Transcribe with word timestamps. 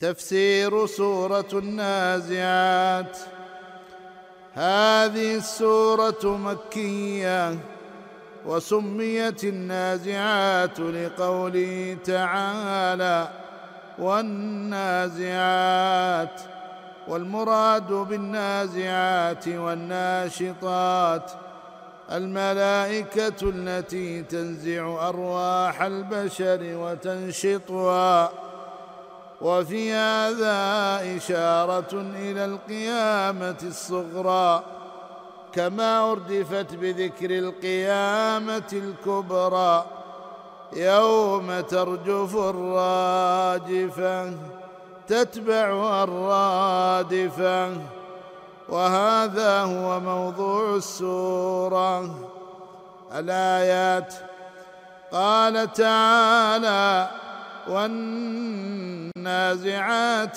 تفسير 0.00 0.86
سورة 0.86 1.48
النازعات. 1.52 3.18
هذه 4.54 5.36
السورة 5.36 6.24
مكية 6.24 7.58
وسميت 8.46 9.44
النازعات 9.44 10.80
لقوله 10.80 11.96
تعالى 12.04 13.28
والنازعات 13.98 15.30
والمراد 17.08 17.92
بالنازعات 17.92 19.48
والناشطات 19.48 21.30
الملائكة 22.12 23.42
التي 23.42 24.22
تنزع 24.22 25.08
أرواح 25.08 25.82
البشر 25.82 26.60
وتنشطها. 26.62 28.49
وفي 29.40 29.92
هذا 29.92 31.16
إشارة 31.16 31.92
إلى 31.92 32.44
القيامة 32.44 33.56
الصغرى 33.62 34.62
كما 35.52 36.12
أردفت 36.12 36.74
بذكر 36.74 37.38
القيامة 37.38 38.70
الكبرى. 38.72 39.84
يوم 40.72 41.60
ترجف 41.60 42.36
الراجفة 42.36 44.32
تتبعها 45.08 46.04
الرادفة. 46.04 47.76
وهذا 48.68 49.62
هو 49.62 50.00
موضوع 50.00 50.76
السورة. 50.76 52.28
الآيات. 53.14 54.14
قال 55.12 55.72
تعالى 55.72 57.10
والنازعات 57.68 59.20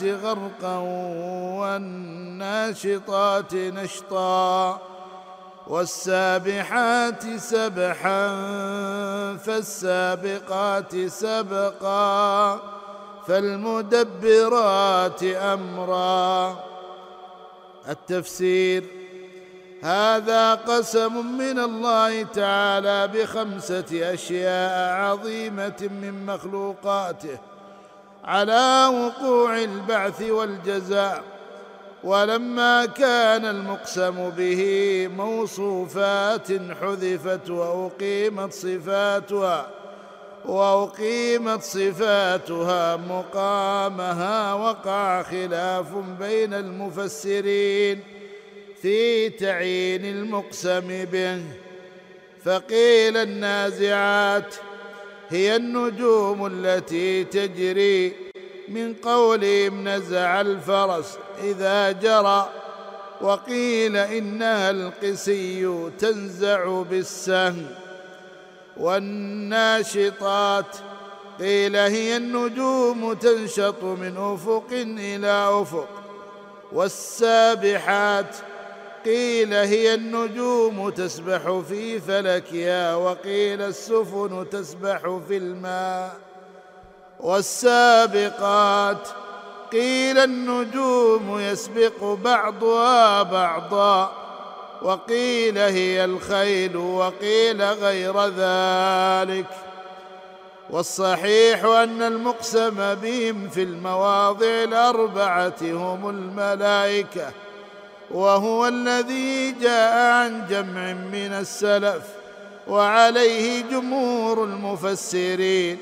غرقا 0.04 0.78
والناشطات 2.40 3.54
نشطا 3.54 4.82
والسابحات 5.68 7.38
سبحا 7.38 8.28
فالسابقات 9.38 11.08
سبقا 11.08 12.60
فالمدبرات 13.28 15.24
أمرا. 15.24 16.56
التفسير 17.90 19.03
هذا 19.84 20.54
قسم 20.54 21.38
من 21.38 21.60
الله 21.60 22.24
تعالى 22.24 23.08
بخمسة 23.08 24.14
أشياء 24.14 24.94
عظيمة 24.94 25.90
من 26.02 26.26
مخلوقاته 26.26 27.38
على 28.24 28.90
وقوع 28.94 29.58
البعث 29.58 30.22
والجزاء 30.22 31.24
ولما 32.04 32.86
كان 32.86 33.46
المقسم 33.46 34.30
به 34.30 34.64
موصوفات 35.18 36.48
حذفت 36.82 37.50
وأقيمت 37.50 38.54
صفاتها 38.54 39.68
وأقيمت 40.46 41.64
صفاتها 41.64 42.96
مقامها 42.96 44.54
وقع 44.54 45.24
خلاف 45.24 45.96
بين 46.20 46.54
المفسرين. 46.54 48.23
في 48.84 49.30
تعيين 49.30 50.06
المقسم 50.06 51.06
به. 51.12 51.42
فقيل 52.46 53.18
النازعات 53.18 54.56
هي 55.30 55.56
النجوم 55.56 56.46
التي 56.46 57.24
تجري 57.24 58.14
من 58.68 58.94
قولهم 58.94 59.88
نزع 59.88 60.42
الفرس 60.42 61.18
إذا 61.44 61.92
جرى 61.92 62.50
وقيل 63.22 63.98
إنها 63.98 64.70
القسي 64.70 65.90
تنزع 66.00 66.82
بالسهم. 66.82 67.68
والناشطات 68.78 70.76
قيل 71.40 71.76
هي 71.76 72.18
النجوم 72.18 73.14
تنشط 73.14 73.84
من 73.84 74.18
أفق 74.18 74.68
إلى 74.72 75.62
أفق. 75.62 75.90
والسابحات 76.72 78.36
قيل 79.06 79.54
هي 79.54 79.94
النجوم 79.94 80.90
تسبح 80.90 81.62
في 81.70 82.00
فلكها 82.00 82.96
وقيل 82.96 83.62
السفن 83.62 84.50
تسبح 84.52 85.20
في 85.28 85.38
الماء 85.38 86.18
والسابقات 87.20 89.08
قيل 89.72 90.18
النجوم 90.18 91.40
يسبق 91.40 92.04
بعضها 92.24 93.24
بعضا 93.24 94.12
وقيل 94.82 95.58
هي 95.58 96.06
الخيل 96.06 96.78
وقيل 96.78 97.62
غير 97.62 98.26
ذلك 98.28 99.46
والصحيح 100.70 101.66
أن 101.66 102.02
المقسم 102.02 102.96
بهم 102.96 103.50
في 103.50 103.64
المواضع 103.64 104.48
الأربعة 104.48 105.56
هم 105.62 106.10
الملائكة 106.10 107.32
وهو 108.14 108.68
الذي 108.68 109.52
جاء 109.52 110.12
عن 110.12 110.48
جمع 110.50 110.94
من 110.94 111.34
السلف 111.34 112.04
وعليه 112.68 113.62
جمهور 113.62 114.44
المفسرين 114.44 115.78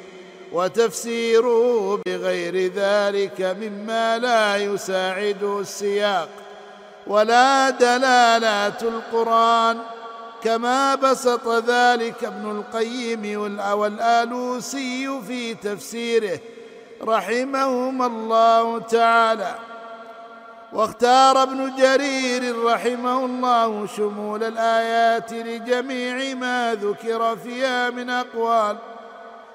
وتفسيره 0.52 2.00
بغير 2.06 2.72
ذلك 2.76 3.42
مما 3.42 4.18
لا 4.18 4.58
يساعده 4.58 5.60
السياق. 5.60 6.30
ولا 7.08 7.70
دلالات 7.70 8.84
القرآن 8.84 9.78
كما 10.44 10.96
بسط 10.96 11.48
ذلك 11.48 12.24
ابن 12.24 12.52
القيم 12.52 13.40
والآلوسي 13.72 15.22
في 15.28 15.54
تفسيره 15.54 16.40
رحمهما 17.04 18.06
الله 18.06 18.80
تعالى. 18.80 19.56
واختار 20.74 21.44
ابن 21.44 21.76
جرير 21.76 22.64
رحمه 22.66 23.26
الله 23.26 23.88
شمول 23.88 24.44
الآيات 24.44 25.34
لجميع 25.34 26.36
ما 26.36 26.76
ذكر 26.76 27.36
فيها 27.36 27.90
من 27.90 28.10
أقوال 28.10 28.78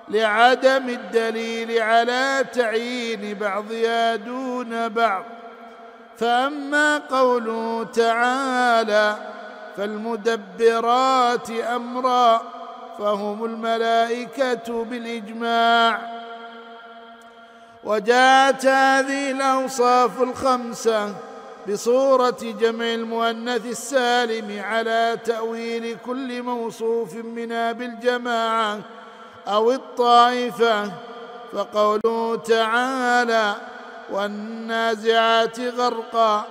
لعدم 0.09 0.88
الدليل 0.88 1.81
على 1.82 2.44
تعيين 2.53 3.34
بعضها 3.34 4.16
دون 4.16 4.88
بعض. 4.88 5.25
فأما 6.19 6.99
قوله 6.99 7.87
تعالى 7.94 9.16
فالمدبرات 9.76 11.50
أمرا 11.50 12.43
فهم 12.99 13.44
الملائكة 13.44 14.84
بالإجماع. 14.84 16.25
وجاءت 17.86 18.66
هذه 18.66 19.30
الأوصاف 19.30 20.22
الخمسة 20.22 21.14
بصورة 21.69 22.36
جمع 22.60 22.84
المؤنث 22.84 23.66
السالم 23.66 24.62
على 24.64 25.19
تأويل 25.24 25.96
كل 26.06 26.42
موصوف 26.42 27.14
منها 27.14 27.72
بالجماعة 27.72 28.80
أو 29.48 29.72
الطائفة. 29.72 30.92
فقوله 31.52 32.36
تعالى 32.36 33.54
والنازعات 34.10 35.60
غرقا 35.60 36.46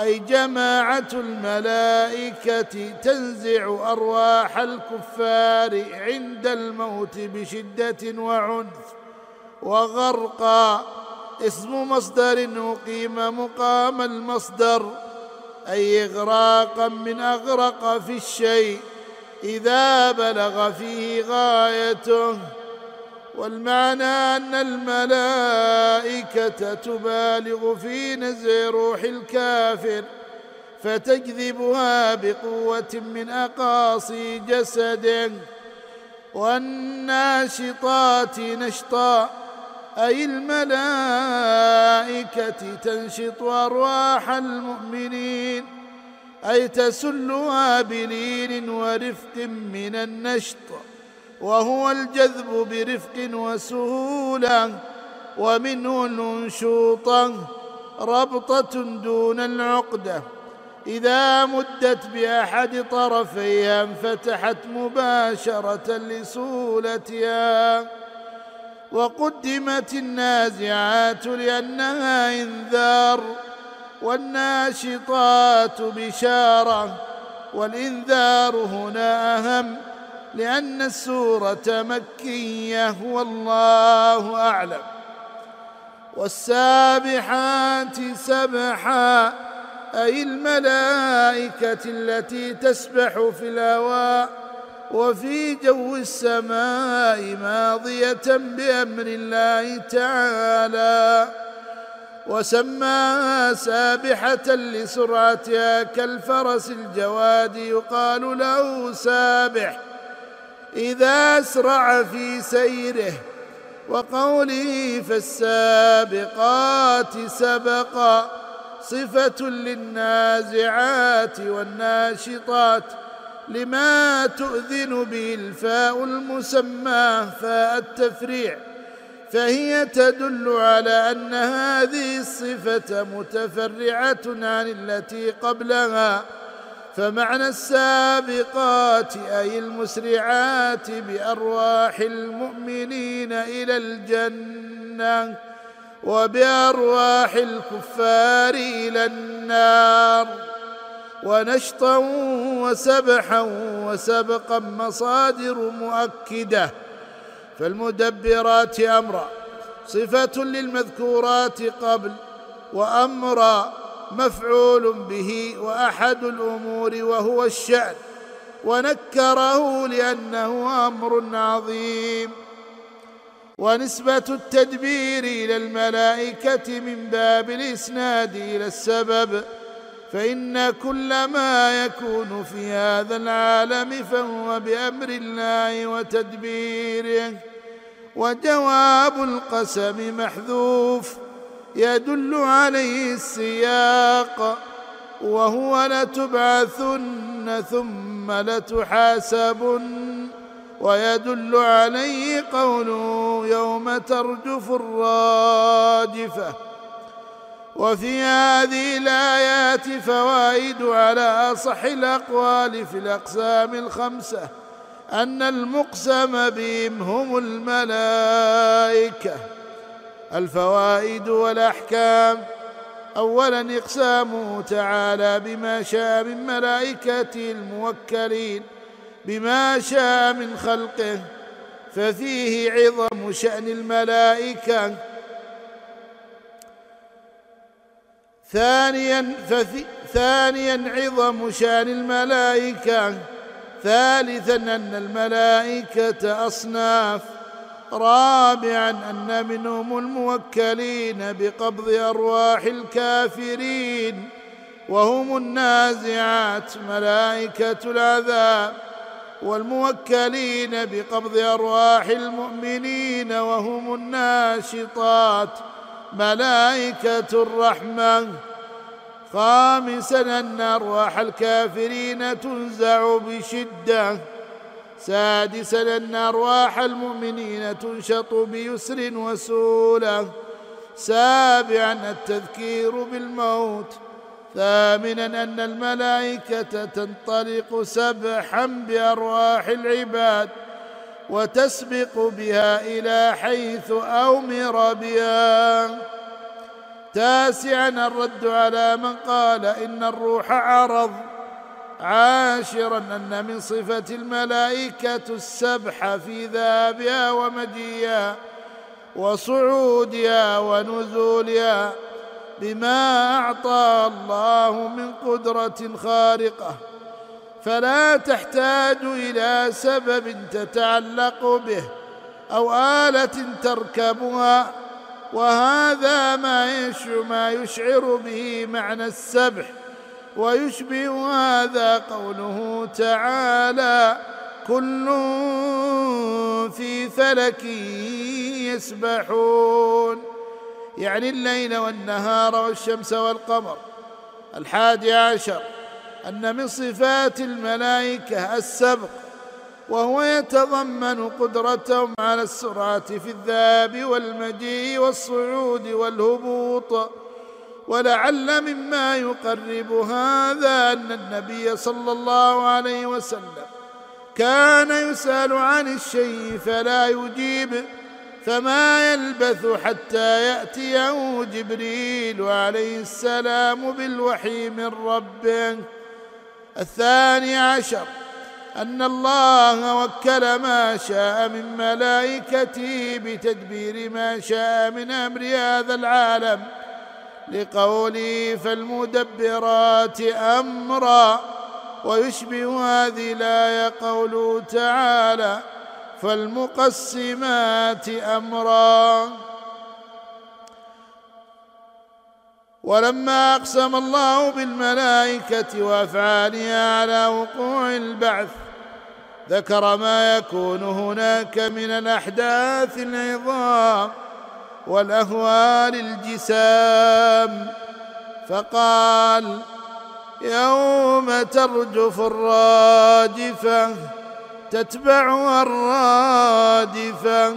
أي 0.00 0.18
جماعة 0.18 1.08
الملائكة 1.12 2.90
تنزع 3.02 3.92
أرواح 3.92 4.58
الكفار 4.58 5.84
عند 5.92 6.46
الموت 6.46 7.18
بشدة 7.18 8.22
وعنف. 8.22 8.99
وغرقا. 9.62 10.86
اسم 11.40 11.88
مصدر 11.88 12.48
أقيم 12.56 13.44
مقام 13.44 14.02
المصدر 14.02 14.90
أي 15.68 16.04
إغراقا 16.04 16.88
من 16.88 17.20
أغرق 17.20 17.98
في 17.98 18.16
الشيء 18.16 18.80
إذا 19.44 20.12
بلغ 20.12 20.72
فيه 20.72 21.24
غايته. 21.28 22.38
والمعنى 23.34 24.04
أن 24.04 24.54
الملائكة 24.54 26.74
تبالغ 26.74 27.74
في 27.74 28.16
نزع 28.16 28.70
روح 28.70 29.02
الكافر 29.02 30.04
فتجذبها 30.82 32.14
بقوة 32.14 32.94
من 32.94 33.30
أقاصي 33.30 34.38
جسده 34.38 35.30
والناشطات 36.34 38.38
نشطا. 38.38 39.30
أي 39.98 40.24
الملائكة 40.24 41.64
تنشط 42.82 43.42
أرواح 43.42 44.30
المؤمنين 44.30 45.64
أي 46.44 46.68
تسلها 46.68 47.82
بلين 47.82 48.68
ورفق 48.68 49.36
من 49.72 49.94
النشط 49.94 50.56
وهو 51.40 51.90
الجذب 51.90 52.68
برفق 52.70 53.28
وسهولة 53.38 54.78
ومنه 55.38 56.06
الانشوطه 56.06 57.48
ربطة 58.00 58.82
دون 58.82 59.40
العقده 59.40 60.22
إذا 60.86 61.46
مدت 61.46 62.06
بأحد 62.14 62.84
طرفيها 62.90 63.82
انفتحت 63.82 64.56
مباشرة 64.66 65.96
لسولتها 65.96 67.80
وقدمت 68.92 69.94
النازعات 69.94 71.26
لأنها 71.26 72.42
إنذار 72.42 73.20
والناشطات 74.02 75.82
بشارة 75.82 76.96
والإنذار 77.54 78.56
هنا 78.56 79.38
أهم 79.38 79.76
لأن 80.34 80.82
السورة 80.82 81.62
مكية 81.68 82.94
والله 83.04 84.36
أعلم 84.36 84.82
والسابحات 86.16 87.96
سبحا 88.16 89.32
أي 89.94 90.22
الملائكة 90.22 91.78
التي 91.84 92.54
تسبح 92.54 93.12
في 93.38 93.48
الهواء 93.48 94.39
وفي 94.90 95.54
جو 95.54 95.96
السماء 95.96 97.36
ماضية 97.42 98.26
بأمر 98.26 99.06
الله 99.06 99.76
تعالى 99.76 101.28
وسماها 102.26 103.54
سابحة 103.54 104.54
لسرعتها 104.54 105.82
كالفرس 105.82 106.70
الجواد 106.70 107.56
يقال 107.56 108.38
له 108.38 108.92
سابح 108.92 109.80
إذا 110.76 111.38
أسرع 111.38 112.02
في 112.02 112.42
سيره 112.42 113.12
وقوله 113.88 115.02
فالسابقات 115.08 116.46
سبقا 117.26 118.30
صفة 118.82 119.44
للنازعات 119.46 121.40
والناشطات. 121.40 122.84
لما 123.50 124.26
تؤذن 124.26 125.04
به 125.04 125.34
الفاء 125.34 126.04
المسماه 126.04 127.30
فاء 127.30 127.78
التفريع 127.78 128.56
فهي 129.32 129.86
تدل 129.86 130.48
على 130.48 131.10
أن 131.10 131.34
هذه 131.34 132.18
الصفة 132.18 133.02
متفرعة 133.02 134.26
عن 134.26 134.68
التي 134.68 135.30
قبلها. 135.30 136.24
فمعنى 136.96 137.48
السابقات 137.48 139.16
أي 139.16 139.58
المسرعات 139.58 140.90
بأرواح 140.90 142.00
المؤمنين 142.00 143.32
إلى 143.32 143.76
الجنة 143.76 145.36
وبأرواح 146.04 147.34
الكفار 147.34 148.54
إلى 148.54 149.04
النار. 149.04 150.28
ونشطا 151.24 151.96
وسبحا 152.62 153.40
وسبقا 153.86 154.58
مصادر 154.58 155.54
مؤكدة 155.54 156.70
فالمدبرات 157.58 158.80
امرا 158.80 159.28
صفة 159.86 160.44
للمذكورات 160.44 161.62
قبل 161.62 162.12
وامرا 162.72 163.72
مفعول 164.10 164.92
به 164.92 165.54
وأحد 165.58 166.24
الأمور 166.24 166.94
وهو 166.94 167.44
الشأن 167.44 167.94
ونكره 168.64 169.86
لأنه 169.86 170.86
أمر 170.86 171.36
عظيم. 171.36 172.30
ونسبة 173.58 174.24
التدبير 174.28 175.24
إلى 175.24 175.56
الملائكة 175.56 176.80
من 176.80 177.06
باب 177.10 177.50
الإسناد 177.50 178.36
إلى 178.36 178.66
السبب 178.66 179.44
فإن 180.12 180.70
كل 180.70 181.24
ما 181.24 181.84
يكون 181.84 182.44
في 182.52 182.66
هذا 182.66 183.16
العالم 183.16 183.90
فهو 183.90 184.60
بأمر 184.60 185.08
الله 185.08 185.86
وتدبيره. 185.86 187.32
وجواب 188.16 189.22
القسم 189.22 190.16
محذوف. 190.16 191.14
يدل 191.76 192.34
عليه 192.34 193.14
السياق. 193.14 194.58
وهو 195.20 195.88
لتبعثن 195.90 197.64
ثم 197.70 198.32
لتحاسبن. 198.32 200.26
ويدل 200.80 201.56
عليه 201.56 202.44
قوله 202.52 203.42
يوم 203.46 203.98
ترجف 203.98 204.70
الراجفة. 204.70 206.69
وفي 207.76 208.22
هذه 208.22 208.96
الآيات 208.96 209.88
فوائد 210.06 210.82
على 210.82 211.20
أصح 211.52 211.84
الأقوال 211.84 212.86
في 212.86 212.98
الأقسام 212.98 213.74
الخمسة. 213.74 214.48
أن 215.12 215.42
المقسم 215.42 216.50
بهم 216.50 217.02
هم 217.02 217.36
الملائكة. 217.38 219.36
الفوائد 220.34 221.28
والأحكام. 221.28 222.44
اولا 223.16 223.76
إقسامه 223.78 224.62
تعالى 224.62 225.40
بما 225.40 225.82
شاء 225.82 226.24
من 226.24 226.46
ملائكته 226.46 227.50
الموكلين 227.50 228.62
بما 229.24 229.80
شاء 229.80 230.32
من 230.32 230.56
خلقه 230.56 231.20
ففيه 231.94 232.72
عظم 232.72 233.32
شأن 233.32 233.68
الملائكة. 233.68 235.09
ثانيا 238.52 239.34
ثانيا 240.12 240.92
عظم 240.96 241.50
شأن 241.50 241.88
الملائكة. 241.88 243.14
ثالثا 243.82 244.56
أن 244.56 244.94
الملائكة 244.94 246.46
أصناف. 246.46 247.20
رابعا 247.92 248.90
أن 248.90 249.46
منهم 249.48 249.98
الموكلين 249.98 251.18
بقبض 251.18 251.88
أرواح 251.88 252.62
الكافرين. 252.62 254.28
وهم 254.88 255.36
النازعات 255.36 256.72
ملائكة 256.88 257.76
العذاب. 257.84 258.72
والموكلين 259.42 260.70
بقبض 260.70 261.38
أرواح 261.38 262.06
المؤمنين. 262.06 263.32
وهم 263.32 263.94
الناشطات. 263.94 265.58
ملائكة 266.12 267.42
الرحمة. 267.42 268.28
خامسا 269.32 270.20
أن 270.20 270.60
أرواح 270.60 271.18
الكافرين 271.18 272.40
تنزع 272.40 273.16
بشدة. 273.16 274.18
سادسا 274.98 275.96
أن 275.96 276.14
أرواح 276.14 276.78
المؤمنين 276.78 277.78
تنشط 277.78 278.34
بيسر 278.34 279.10
وسوله 279.14 280.28
سابعا 280.96 281.92
التذكير 282.10 282.90
بالموت. 282.90 283.94
ثامنا 284.54 285.26
أن 285.42 285.60
الملائكة 285.60 286.84
تنطلق 286.84 287.82
سبحا 287.82 288.66
بأرواح 288.66 289.68
العباد. 289.68 290.48
وتسبق 291.30 292.28
بها 292.36 292.80
إلى 292.80 293.36
حيث 293.36 293.90
أومر 293.90 294.92
بها. 294.92 295.88
تاسعا 297.14 297.88
الرد 297.88 298.46
على 298.46 298.96
من 298.96 299.16
قال 299.16 299.66
إن 299.66 300.04
الروح 300.04 300.50
عرض. 300.50 301.10
عاشرا 302.00 302.98
أن 302.98 303.44
من 303.48 303.60
صفة 303.60 304.14
الملائكة 304.14 305.22
السبح 305.28 306.16
في 306.16 306.46
ذهابها 306.46 307.32
ومجيئها 307.32 308.36
وصعودها 309.16 310.58
ونزولها 310.58 311.92
بما 312.60 313.36
أعطى 313.36 314.10
الله 314.12 314.88
من 314.88 315.12
قدرة 315.14 315.96
خارقة. 315.96 316.74
فلا 317.64 318.16
تحتاج 318.16 318.98
إلى 319.02 319.68
سبب 319.72 320.36
تتعلق 320.50 321.44
به 321.66 321.82
أو 322.50 322.74
آلة 322.74 323.44
تركبها 323.62 324.72
وهذا 325.32 326.36
ما 326.36 326.92
ما 327.28 327.50
يشعر 327.50 328.16
به 328.24 328.66
معنى 328.66 329.06
السبح 329.06 329.66
ويشبه 330.36 331.32
هذا 331.32 331.98
قوله 331.98 332.88
تعالى 332.96 334.16
كل 334.66 335.06
في 336.76 337.10
فلك 337.10 337.64
يسبحون 338.74 340.22
يعني 340.98 341.30
الليل 341.30 341.76
والنهار 341.76 342.54
والشمس 342.54 343.12
والقمر 343.12 343.76
الحادي 344.56 345.12
عشر. 345.12 345.62
أن 346.28 346.56
من 346.56 346.68
صفات 346.68 347.40
الملائكة 347.40 348.56
السبق 348.56 349.08
وهو 349.88 350.22
يتضمن 350.22 351.28
قدرتهم 351.28 352.14
على 352.18 352.42
السرعة 352.42 353.18
في 353.18 353.30
الذهاب 353.30 354.04
والمجيء 354.04 354.98
والصعود 354.98 355.86
والهبوط. 355.86 357.10
ولعل 357.88 358.60
مما 358.60 359.16
يقرب 359.16 359.92
هذا 359.92 360.92
أن 360.92 361.12
النبي 361.12 361.76
صلى 361.76 362.12
الله 362.12 362.66
عليه 362.66 363.06
وسلم 363.06 363.66
كان 364.34 365.10
يسأل 365.10 365.52
عن 365.52 365.94
الشيء 365.94 366.58
فلا 366.58 367.08
يجيب 367.08 367.84
فما 368.46 369.12
يلبث 369.12 369.66
حتى 369.84 370.46
يأتيه 370.46 371.44
جبريل 371.44 372.42
عليه 372.42 373.00
السلام 373.00 373.92
بالوحي 373.92 374.70
من 374.70 374.86
ربه. 374.86 375.76
الثاني 376.78 377.56
عشر 377.56 378.06
أن 378.76 379.02
الله 379.02 380.04
وكل 380.04 380.54
ما 380.54 380.96
شاء 380.96 381.48
من 381.48 381.76
ملائكته 381.76 383.18
بتدبير 383.18 384.10
ما 384.10 384.40
شاء 384.40 384.90
من 384.90 385.10
أمر 385.10 385.40
هذا 385.42 385.94
العالم 385.94 386.62
لقوله 387.48 388.58
فالمدبرات 388.64 390.20
أمرا 390.20 391.40
ويشبه 392.04 392.84
هذه 392.84 393.32
الآية 393.32 393.92
قوله 394.00 394.60
تعالى 394.60 395.58
فالمقسمات 396.22 398.08
أمرا 398.08 399.28
ولما 402.84 403.56
أقسم 403.56 403.96
الله 403.96 404.50
بالملائكة 404.50 405.82
وأفعالها 405.82 407.00
على 407.00 407.26
وقوع 407.26 407.96
البعث 407.96 408.48
ذكر 409.50 409.96
ما 409.96 410.36
يكون 410.36 410.82
هناك 410.82 411.58
من 411.58 411.90
الأحداث 411.90 412.98
العظام 412.98 414.10
والأهوال 414.86 415.94
الجسام. 415.94 417.66
فقال 418.48 419.58
يوم 420.42 421.42
ترجف 421.42 422.20
الراجفه 422.20 423.94
تتبعها 424.70 425.62
الرادفة. 425.62 427.56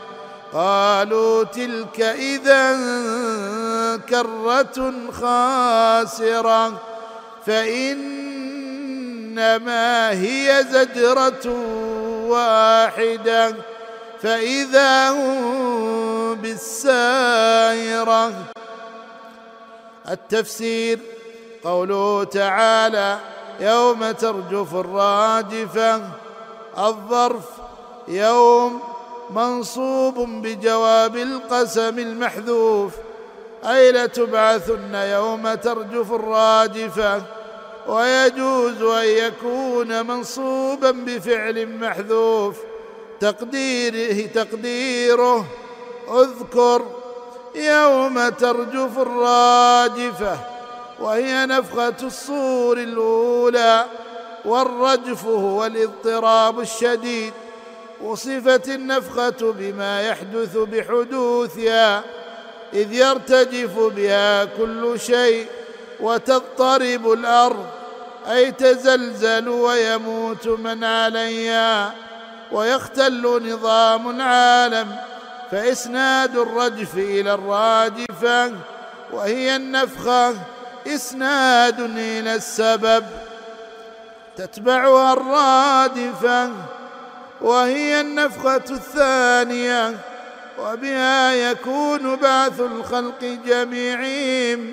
قالوا 0.53 1.43
تلك 1.43 2.01
إذا 2.01 2.77
كرة 4.09 4.93
خاسرة 5.11 6.73
فإنما 9.21 10.11
هي 10.11 10.65
زجرة 10.71 11.55
واحدة 12.27 13.55
فإذا 14.21 15.09
هم 15.09 16.35
بالسائرة 16.35 18.31
التفسير 20.09 20.99
قوله 21.63 22.23
تعالى 22.23 23.19
يوم 23.59 24.11
ترجف 24.11 24.75
الراجفة 24.75 26.01
الظرف 26.77 27.45
يوم 28.07 28.90
منصوب 29.35 30.19
بجواب 30.19 31.17
القسم 31.17 31.99
المحذوف. 31.99 32.93
أي 33.65 33.91
لتبعثن 33.91 34.95
يوم 34.95 35.53
ترجف 35.53 36.11
الراجفة 36.11 37.21
ويجوز 37.87 38.81
أن 38.81 39.05
يكون 39.05 40.07
منصوبا 40.07 40.91
بفعل 40.91 41.67
محذوف. 41.67 42.55
تقديره 43.19 44.27
تقديره. 44.27 45.45
اذكر 46.09 46.85
يوم 47.55 48.29
ترجف 48.29 48.99
الراجفه 48.99 50.37
وهي 50.99 51.45
نفخة 51.45 51.95
الصور 52.03 52.77
الأولى. 52.77 53.85
والرجف 54.45 55.25
هو 55.25 55.65
الاضطراب 55.65 56.59
الشديد. 56.59 57.33
وصفت 58.03 58.69
النفخة 58.69 59.53
بما 59.53 60.01
يحدث 60.01 60.57
بحدوثها 60.57 62.03
إذ 62.73 62.93
يرتجف 62.93 63.79
بها 63.79 64.45
كل 64.45 64.99
شيء 64.99 65.47
وتضطرب 65.99 67.11
الأرض 67.11 67.65
أي 68.31 68.51
تزلزل 68.51 69.49
ويموت 69.49 70.47
من 70.47 70.83
عليها 70.83 71.93
ويختل 72.51 73.51
نظام 73.53 74.09
العالم 74.09 74.95
فإسناد 75.51 76.37
الرجف 76.37 76.95
إلى 76.95 77.33
الراجفة 77.33 78.51
وهي 79.11 79.55
النفخة 79.55 80.35
إسناد 80.87 81.79
إلى 81.79 82.35
السبب 82.35 83.05
تتبعها 84.37 85.13
الرادفة. 85.13 86.51
وهي 87.41 88.01
النفخة 88.01 88.63
الثانية 88.69 89.97
وبها 90.59 91.33
يكون 91.33 92.15
بعث 92.15 92.59
الخلق 92.59 93.39
جميعهم 93.45 94.71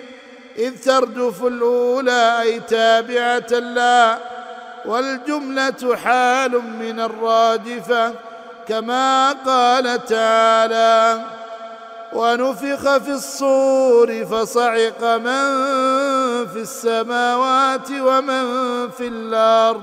إذ 0.59 0.81
تردف 0.85 1.45
الأولى 1.45 2.41
أي 2.43 2.61
تابعة 2.61 3.59
لا 3.59 4.19
والجملة 4.87 5.97
حال 6.05 6.53
من 6.53 7.01
الرادفه 7.01 8.15
كما 8.69 9.33
قال 9.33 10.05
تعالى 10.05 11.25
ونفخ 12.13 12.97
في 12.97 13.11
الصور 13.11 14.25
فصعق 14.25 15.05
من 15.05 15.57
في 16.47 16.57
السماوات 16.57 17.91
ومن 17.91 18.45
في 18.91 19.07
الأرض. 19.07 19.83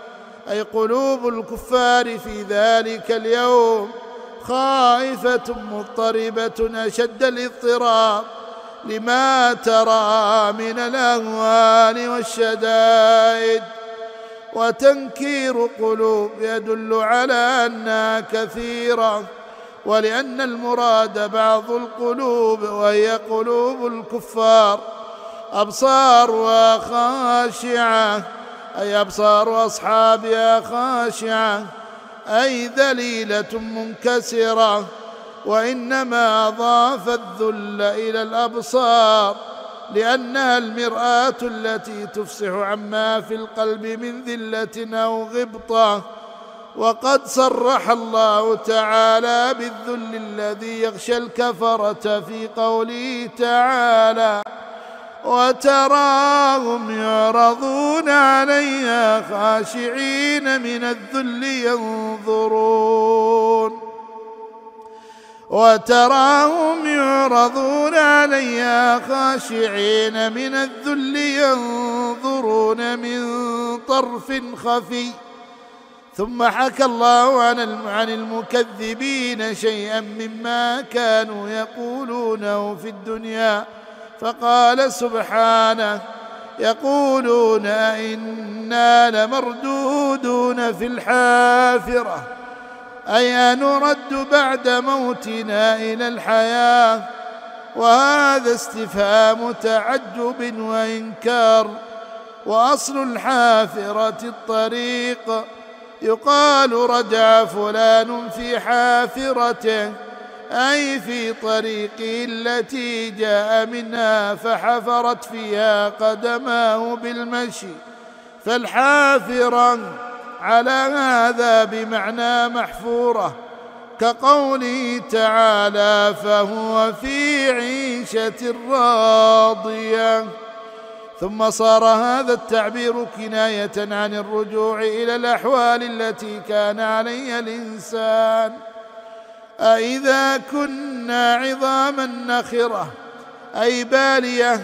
أي 0.51 0.61
قلوب 0.61 1.27
الكفار 1.27 2.19
في 2.19 2.41
ذلك 2.41 3.11
اليوم 3.11 3.91
خائفة 4.43 5.55
مضطربة 5.71 6.85
أشد 6.87 7.23
الاضطراب 7.23 8.23
لما 8.85 9.53
ترى 9.53 10.51
من 10.51 10.79
الأهوال 10.79 12.09
والشدائد. 12.09 13.63
وتنكير 14.53 15.69
قلوب 15.79 16.31
يدل 16.41 16.93
على 16.93 17.65
انها 17.65 18.19
كثيرة 18.19 19.23
ولأن 19.85 20.41
المراد 20.41 21.31
بعض 21.31 21.71
القلوب 21.71 22.61
وهي 22.61 23.11
قلوب 23.11 23.87
الكفار 23.87 24.79
ابصارها 25.51 26.77
خاشعه 26.77 28.23
أي 28.79 29.01
أبصار 29.01 29.65
اصحابها 29.65 30.61
خاشعة 30.61 31.65
أي 32.27 32.67
ذليلة 32.67 33.59
منكسرة 33.59 34.85
وإنما 35.45 36.47
اضاف 36.47 37.09
الذل 37.09 37.81
إلى 37.81 38.21
الأبصار 38.21 39.35
لانها 39.93 40.57
المرآة 40.57 41.35
التي 41.41 42.07
تفصح 42.07 42.47
عما 42.47 43.21
في 43.21 43.35
القلب 43.35 43.85
من 43.85 44.23
ذلة 44.23 44.97
أو 45.03 45.23
غبطة. 45.23 46.01
وقد 46.75 47.25
صرح 47.25 47.89
الله 47.89 48.55
تعالى 48.55 49.53
بالذل 49.53 50.15
الذي 50.15 50.81
يغشى 50.81 51.17
الكفرة 51.17 52.19
في 52.19 52.49
قوله 52.55 53.29
تعالى 53.37 54.41
وتراهم 55.25 56.91
يعرضون 57.01 58.09
عليها 58.09 59.21
خاشعين 59.21 60.61
من 60.61 60.83
الذل 60.83 61.43
ينظرون. 62.23 63.11
وتراهم 65.49 66.85
يعرضون 66.85 67.95
عليها 67.95 68.99
خاشعين 68.99 70.33
من 70.33 70.55
الذل 70.55 71.15
ينظرون 71.17 72.99
من 72.99 73.21
طرف 73.77 74.41
خفي. 74.65 75.11
ثم 76.15 76.43
حكى 76.43 76.85
الله 76.85 77.43
عن 77.87 78.09
المكذبين 78.09 79.55
شيئا 79.55 80.01
مما 80.01 80.81
كانوا 80.81 81.49
يقولونه 81.49 82.75
في 82.75 82.89
الدنيا. 82.89 83.65
فقال 84.21 84.93
سبحانه 84.93 85.99
يقولون 86.59 87.65
أئنا 87.65 89.25
لمردودون 89.25 90.73
في 90.73 90.85
الحافرة. 90.85 92.23
أي 93.07 93.55
نرد 93.55 94.27
بعد 94.31 94.69
موتنا 94.69 95.75
إلى 95.75 96.07
الحياة؟ 96.07 97.01
وهذا 97.75 98.53
استفهام 98.55 99.51
تعجب 99.51 100.59
وإنكار. 100.59 101.69
وأصل 102.45 103.03
الحافرة 103.03 104.17
الطريق. 104.23 105.45
يقال 106.01 106.71
رجع 106.73 107.45
فلان 107.45 108.29
في 108.29 108.59
حافرته. 108.59 109.91
أي 110.51 110.99
في 110.99 111.33
طريقه 111.33 112.25
التي 112.29 113.09
جاء 113.09 113.65
منها 113.65 114.35
فحفرت 114.35 115.25
فيها 115.25 115.89
قدماه 115.89 116.95
بالمشي. 116.95 117.67
فالحافرة 118.45 119.79
على 120.41 120.71
هذا 120.71 121.63
بمعنى 121.63 122.47
محفورة 122.47 123.35
كقوله 123.99 125.01
تعالى 125.11 126.15
فهو 126.23 126.93
في 127.01 127.51
عيشة 127.51 128.55
راضية. 128.69 130.25
ثم 131.19 131.49
صار 131.49 131.83
هذا 131.85 132.33
التعبير 132.33 133.05
كناية 133.17 133.71
عن 133.77 134.13
الرجوع 134.13 134.81
إلى 134.81 135.15
الأحوال 135.15 136.01
التي 136.01 136.41
كان 136.49 136.79
عليها 136.79 137.39
الإنسان. 137.39 138.70
أإذا 139.61 140.37
كنا 140.37 141.35
عظاما 141.35 142.05
نخرة 142.05 142.91
أي 143.61 143.83
بالية 143.83 144.63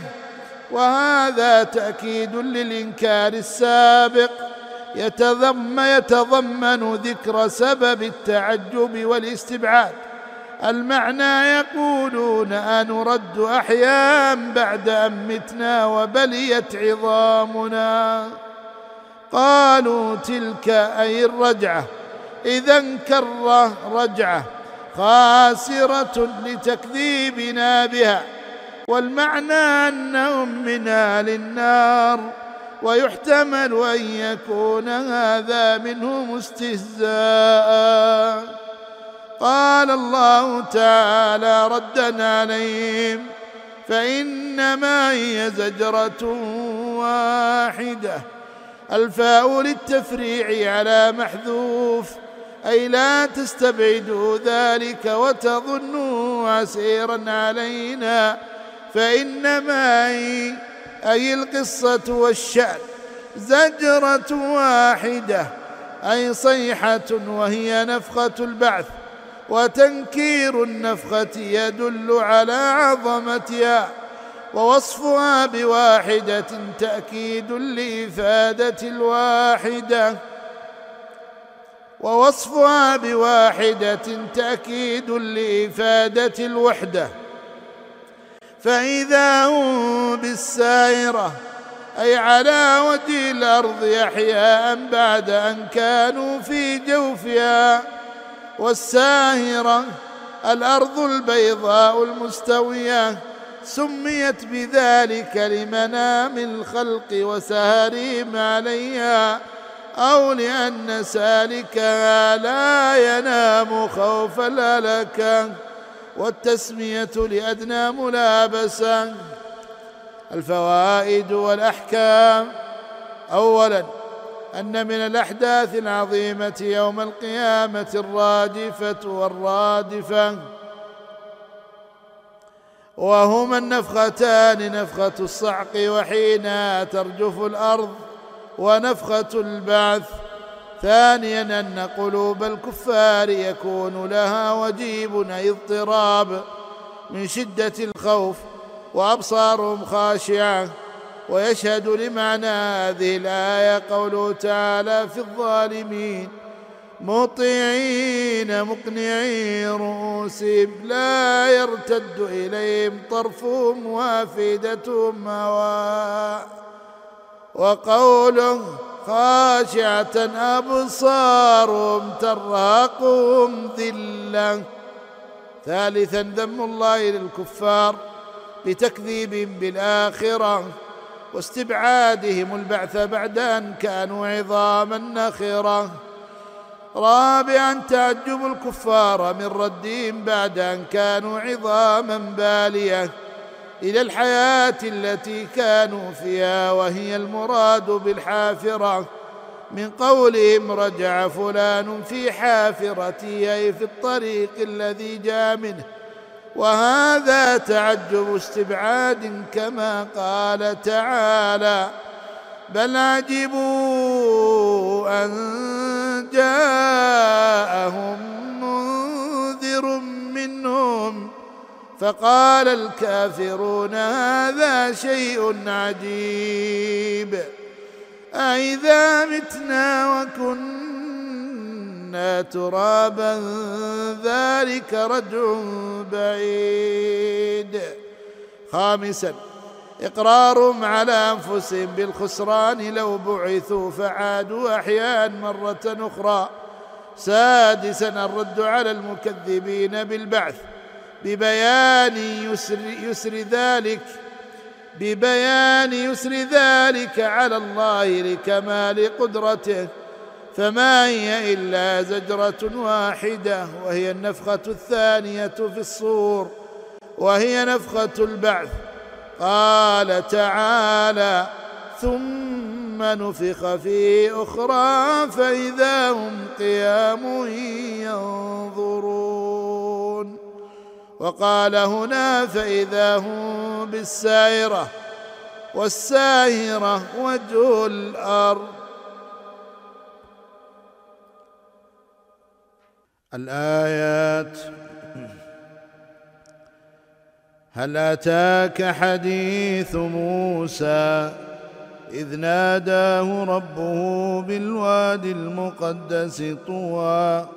وهذا 0.71 1.63
تأكيد 1.63 2.35
للإنكار 2.35 3.33
السابق. 3.33 4.31
يتضمن, 4.95 5.83
يتضمن 5.83 6.95
ذكر 6.95 7.47
سبب 7.47 8.03
التعجب 8.03 9.05
والاستبعاد. 9.05 9.91
المعنى 10.63 11.49
يقولون 11.49 12.53
أنرد 12.53 13.39
أحياء 13.39 14.35
بعد 14.55 14.89
أن 14.89 15.27
متنا 15.27 15.85
وبليت 15.85 16.75
عظامنا. 16.75 18.27
قالوا 19.31 20.15
تلك 20.15 20.69
أي 20.69 21.25
الرجعة. 21.25 21.83
إذا 22.45 22.83
كره 23.07 23.73
رجعة. 23.93 24.43
خاسرة 24.97 26.29
لتكذيبنا 26.45 27.85
بها 27.85 28.23
والمعنى 28.87 29.53
أنهم 29.53 30.63
من 30.65 30.87
أهل 30.87 31.29
النار 31.29 32.19
ويحتمل 32.81 33.73
أن 33.73 34.01
يكون 34.01 34.89
هذا 34.89 35.77
منهم 35.77 36.37
استهزاء. 36.37 37.07
قال 39.39 39.91
الله 39.91 40.61
تعالى 40.61 41.67
ردا 41.67 42.23
عليهم 42.23 43.25
فإنما 43.87 45.11
هي 45.11 45.51
زجرة 45.57 46.23
واحدة 46.97 48.21
الفاء 48.91 49.61
للتفريع 49.61 50.77
على 50.77 51.11
محذوف 51.11 52.11
أي 52.67 52.87
لا 52.87 53.25
تستبعدوا 53.25 54.37
ذلك 54.37 55.05
وتظنوا 55.05 56.49
عسيرا 56.49 57.23
علينا. 57.27 58.37
فإنما 58.93 60.09
هي 60.09 60.53
أي 61.05 61.33
القصة 61.33 62.01
والشأن 62.07 62.77
زجرة 63.37 64.53
واحدة 64.53 65.47
أي 66.03 66.33
صيحة 66.33 67.11
وهي 67.27 67.85
نفخة 67.85 68.33
البعث 68.39 68.85
وتنكير 69.49 70.63
النفخة 70.63 71.37
يدل 71.37 72.11
على 72.11 72.53
عظمتها 72.53 73.89
ووصفها 74.53 75.45
بواحدة 75.45 76.45
تأكيد 76.79 77.51
لإفادة 77.51 78.87
الواحدة. 78.87 80.15
ووصفها 81.99 82.97
بواحدة 82.97 84.25
تأكيد 84.33 85.09
لإفادة 85.09 86.45
الوحدة. 86.45 87.07
فإذا 88.63 89.45
هم 89.45 90.15
بالسائرة 90.15 91.31
أي 91.99 92.15
على 92.15 92.81
وجه 92.85 93.31
الأرض 93.31 93.83
أحياء 93.83 94.75
بعد 94.91 95.29
أن 95.29 95.67
كانوا 95.73 96.39
في 96.41 96.77
جوفها. 96.77 97.83
والساهرة 98.59 99.83
الأرض 100.45 100.99
البيضاء 100.99 102.03
المستوية 102.03 103.17
سميت 103.63 104.45
بذلك 104.45 105.37
لمنام 105.37 106.37
الخلق 106.37 107.07
وسهرهم 107.11 108.35
عليها. 108.35 109.39
أو 109.97 110.33
لأن 110.33 111.03
سالكها 111.03 112.37
لا 112.37 112.97
ينام 113.17 113.87
خوف 113.87 114.39
الهلكة 114.39 115.49
والتسمية 116.17 117.09
لأدنى 117.15 117.91
ملابسة 117.91 119.13
الفوائد 120.31 121.31
والأحكام. 121.31 122.51
أولاً 123.31 123.83
أن 124.55 124.87
من 124.87 124.95
الأحداث 124.95 125.75
العظيمة 125.75 126.55
يوم 126.61 126.99
القيامة 126.99 127.87
الراجفة 127.95 129.09
والرادفة. 129.09 130.37
وهما 132.97 133.57
النفختان 133.57 134.71
نفخة 134.71 135.13
الصعق 135.19 135.67
وحينها 135.77 136.83
ترجف 136.83 137.41
الأرض. 137.41 137.95
ونفخة 138.57 139.29
البعث. 139.33 140.09
ثانيا 140.81 141.41
أن 141.41 141.89
قلوب 141.97 142.43
الكفار 142.43 143.29
يكون 143.29 144.09
لها 144.09 144.53
وجيب 144.53 145.29
أي 145.31 145.49
اضطراب 145.49 146.43
من 147.09 147.27
شدة 147.27 147.73
الخوف 147.79 148.35
وأبصارهم 148.93 149.85
خاشعة. 149.85 150.69
ويشهد 151.29 151.87
لمعنى 151.87 152.47
هذه 152.47 153.17
الآية 153.17 153.83
قوله 153.89 154.31
تعالى 154.31 155.07
في 155.13 155.17
الظالمين 155.17 156.29
مطيعين 157.01 158.63
مقنعي 158.63 159.67
رؤوسهم 159.67 160.73
لا 160.83 161.49
يرتد 161.51 162.19
إليهم 162.19 162.99
طرفهم 163.11 163.85
وافدتهم 163.85 165.27
هواء. 165.27 166.66
وقوله 167.57 168.61
خاشعة 169.07 170.15
أبصارهم 170.57 172.13
ترهقهم 172.21 173.69
ذلة. 173.77 174.63
ثالثا 175.65 176.23
ذم 176.23 176.61
الله 176.61 177.11
للكفار 177.11 177.95
بتكذيبهم 178.65 179.53
بالآخرة 179.59 180.63
واستبعادهم 181.33 182.55
البعث 182.55 182.97
بعد 182.97 183.39
أن 183.39 183.73
كانوا 183.81 184.27
عظاما 184.27 184.97
نخرة. 184.97 185.91
رابعا 186.95 187.81
تعجب 187.89 188.45
الكفار 188.45 189.33
من 189.33 189.45
ردهم 189.45 190.23
بعد 190.23 190.59
أن 190.59 190.85
كانوا 190.91 191.39
عظاما 191.39 192.17
بالية. 192.17 193.09
إلى 193.83 194.01
الحياة 194.01 194.77
التي 194.83 195.47
كانوا 195.55 196.11
فيها 196.11 196.71
وهي 196.71 197.15
المراد 197.15 197.85
بالحافرة. 197.85 199.05
من 199.71 199.89
قولهم 199.89 200.71
رجع 200.71 201.27
فلان 201.27 202.03
في 202.03 202.31
حافرته 202.31 203.55
أي 203.55 203.73
في 203.73 203.83
الطريق 203.83 204.49
الذي 204.59 205.17
جاء 205.17 205.57
منه. 205.57 205.83
وهذا 206.55 207.57
تعجب 207.57 208.35
استبعاد 208.35 209.43
كما 209.53 210.07
قال 210.15 210.81
تعالى 210.81 211.89
بل 212.69 212.97
عجبوا 212.97 213.96
فقال 221.99 222.67
الكافرون 222.67 223.95
هذا 223.95 224.93
شيء 224.93 225.55
عجيب. 225.67 227.39
أإذا 228.33 229.25
متنا 229.25 230.21
وكنا 230.21 232.41
ترابا 232.41 233.33
ذلك 234.23 234.93
رجع 234.93 235.55
بعيد. 236.11 237.81
خامسا 238.71 239.33
إقرارهم 240.01 240.85
على 240.85 241.11
أنفسهم 241.11 241.85
بالخسران 241.85 242.93
لو 242.93 243.17
بعثوا 243.17 243.91
فعادوا 243.91 244.75
أحياء 244.75 245.29
مرة 245.29 245.85
أخرى. 245.85 246.49
سادسا 247.17 248.25
الرد 248.25 248.59
على 248.59 248.91
المكذبين 248.91 250.03
بالبعث. 250.03 250.55
ببيان 251.25 252.17
يسر, 252.17 252.77
يسر 253.03 253.35
ذلك 253.35 254.01
ببيان 254.99 255.93
يسر 255.93 256.31
ذلك 256.33 257.19
على 257.19 257.57
الله 257.57 258.21
لكمال 258.21 259.17
قدرته 259.19 259.87
فما 260.57 261.07
هي 261.07 261.53
إلا 261.53 262.01
زجرة 262.01 262.77
واحدة 262.77 263.67
وهي 263.85 264.11
النفخة 264.11 264.59
الثانية 264.67 265.47
في 265.47 265.79
الصور 265.79 266.49
وهي 267.17 267.65
نفخة 267.65 268.09
البعث. 268.19 268.69
قال 269.39 270.27
تعالى 270.27 271.47
ثم 272.01 273.03
نفخ 273.03 273.75
في 273.75 274.31
أخرى 274.31 275.31
فإذا 275.31 276.11
هم 276.11 276.47
قيام 276.59 277.47
ينظرون 278.01 279.56
وقال 281.19 281.75
هنا 281.75 282.45
فإذا 282.45 283.17
هم 283.17 283.85
بالسائرة 283.85 284.87
والساهرة 285.75 287.01
وجه 287.19 287.85
الأرض. 287.85 288.67
الآيات 293.33 294.57
هل 297.73 297.97
أتاك 297.97 298.83
حديث 298.83 299.95
موسى 299.95 301.31
إذ 302.11 302.35
ناداه 302.35 303.43
ربه 303.43 304.41
بالوادي 304.41 305.31
المقدس 305.31 306.43
طوى 306.67 307.56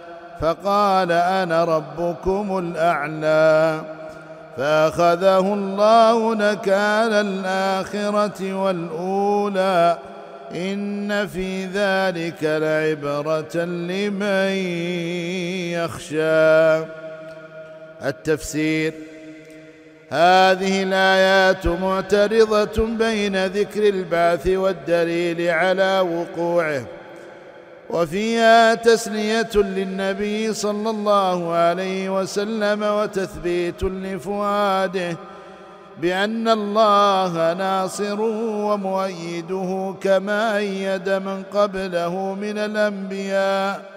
فقال 0.41 1.11
أنا 1.11 1.63
ربكم 1.63 2.57
الأعلى 2.57 3.81
فأخذه 4.57 5.53
الله 5.53 6.35
نكال 6.35 7.13
الآخرة 7.13 8.53
والأولى 8.53 9.97
إن 10.55 11.27
في 11.27 11.65
ذلك 11.65 12.43
لعبرة 12.43 13.55
لمن 13.63 14.51
يخشى. 15.71 16.85
التفسير 18.05 18.93
هذه 20.09 20.83
الآيات 20.83 21.67
معترضة 21.67 22.85
بين 22.85 23.45
ذكر 23.45 23.89
البعث 23.89 24.47
والدليل 24.47 25.49
على 25.49 25.99
وقوعه. 25.99 26.83
وفيها 27.91 28.75
تسلية 28.75 29.49
للنبي 29.55 30.53
صلى 30.53 30.89
الله 30.89 31.53
عليه 31.53 32.19
وسلم 32.19 32.83
وتثبيت 32.83 33.83
لفؤاده 33.83 35.17
بأن 36.01 36.47
الله 36.47 37.53
ناصره 37.53 38.65
ومؤيده 38.65 39.95
كما 40.01 40.57
أيد 40.57 41.09
من 41.09 41.43
قبله 41.53 42.33
من 42.33 42.57
الأنبياء. 42.57 43.91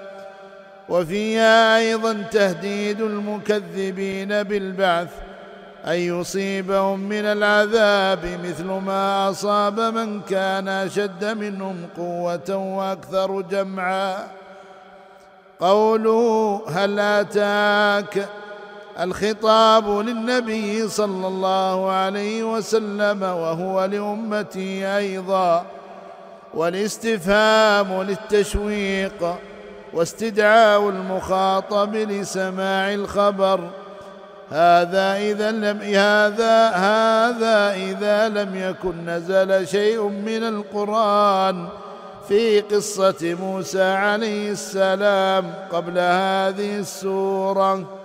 وفيها 0.88 1.76
أيضا 1.78 2.12
تهديد 2.12 3.00
المكذبين 3.00 4.42
بالبعث 4.42 5.08
أن 5.86 5.94
يصيبهم 5.94 7.00
من 7.00 7.24
العذاب 7.24 8.38
مثل 8.44 8.64
ما 8.64 9.30
أصاب 9.30 9.80
من 9.80 10.20
كان 10.20 10.68
أشد 10.68 11.24
منهم 11.24 11.76
قوة 11.96 12.56
وأكثر 12.56 13.40
جمعا. 13.40 14.28
قوله 15.60 16.62
هل 16.68 17.00
أتاك 17.00 18.28
الخطاب 19.00 19.88
للنبي 19.88 20.88
صلى 20.88 21.26
الله 21.26 21.90
عليه 21.90 22.54
وسلم 22.54 23.22
وهو 23.22 23.84
لأمته 23.84 24.96
أيضا 24.96 25.64
والاستفهام 26.54 28.02
للتشويق 28.02 29.36
واستدعاء 29.92 30.88
المخاطب 30.88 31.94
لسماع 31.94 32.94
الخبر. 32.94 33.60
هذا 34.50 35.16
إذا 35.16 35.50
لم 35.50 35.80
هذا 35.80 36.68
هذا 36.68 37.74
إذا 37.74 38.28
لم 38.28 38.56
يكن 38.56 39.06
نزل 39.06 39.68
شيء 39.68 40.02
من 40.08 40.42
القرآن 40.42 41.68
في 42.28 42.60
قصة 42.60 43.36
موسى 43.40 43.82
عليه 43.82 44.50
السلام 44.50 45.54
قبل 45.72 45.98
هذه 45.98 46.78
السورة. 46.78 48.00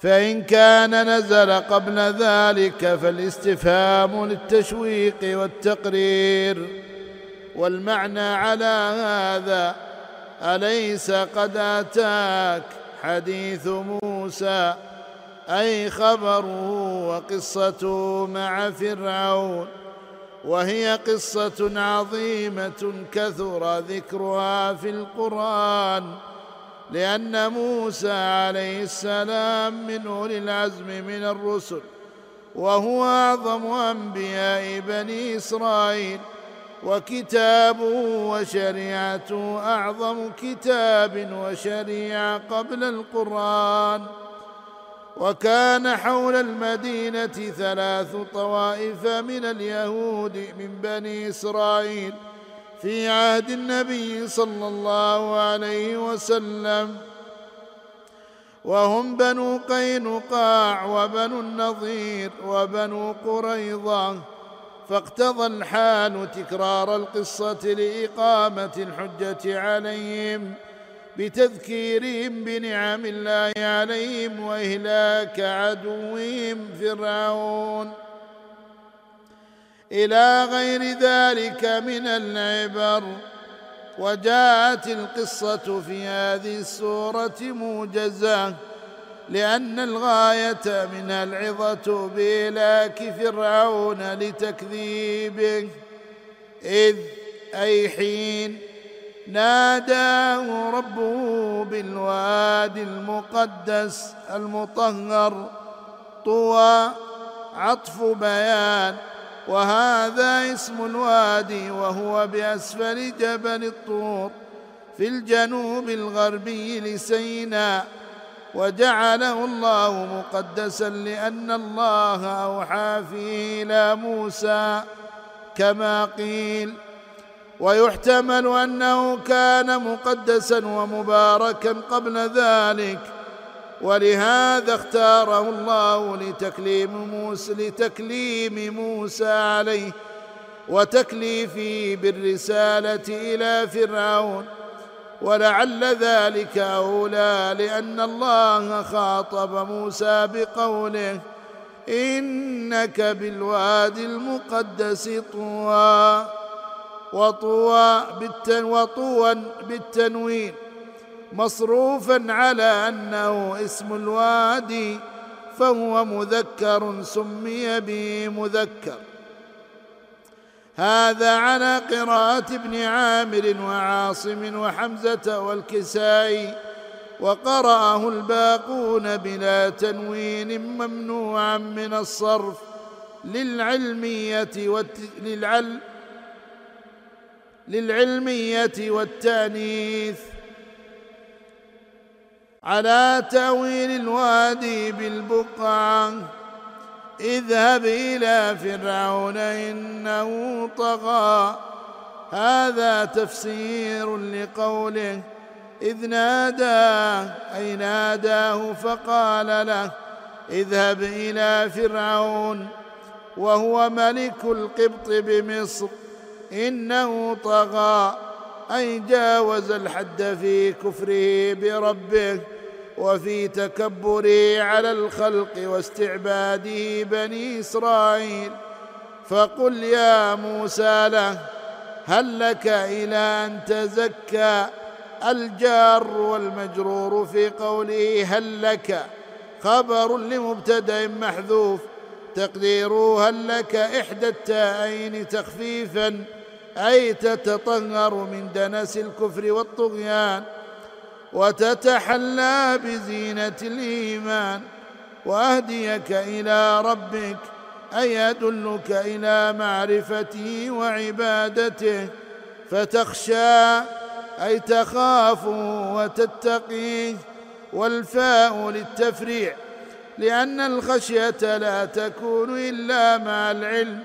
فإن 0.00 0.42
كان 0.42 1.18
نزل 1.18 1.52
قبل 1.52 1.98
ذلك 1.98 2.98
فالاستفهام 3.02 4.26
للتشويق 4.26 5.16
والتقرير. 5.22 6.66
والمعنى 7.56 8.20
على 8.20 8.94
هذا 9.04 9.74
أليس 10.42 11.10
قد 11.10 11.56
أتاك 11.56 12.62
حديث 13.02 13.66
موسى 13.66 14.17
أي 15.48 15.90
خبره 15.90 16.70
وقصته 17.08 18.26
مع 18.26 18.70
فرعون 18.70 19.66
وهي 20.44 20.98
قصة 21.06 21.80
عظيمة 21.80 22.92
كثر 23.12 23.78
ذكرها 23.78 24.74
في 24.74 24.90
القرآن 24.90 26.14
لأن 26.90 27.52
موسى 27.52 28.12
عليه 28.12 28.82
السلام 28.82 29.86
من 29.86 30.06
أولي 30.06 30.38
العزم 30.38 30.86
من 30.86 31.24
الرسل 31.24 31.80
وهو 32.54 33.04
أعظم 33.04 33.66
أنبياء 33.66 34.80
بني 34.80 35.36
إسرائيل. 35.36 36.20
وكتابه 36.84 38.28
وشريعته 38.30 39.58
أعظم 39.58 40.30
كتاب 40.42 41.28
وشريعة 41.32 42.40
قبل 42.50 42.84
القرآن. 42.84 44.02
وكان 45.16 45.96
حول 45.96 46.36
المدينة 46.36 47.52
ثلاث 47.58 48.16
طوائف 48.34 49.06
من 49.06 49.44
اليهود 49.44 50.36
من 50.58 50.78
بني 50.82 51.28
إسرائيل 51.28 52.14
في 52.82 53.08
عهد 53.08 53.50
النبي 53.50 54.28
صلى 54.28 54.68
الله 54.68 55.40
عليه 55.40 56.12
وسلم. 56.12 56.96
وهم 58.64 59.16
بنو 59.16 59.60
قينقاع 59.68 60.84
وبنو 60.84 61.40
النضير 61.40 62.30
وبنو 62.46 63.14
قريظة. 63.26 64.37
فاقتضى 64.88 65.46
الحال 65.46 66.30
تكرار 66.30 66.96
القصة 66.96 67.58
لإقامة 67.64 68.72
الحجة 68.76 69.60
عليهم 69.60 70.54
بتذكيرهم 71.16 72.44
بنعم 72.44 73.06
الله 73.06 73.52
عليهم 73.56 74.40
وإهلاك 74.40 75.40
عدوهم 75.40 76.68
فرعون. 76.80 77.92
إلى 79.92 80.44
غير 80.44 80.82
ذلك 80.82 81.64
من 81.64 82.06
العبر 82.06 83.02
وجاءت 83.98 84.86
القصة 84.86 85.80
في 85.80 86.06
هذه 86.06 86.58
السورة 86.58 87.40
موجزة. 87.40 88.54
لأن 89.30 89.78
الغاية 89.78 90.88
منها 90.92 91.24
العظة 91.24 92.08
بإلاك 92.16 93.14
فرعون 93.18 94.12
لتكذيبه 94.14 95.68
إذ 96.64 96.96
أي 97.54 97.88
حين 97.88 98.58
ناداه 99.26 100.70
ربه 100.70 101.64
بالوادي 101.64 102.82
المقدس 102.82 104.12
المطهر 104.34 105.50
طوى 106.24 106.90
عطف 107.56 108.02
بيان 108.02 108.96
وهذا 109.48 110.52
اسم 110.52 110.84
الوادي 110.84 111.70
وهو 111.70 112.26
بأسفل 112.26 113.12
جبل 113.20 113.64
الطور 113.64 114.30
في 114.96 115.08
الجنوب 115.08 115.88
الغربي 115.88 116.80
لسيناء. 116.80 117.86
وجعله 118.54 119.44
الله 119.44 120.24
مقدسا 120.32 120.88
لأن 120.88 121.50
الله 121.50 122.26
أوحى 122.26 123.02
فيه 123.10 123.62
إلى 123.62 123.94
موسى 123.94 124.82
كما 125.56 126.04
قيل. 126.04 126.74
ويحتمل 127.60 128.46
أنه 128.46 129.16
كان 129.16 129.84
مقدسا 129.84 130.66
ومباركا 130.66 131.72
قبل 131.90 132.18
ذلك 132.18 132.98
ولهذا 133.80 134.74
اختاره 134.74 135.48
الله 135.48 136.16
لتكليم 136.16 136.90
موسى 136.90 137.52
لتكليم 137.52 138.74
موسى 138.74 139.28
عليه 139.28 139.92
وتكليفه 140.68 141.98
بالرسالة 142.02 143.04
إلى 143.08 143.68
فرعون. 143.68 144.46
ولعل 145.22 145.84
ذلك 145.84 146.58
أولى 146.58 147.54
لأن 147.58 148.00
الله 148.00 148.82
خاطب 148.82 149.68
موسى 149.68 150.28
بقوله 150.34 151.20
إنك 151.88 153.00
بالوادي 153.00 154.06
المقدس 154.06 155.10
طوى 155.32 156.26
وطوى 157.12 158.04
بالتن 158.20 158.64
وطوى 158.64 159.34
بالتنوين 159.68 160.54
مصروفا 161.32 162.26
على 162.28 162.62
أنه 162.62 163.64
اسم 163.64 163.94
الوادي 163.94 164.98
فهو 165.58 166.04
مذكر 166.04 167.02
سمي 167.02 167.80
به 167.80 168.28
مذكر. 168.28 169.07
هذا 170.78 171.30
على 171.30 171.82
قراءة 171.90 172.54
ابن 172.54 172.74
عامر 172.82 173.56
وعاصم 173.62 174.60
وحمزة 174.60 175.40
والكسائي 175.40 176.54
وقرأه 177.20 178.08
الباقون 178.08 179.16
بلا 179.16 179.68
تنوين 179.70 180.60
ممنوعا 180.60 181.58
من 181.58 181.94
الصرف 181.94 182.58
للعلمية 183.24 184.50
والت... 184.56 184.98
للعل... 185.22 185.78
للعلمية 187.68 188.90
والتأنيث. 188.90 190.20
على 192.64 193.28
تأويل 193.30 193.90
الوادي 193.90 194.92
بالبقعة 194.92 196.12
اذهب 197.20 197.84
إلى 197.84 198.56
فرعون 198.62 199.36
إنه 199.36 200.70
طغى. 200.76 201.58
هذا 202.30 203.04
تفسير 203.04 204.16
لقوله 204.16 205.20
إذ 205.82 206.06
ناداه 206.06 207.34
أي 207.56 207.76
ناداه 207.76 208.72
فقال 208.72 209.66
له 209.66 209.90
اذهب 210.50 211.02
إلى 211.02 211.70
فرعون 211.70 212.66
وهو 213.36 213.90
ملك 213.90 214.44
القبط 214.44 215.08
بمصر 215.08 215.88
إنه 216.52 217.36
طغى 217.44 218.16
أي 218.76 218.98
جاوز 218.98 219.70
الحد 219.70 220.36
في 220.40 220.72
كفره 220.72 221.54
بربه. 221.54 222.40
وفي 222.98 223.48
تكبره 223.48 224.62
على 224.62 224.92
الخلق 224.92 225.52
واستعباده 225.56 227.02
بني 227.02 227.60
إسرائيل. 227.60 228.52
فقل 229.28 229.82
يا 229.82 230.34
موسى 230.34 231.08
له 231.08 231.38
هل 232.06 232.38
لك 232.38 232.66
إلى 232.66 233.16
أن 233.16 233.60
تزكى 233.66 234.66
الجار 235.28 236.06
والمجرور 236.16 237.26
في 237.26 237.50
قوله 237.50 238.24
هل 238.24 238.62
لك؟ 238.62 239.06
خبر 239.62 240.16
لمبتدأ 240.16 241.08
محذوف. 241.08 241.80
تقديره 242.34 243.28
هل 243.28 243.48
لك 243.48 243.76
إحدى 243.76 244.28
التائين 244.28 245.28
تخفيفا 245.28 246.24
أي 246.76 247.14
تتطهر 247.14 248.14
من 248.14 248.48
دنس 248.54 248.96
الكفر 248.96 249.52
والطغيان. 249.52 250.42
وتتحلى 251.32 252.78
بزينة 252.84 253.56
الإيمان. 253.62 254.60
وأهديك 255.26 256.12
إلى 256.12 256.80
ربك 256.80 257.36
أي 257.96 258.30
أدلك 258.30 258.90
إلى 258.90 259.52
معرفته 259.58 260.70
وعبادته. 260.70 262.08
فتخشى 262.70 263.78
أي 264.44 264.60
تخاف 264.66 265.46
وتتقيه 265.94 267.14
والفاء 267.72 268.70
للتفريع. 268.70 269.56
لأن 270.18 270.60
الخشية 270.60 271.56
لا 271.56 271.84
تكون 271.84 272.58
إلا 272.58 273.18
مع 273.18 273.50
العلم 273.50 273.98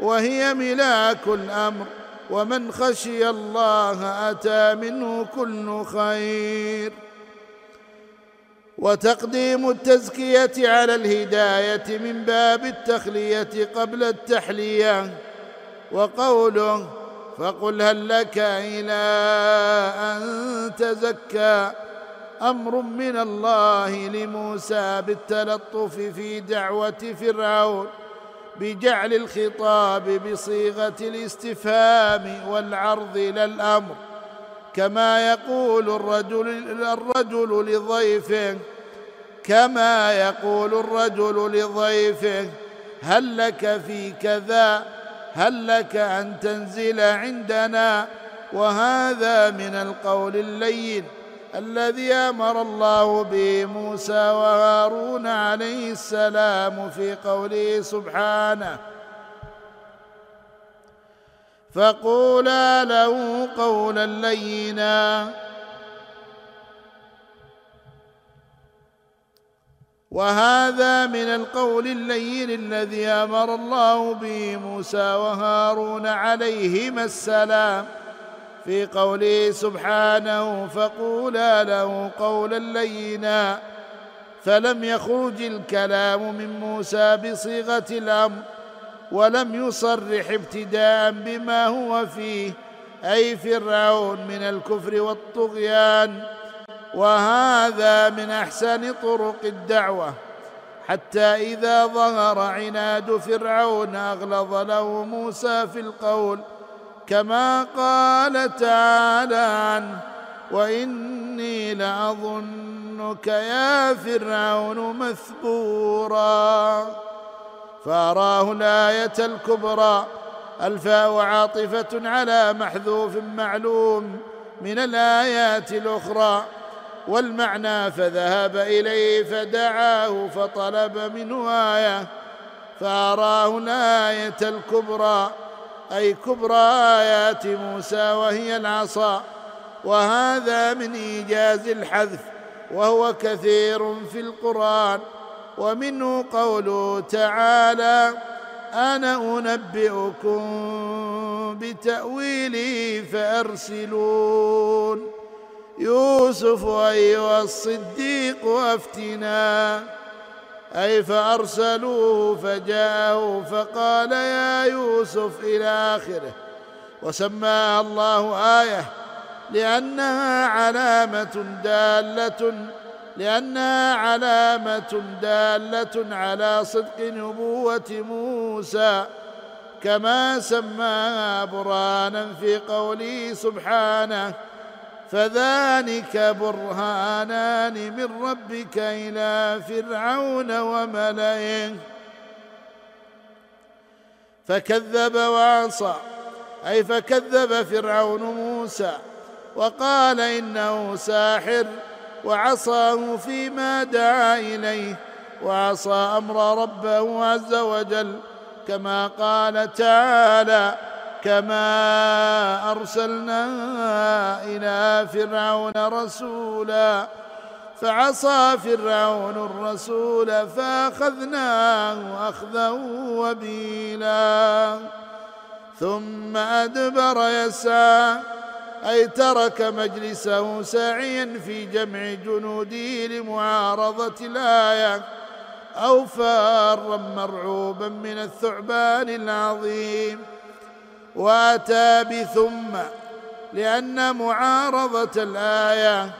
وهي 0.00 0.54
ملاك 0.54 1.26
الأمر. 1.26 1.86
ومن 2.30 2.72
خشي 2.72 3.28
الله 3.28 4.30
أتى 4.30 4.74
منه 4.74 5.24
كل 5.24 5.84
خير. 5.84 6.92
وتقديم 8.78 9.70
التزكية 9.70 10.68
على 10.68 10.94
الهداية 10.94 11.98
من 11.98 12.24
باب 12.24 12.64
التخلية 12.64 13.68
قبل 13.74 14.04
التحلية. 14.04 15.18
وقوله 15.92 16.90
فقل 17.38 17.82
هل 17.82 18.08
لك 18.08 18.38
إلى 18.38 19.04
أن 19.98 20.22
تزكى 20.76 21.72
أمر 22.42 22.80
من 22.80 23.16
الله 23.16 24.08
لموسى 24.08 25.02
بالتلطف 25.06 25.94
في 25.94 26.40
دعوة 26.40 27.14
فرعون. 27.20 27.86
بجعل 28.60 29.14
الخطاب 29.14 30.30
بصيغة 30.30 30.96
الاستفهام 31.00 32.48
والعرض 32.48 33.16
لا 33.16 33.44
الأمر. 33.44 33.94
كما 34.74 35.30
يقول 35.30 35.90
الرجل 35.90 36.48
الرجل 36.82 37.74
لضيفه 37.74 38.58
كما 39.44 40.12
يقول 40.12 40.74
الرجل 40.74 41.58
لضيفه 41.58 42.50
هل 43.02 43.36
لك 43.36 43.80
في 43.86 44.12
كذا؟ 44.22 44.86
هل 45.34 45.66
لك 45.66 45.96
أن 45.96 46.36
تنزل 46.40 47.00
عندنا؟ 47.00 48.06
وهذا 48.52 49.50
من 49.50 49.74
القول 49.74 50.36
اللين. 50.36 51.04
الذي 51.54 52.12
أمر 52.12 52.62
الله 52.62 53.22
به 53.22 53.64
موسى 53.64 54.12
وهارون 54.12 55.26
عليه 55.26 55.92
السلام 55.92 56.90
في 56.90 57.14
قوله 57.14 57.80
سبحانه 57.80 58.78
فقولا 61.74 62.84
له 62.84 63.48
قولا 63.56 64.06
لينا. 64.06 65.30
وهذا 70.10 71.06
من 71.06 71.28
القول 71.34 71.86
اللين 71.86 72.50
الذي 72.50 73.06
أمر 73.06 73.54
الله 73.54 74.14
به 74.14 74.56
موسى 74.56 75.14
وهارون 75.14 76.06
عليهما 76.06 77.04
السلام. 77.04 78.03
في 78.64 78.86
قوله 78.86 79.50
سبحانه 79.50 80.66
فقولا 80.66 81.64
له 81.64 82.10
قولا 82.18 82.58
لينا 82.58 83.58
فلم 84.44 84.84
يخرج 84.84 85.42
الكلام 85.42 86.34
من 86.34 86.60
موسى 86.60 87.16
بصيغة 87.16 87.84
الأمر 87.90 88.42
ولم 89.12 89.68
يصرح 89.68 90.30
ابتداء 90.30 91.10
بما 91.10 91.66
هو 91.66 92.06
فيه 92.06 92.52
أي 93.04 93.36
فرعون 93.36 94.18
من 94.28 94.42
الكفر 94.42 95.00
والطغيان. 95.00 96.22
وهذا 96.94 98.10
من 98.10 98.30
أحسن 98.30 98.92
طرق 99.02 99.36
الدعوة. 99.44 100.14
حتى 100.88 101.20
إذا 101.20 101.86
ظهر 101.86 102.38
عناد 102.38 103.16
فرعون 103.16 103.96
أغلظ 103.96 104.54
له 104.54 105.04
موسى 105.04 105.66
في 105.72 105.80
القول 105.80 106.38
كما 107.06 107.66
قال 107.76 108.56
تعالى 108.56 109.36
عنه 109.36 109.98
وإني 110.50 111.74
لأظنك 111.74 113.26
يا 113.26 113.94
فرعون 113.94 114.98
مثبورا. 114.98 116.86
فأراه 117.84 118.52
الآية 118.52 119.12
الكبرى 119.18 120.06
الفاء 120.62 121.16
عاطفة 121.16 122.08
على 122.08 122.52
محذوف 122.52 123.16
معلوم 123.16 124.20
من 124.60 124.78
الآيات 124.78 125.72
الأخرى 125.72 126.44
والمعنى 127.08 127.90
فذهب 127.90 128.56
إليه 128.56 129.24
فدعاه 129.24 130.28
فطلب 130.28 131.12
منه 131.14 131.50
آية. 131.50 132.06
فأراه 132.80 133.58
الآية 133.58 134.36
الكبرى 134.42 135.30
أي 135.92 136.14
كبرى 136.14 136.56
آيات 137.00 137.46
موسى 137.46 138.12
وهي 138.12 138.56
العصا 138.56 139.22
وهذا 139.84 140.74
من 140.74 140.94
إيجاز 140.94 141.68
الحذف 141.68 142.20
وهو 142.74 143.12
كثير 143.12 143.94
في 144.12 144.20
القرآن 144.20 145.00
ومنه 145.58 146.24
قوله 146.32 147.00
تعالى 147.00 148.12
أنا 148.74 149.16
أنبئكم 149.38 150.40
بتاويله 151.60 153.04
فأرسلون. 153.12 155.10
يوسف 155.78 156.66
أيها 156.66 157.42
الصديق 157.42 158.46
أفتنا. 158.46 159.82
أي 160.76 161.02
فأرسلوه 161.02 162.36
فجاءه 162.36 163.44
فقال 163.50 164.12
يا 164.12 164.64
يوسف 164.64 165.40
إلى 165.42 165.68
آخره. 165.96 166.32
وسماها 167.02 167.80
الله 167.80 168.36
آية 168.62 168.84
لأنها 169.50 170.46
علامة 170.46 171.60
دالة 171.64 172.54
لأنها 173.16 173.94
علامة 173.94 175.02
دالة 175.22 176.16
على 176.16 176.64
صدق 176.64 177.00
نبوة 177.00 177.90
موسى. 177.90 179.04
كما 179.82 180.40
سماها 180.40 181.44
برهانا 181.44 182.26
في 182.40 182.56
قوله 182.56 183.34
سبحانه 183.34 184.32
فذلك 185.14 186.16
برهانان 186.16 187.96
من 187.96 188.24
ربك 188.24 188.78
إلى 188.78 189.62
فرعون 189.62 190.60
وملئه. 190.60 191.74
فكذب 194.48 195.14
وعصى 195.14 195.94
أي 196.66 196.84
فكذب 196.84 197.62
فرعون 197.62 198.22
موسى 198.22 198.96
وقال 199.56 200.20
إنه 200.20 200.96
ساحر 200.96 201.66
وعصاه 202.24 203.16
فيما 203.16 203.84
دعا 203.84 204.38
إليه 204.38 204.96
وعصى 205.42 205.90
أمر 205.90 206.62
ربه 206.62 207.24
عز 207.24 207.54
وجل 207.54 208.18
كما 208.68 209.06
قال 209.06 209.74
تعالى 209.74 210.93
كما 211.24 212.70
أرسلنا 212.72 213.44
إلى 214.44 215.08
فرعون 215.08 215.72
رسولا 215.76 217.06
فعصى 217.80 218.58
فرعون 218.64 219.36
الرسول 219.36 220.48
فأخذناه 220.48 222.28
أخذا 222.28 222.68
وبيلا. 223.18 224.78
ثم 225.80 226.36
أدبر 226.36 227.28
يسعى 227.28 228.16
أي 228.88 229.06
ترك 229.08 229.62
مجلسه 229.62 230.62
ساعيا 230.62 231.40
في 231.46 231.66
جمع 231.66 232.14
جنوده 232.14 233.06
لمعارضة 233.06 234.14
الآية 234.20 235.02
أو 235.76 236.06
فارا 236.06 236.96
مرعوبا 236.96 237.88
من 237.88 238.18
الثعبان 238.18 239.08
العظيم. 239.08 240.18
واتى 241.16 242.04
بثم 242.04 242.78
لأن 243.52 244.16
معارضة 244.16 245.22
الآية 245.22 246.10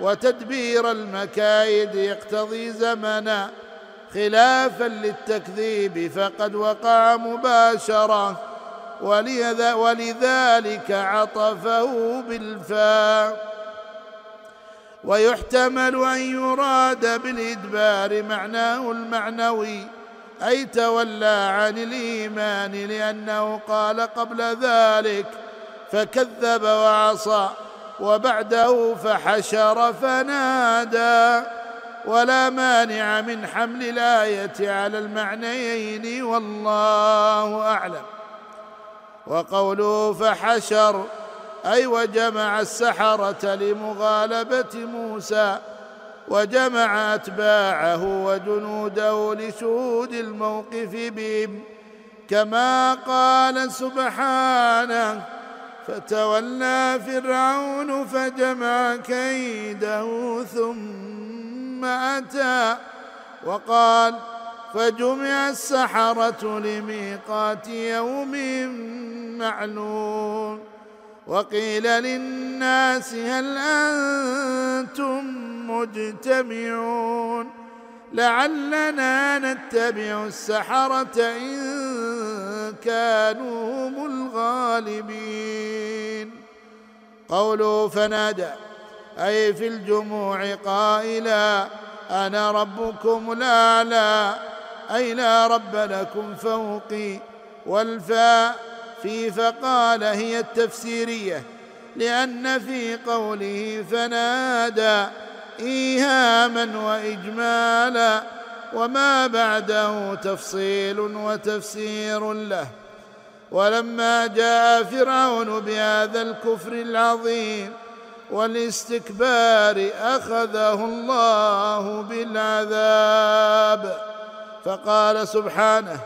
وتدبير 0.00 0.90
المكايد 0.90 1.94
يقتضي 1.94 2.72
زمنا. 2.72 3.50
خلافا 4.14 4.84
للتكذيب 4.84 6.10
فقد 6.10 6.54
وقع 6.54 7.16
مباشرة 7.16 8.40
ولذلك 9.74 10.90
عطفه 10.90 12.20
بالفاء. 12.20 13.52
ويحتمل 15.04 16.04
أن 16.04 16.20
يراد 16.20 17.22
بالإدبار 17.22 18.22
معناه 18.22 18.90
المعنوي 18.90 19.86
أي 20.48 20.64
تولى 20.64 21.50
عن 21.54 21.78
الإيمان 21.78 22.72
لأنه 22.72 23.60
قال 23.68 24.00
قبل 24.00 24.42
ذلك 24.62 25.26
فكذب 25.92 26.62
وعصى 26.62 27.48
وبعده 28.00 28.94
فحشر 28.94 29.92
فنادى 29.92 31.46
ولا 32.04 32.50
مانع 32.50 33.20
من 33.20 33.46
حمل 33.46 33.82
الآية 33.88 34.70
على 34.70 34.98
المعنيين 34.98 36.22
والله 36.22 37.62
أعلم. 37.62 38.02
وقوله 39.26 40.12
فحشر 40.12 41.04
أي 41.66 41.86
وجمع 41.86 42.60
السحرة 42.60 43.54
لمغالبة 43.54 44.74
موسى 44.74 45.58
وجمع 46.28 47.14
أتباعه 47.14 48.24
وجنوده 48.24 49.34
لشهود 49.34 50.12
الموقف 50.12 50.90
بهم. 50.92 51.60
كما 52.28 52.94
قال 52.94 53.72
سبحانه 53.72 55.24
فتولى 55.86 57.00
فرعون 57.06 58.06
فجمع 58.06 58.96
كيده 58.96 60.44
ثم 60.44 61.84
أتى. 61.84 62.76
وقال 63.44 64.14
فجمع 64.74 65.48
السحرة 65.48 66.58
لميقات 66.58 67.68
يوم 67.68 68.32
معلوم. 69.38 70.71
وقيل 71.32 71.82
للناس 71.82 73.14
هل 73.14 73.58
أنتم 73.58 75.24
مجتمعون؟ 75.70 77.50
لعلنا 78.12 79.38
نتبع 79.38 80.24
السحرة 80.24 81.20
إن 81.20 82.74
كانوا 82.84 83.88
هم 83.88 84.06
الغالبين. 84.34 86.30
قوله 87.28 87.88
فنادى 87.88 88.50
أي 89.18 89.54
في 89.54 89.66
الجموع 89.66 90.54
قائلا 90.54 91.66
أنا 92.10 92.50
ربكم 92.50 93.32
الأعلى 93.32 94.34
أي 94.94 95.14
لا 95.14 95.46
رب 95.46 95.76
لكم 95.76 96.34
فوقي 96.34 97.18
والفاء. 97.66 98.71
في 99.02 99.30
فقال 99.30 100.04
هي 100.04 100.38
التفسيرية 100.38 101.42
لأن 101.96 102.58
في 102.58 102.96
قوله 103.06 103.84
فنادى 103.90 105.10
إيهاما 105.60 106.78
وإجمالا 106.78 108.22
وما 108.74 109.26
بعده 109.26 110.14
تفصيل 110.14 111.00
وتفسير 111.00 112.32
له. 112.32 112.66
ولما 113.50 114.26
جاء 114.26 114.82
فرعون 114.82 115.60
بهذا 115.60 116.22
الكفر 116.22 116.72
العظيم 116.72 117.72
والاستكبار 118.30 119.90
أخذه 120.00 120.84
الله 120.84 122.02
بالعذاب 122.02 123.96
فقال 124.64 125.28
سبحانه 125.28 126.00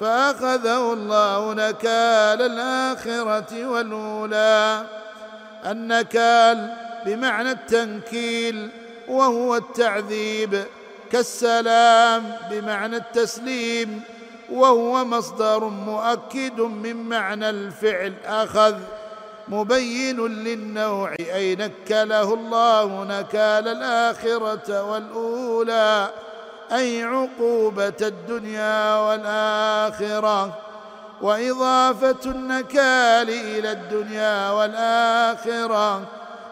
فأخذه 0.00 0.92
الله 0.92 1.54
نكال 1.54 2.42
الآخرة 2.42 3.66
والأولى. 3.66 4.84
النكال 5.66 6.72
بمعنى 7.06 7.50
التنكيل 7.50 8.70
وهو 9.08 9.56
التعذيب. 9.56 10.64
كالسلام 11.12 12.36
بمعنى 12.50 12.96
التسليم 12.96 14.02
وهو 14.52 15.04
مصدر 15.04 15.64
مؤكد 15.64 16.60
من 16.60 16.96
معنى 17.08 17.50
الفعل 17.50 18.14
أخذ. 18.26 18.74
مبين 19.48 20.26
للنوع 20.26 21.14
أي 21.20 21.56
نكله 21.56 22.34
الله 22.34 23.04
نكال 23.04 23.68
الآخرة 23.68 24.82
والأولى. 24.82 26.10
أي 26.72 27.04
عقوبة 27.04 27.92
الدنيا 28.02 28.96
والآخرة 28.96 30.58
وإضافة 31.20 32.30
النكال 32.30 33.30
إلى 33.30 33.72
الدنيا 33.72 34.50
والآخرة 34.50 36.02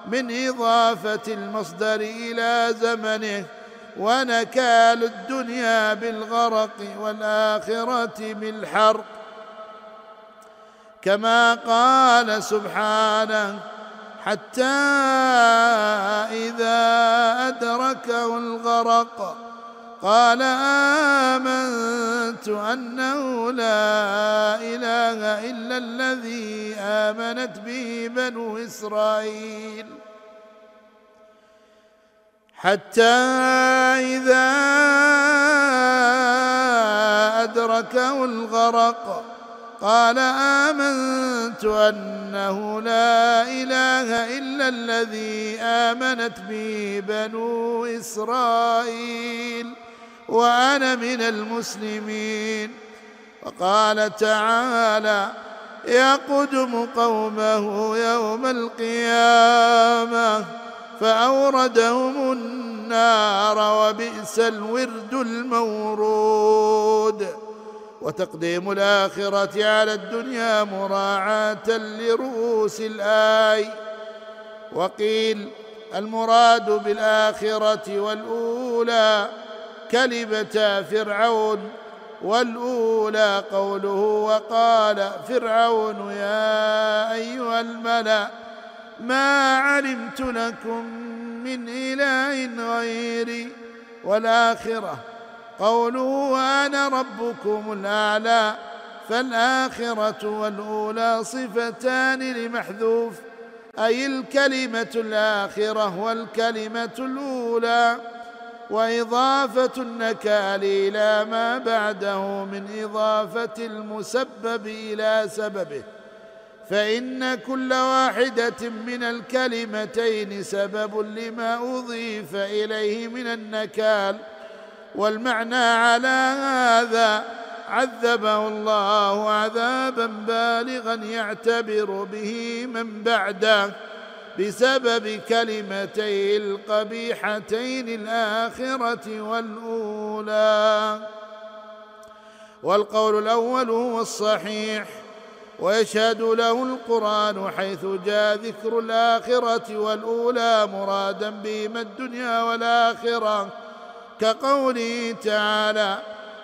من 0.06 0.48
إضافة 0.48 1.32
المصدر 1.32 2.00
إلى 2.00 2.74
زمنه 2.80 3.44
ونكال 3.98 5.04
الدنيا 5.04 5.94
بالغرق 5.94 6.78
والآخرة 7.00 8.32
بالحرق. 8.34 9.04
كما 11.02 11.54
قال 11.54 12.42
سبحانه 12.42 13.58
حتى 14.24 14.62
إذا 16.32 16.78
أدركه 17.48 18.38
الغرق 18.38 19.36
قال 20.02 20.42
آمنت 21.36 22.48
أنه 22.48 23.52
لا 23.52 24.56
إله 24.60 25.50
إلا 25.50 25.76
الذي 25.76 26.74
آمنت 26.74 27.58
به 27.58 28.10
بنو 28.16 28.58
إسرائيل. 28.58 29.86
حتى 32.56 33.16
إذا 34.16 34.48
أدركه 37.44 38.24
الغرق 38.24 39.24
قال 39.80 40.18
آمنت 40.68 41.64
أنه 41.64 42.80
لا 42.80 43.42
إله 43.42 44.38
إلا 44.38 44.68
الذي 44.68 45.60
آمنت 45.60 46.40
به 46.48 47.02
بنو 47.08 47.86
إسرائيل. 47.86 49.74
وأنا 50.28 50.94
من 50.94 51.20
المسلمين. 51.22 52.74
وقال 53.42 54.16
تعالى 54.16 55.30
يقدم 55.84 56.86
قومه 56.96 57.96
يوم 57.96 58.46
القيامة 58.46 60.44
فأوردهم 61.00 62.32
النار 62.32 63.58
وبئس 63.58 64.38
الورد 64.38 65.14
المورود. 65.14 66.66
وتقديم 68.02 68.72
الآخرة 68.72 69.64
على 69.64 69.94
الدنيا 69.94 70.64
مراعاة 70.64 71.68
لرؤوس 71.68 72.80
الآي. 72.80 73.68
وقيل 74.72 75.48
المراد 75.94 76.70
بالآخرة 76.70 78.00
والأولى 78.00 79.28
كلمة 79.90 80.84
فرعون 80.90 81.70
والأولى 82.22 83.44
قوله 83.52 84.00
وقال 84.00 85.10
فرعون 85.28 86.10
يا 86.10 87.12
أيها 87.12 87.60
الملأ 87.60 88.28
ما 89.00 89.58
علمت 89.58 90.20
لكم 90.20 90.84
من 91.44 91.68
إله 91.68 92.78
غيري 92.78 93.52
والآخرة 94.04 94.98
قوله 95.58 96.02
وأنا 96.02 96.88
ربكم 96.88 97.72
الأعلى 97.72 98.54
فالآخرة 99.08 100.40
والأولى 100.40 101.24
صفتان 101.24 102.32
لمحذوف 102.32 103.14
أي 103.78 104.06
الكلمة 104.06 104.90
الآخرة 104.94 105.98
والكلمة 105.98 106.90
الأولى. 106.98 107.96
وإضافة 108.70 109.82
النكال 109.82 110.64
إلى 110.64 111.24
ما 111.30 111.58
بعده 111.58 112.44
من 112.44 112.68
إضافة 112.82 113.66
المسبب 113.66 114.66
إلى 114.66 115.24
سببه. 115.28 115.82
فإن 116.70 117.34
كل 117.34 117.72
واحدة 117.72 118.70
من 118.86 119.02
الكلمتين 119.02 120.42
سبب 120.42 120.98
لما 120.98 121.78
أضيف 121.78 122.34
إليه 122.34 123.08
من 123.08 123.26
النكال. 123.26 124.16
والمعنى 124.94 125.56
على 125.56 126.36
هذا 126.40 127.24
عذبه 127.68 128.48
الله 128.48 129.30
عذابا 129.30 130.06
بالغا 130.06 130.94
يعتبر 130.94 132.06
به 132.12 132.66
من 132.66 133.02
بعده. 133.02 133.70
بسبب 134.38 135.20
كلمتي 135.28 136.36
القبيحتين 136.36 137.88
الآخرة 137.88 139.20
والأولى. 139.20 141.00
والقول 142.62 143.18
الأول 143.18 143.70
هو 143.70 144.00
الصحيح 144.00 144.88
ويشهد 145.58 146.20
له 146.20 146.62
القرآن 146.62 147.50
حيث 147.56 147.84
جاء 148.06 148.36
ذكر 148.36 148.78
الآخرة 148.78 149.76
والأولى 149.78 150.66
مرادا 150.66 151.30
بهما 151.30 151.80
الدنيا 151.80 152.42
والآخرة 152.42 153.48
كقوله 154.20 155.16
تعالى 155.24 155.98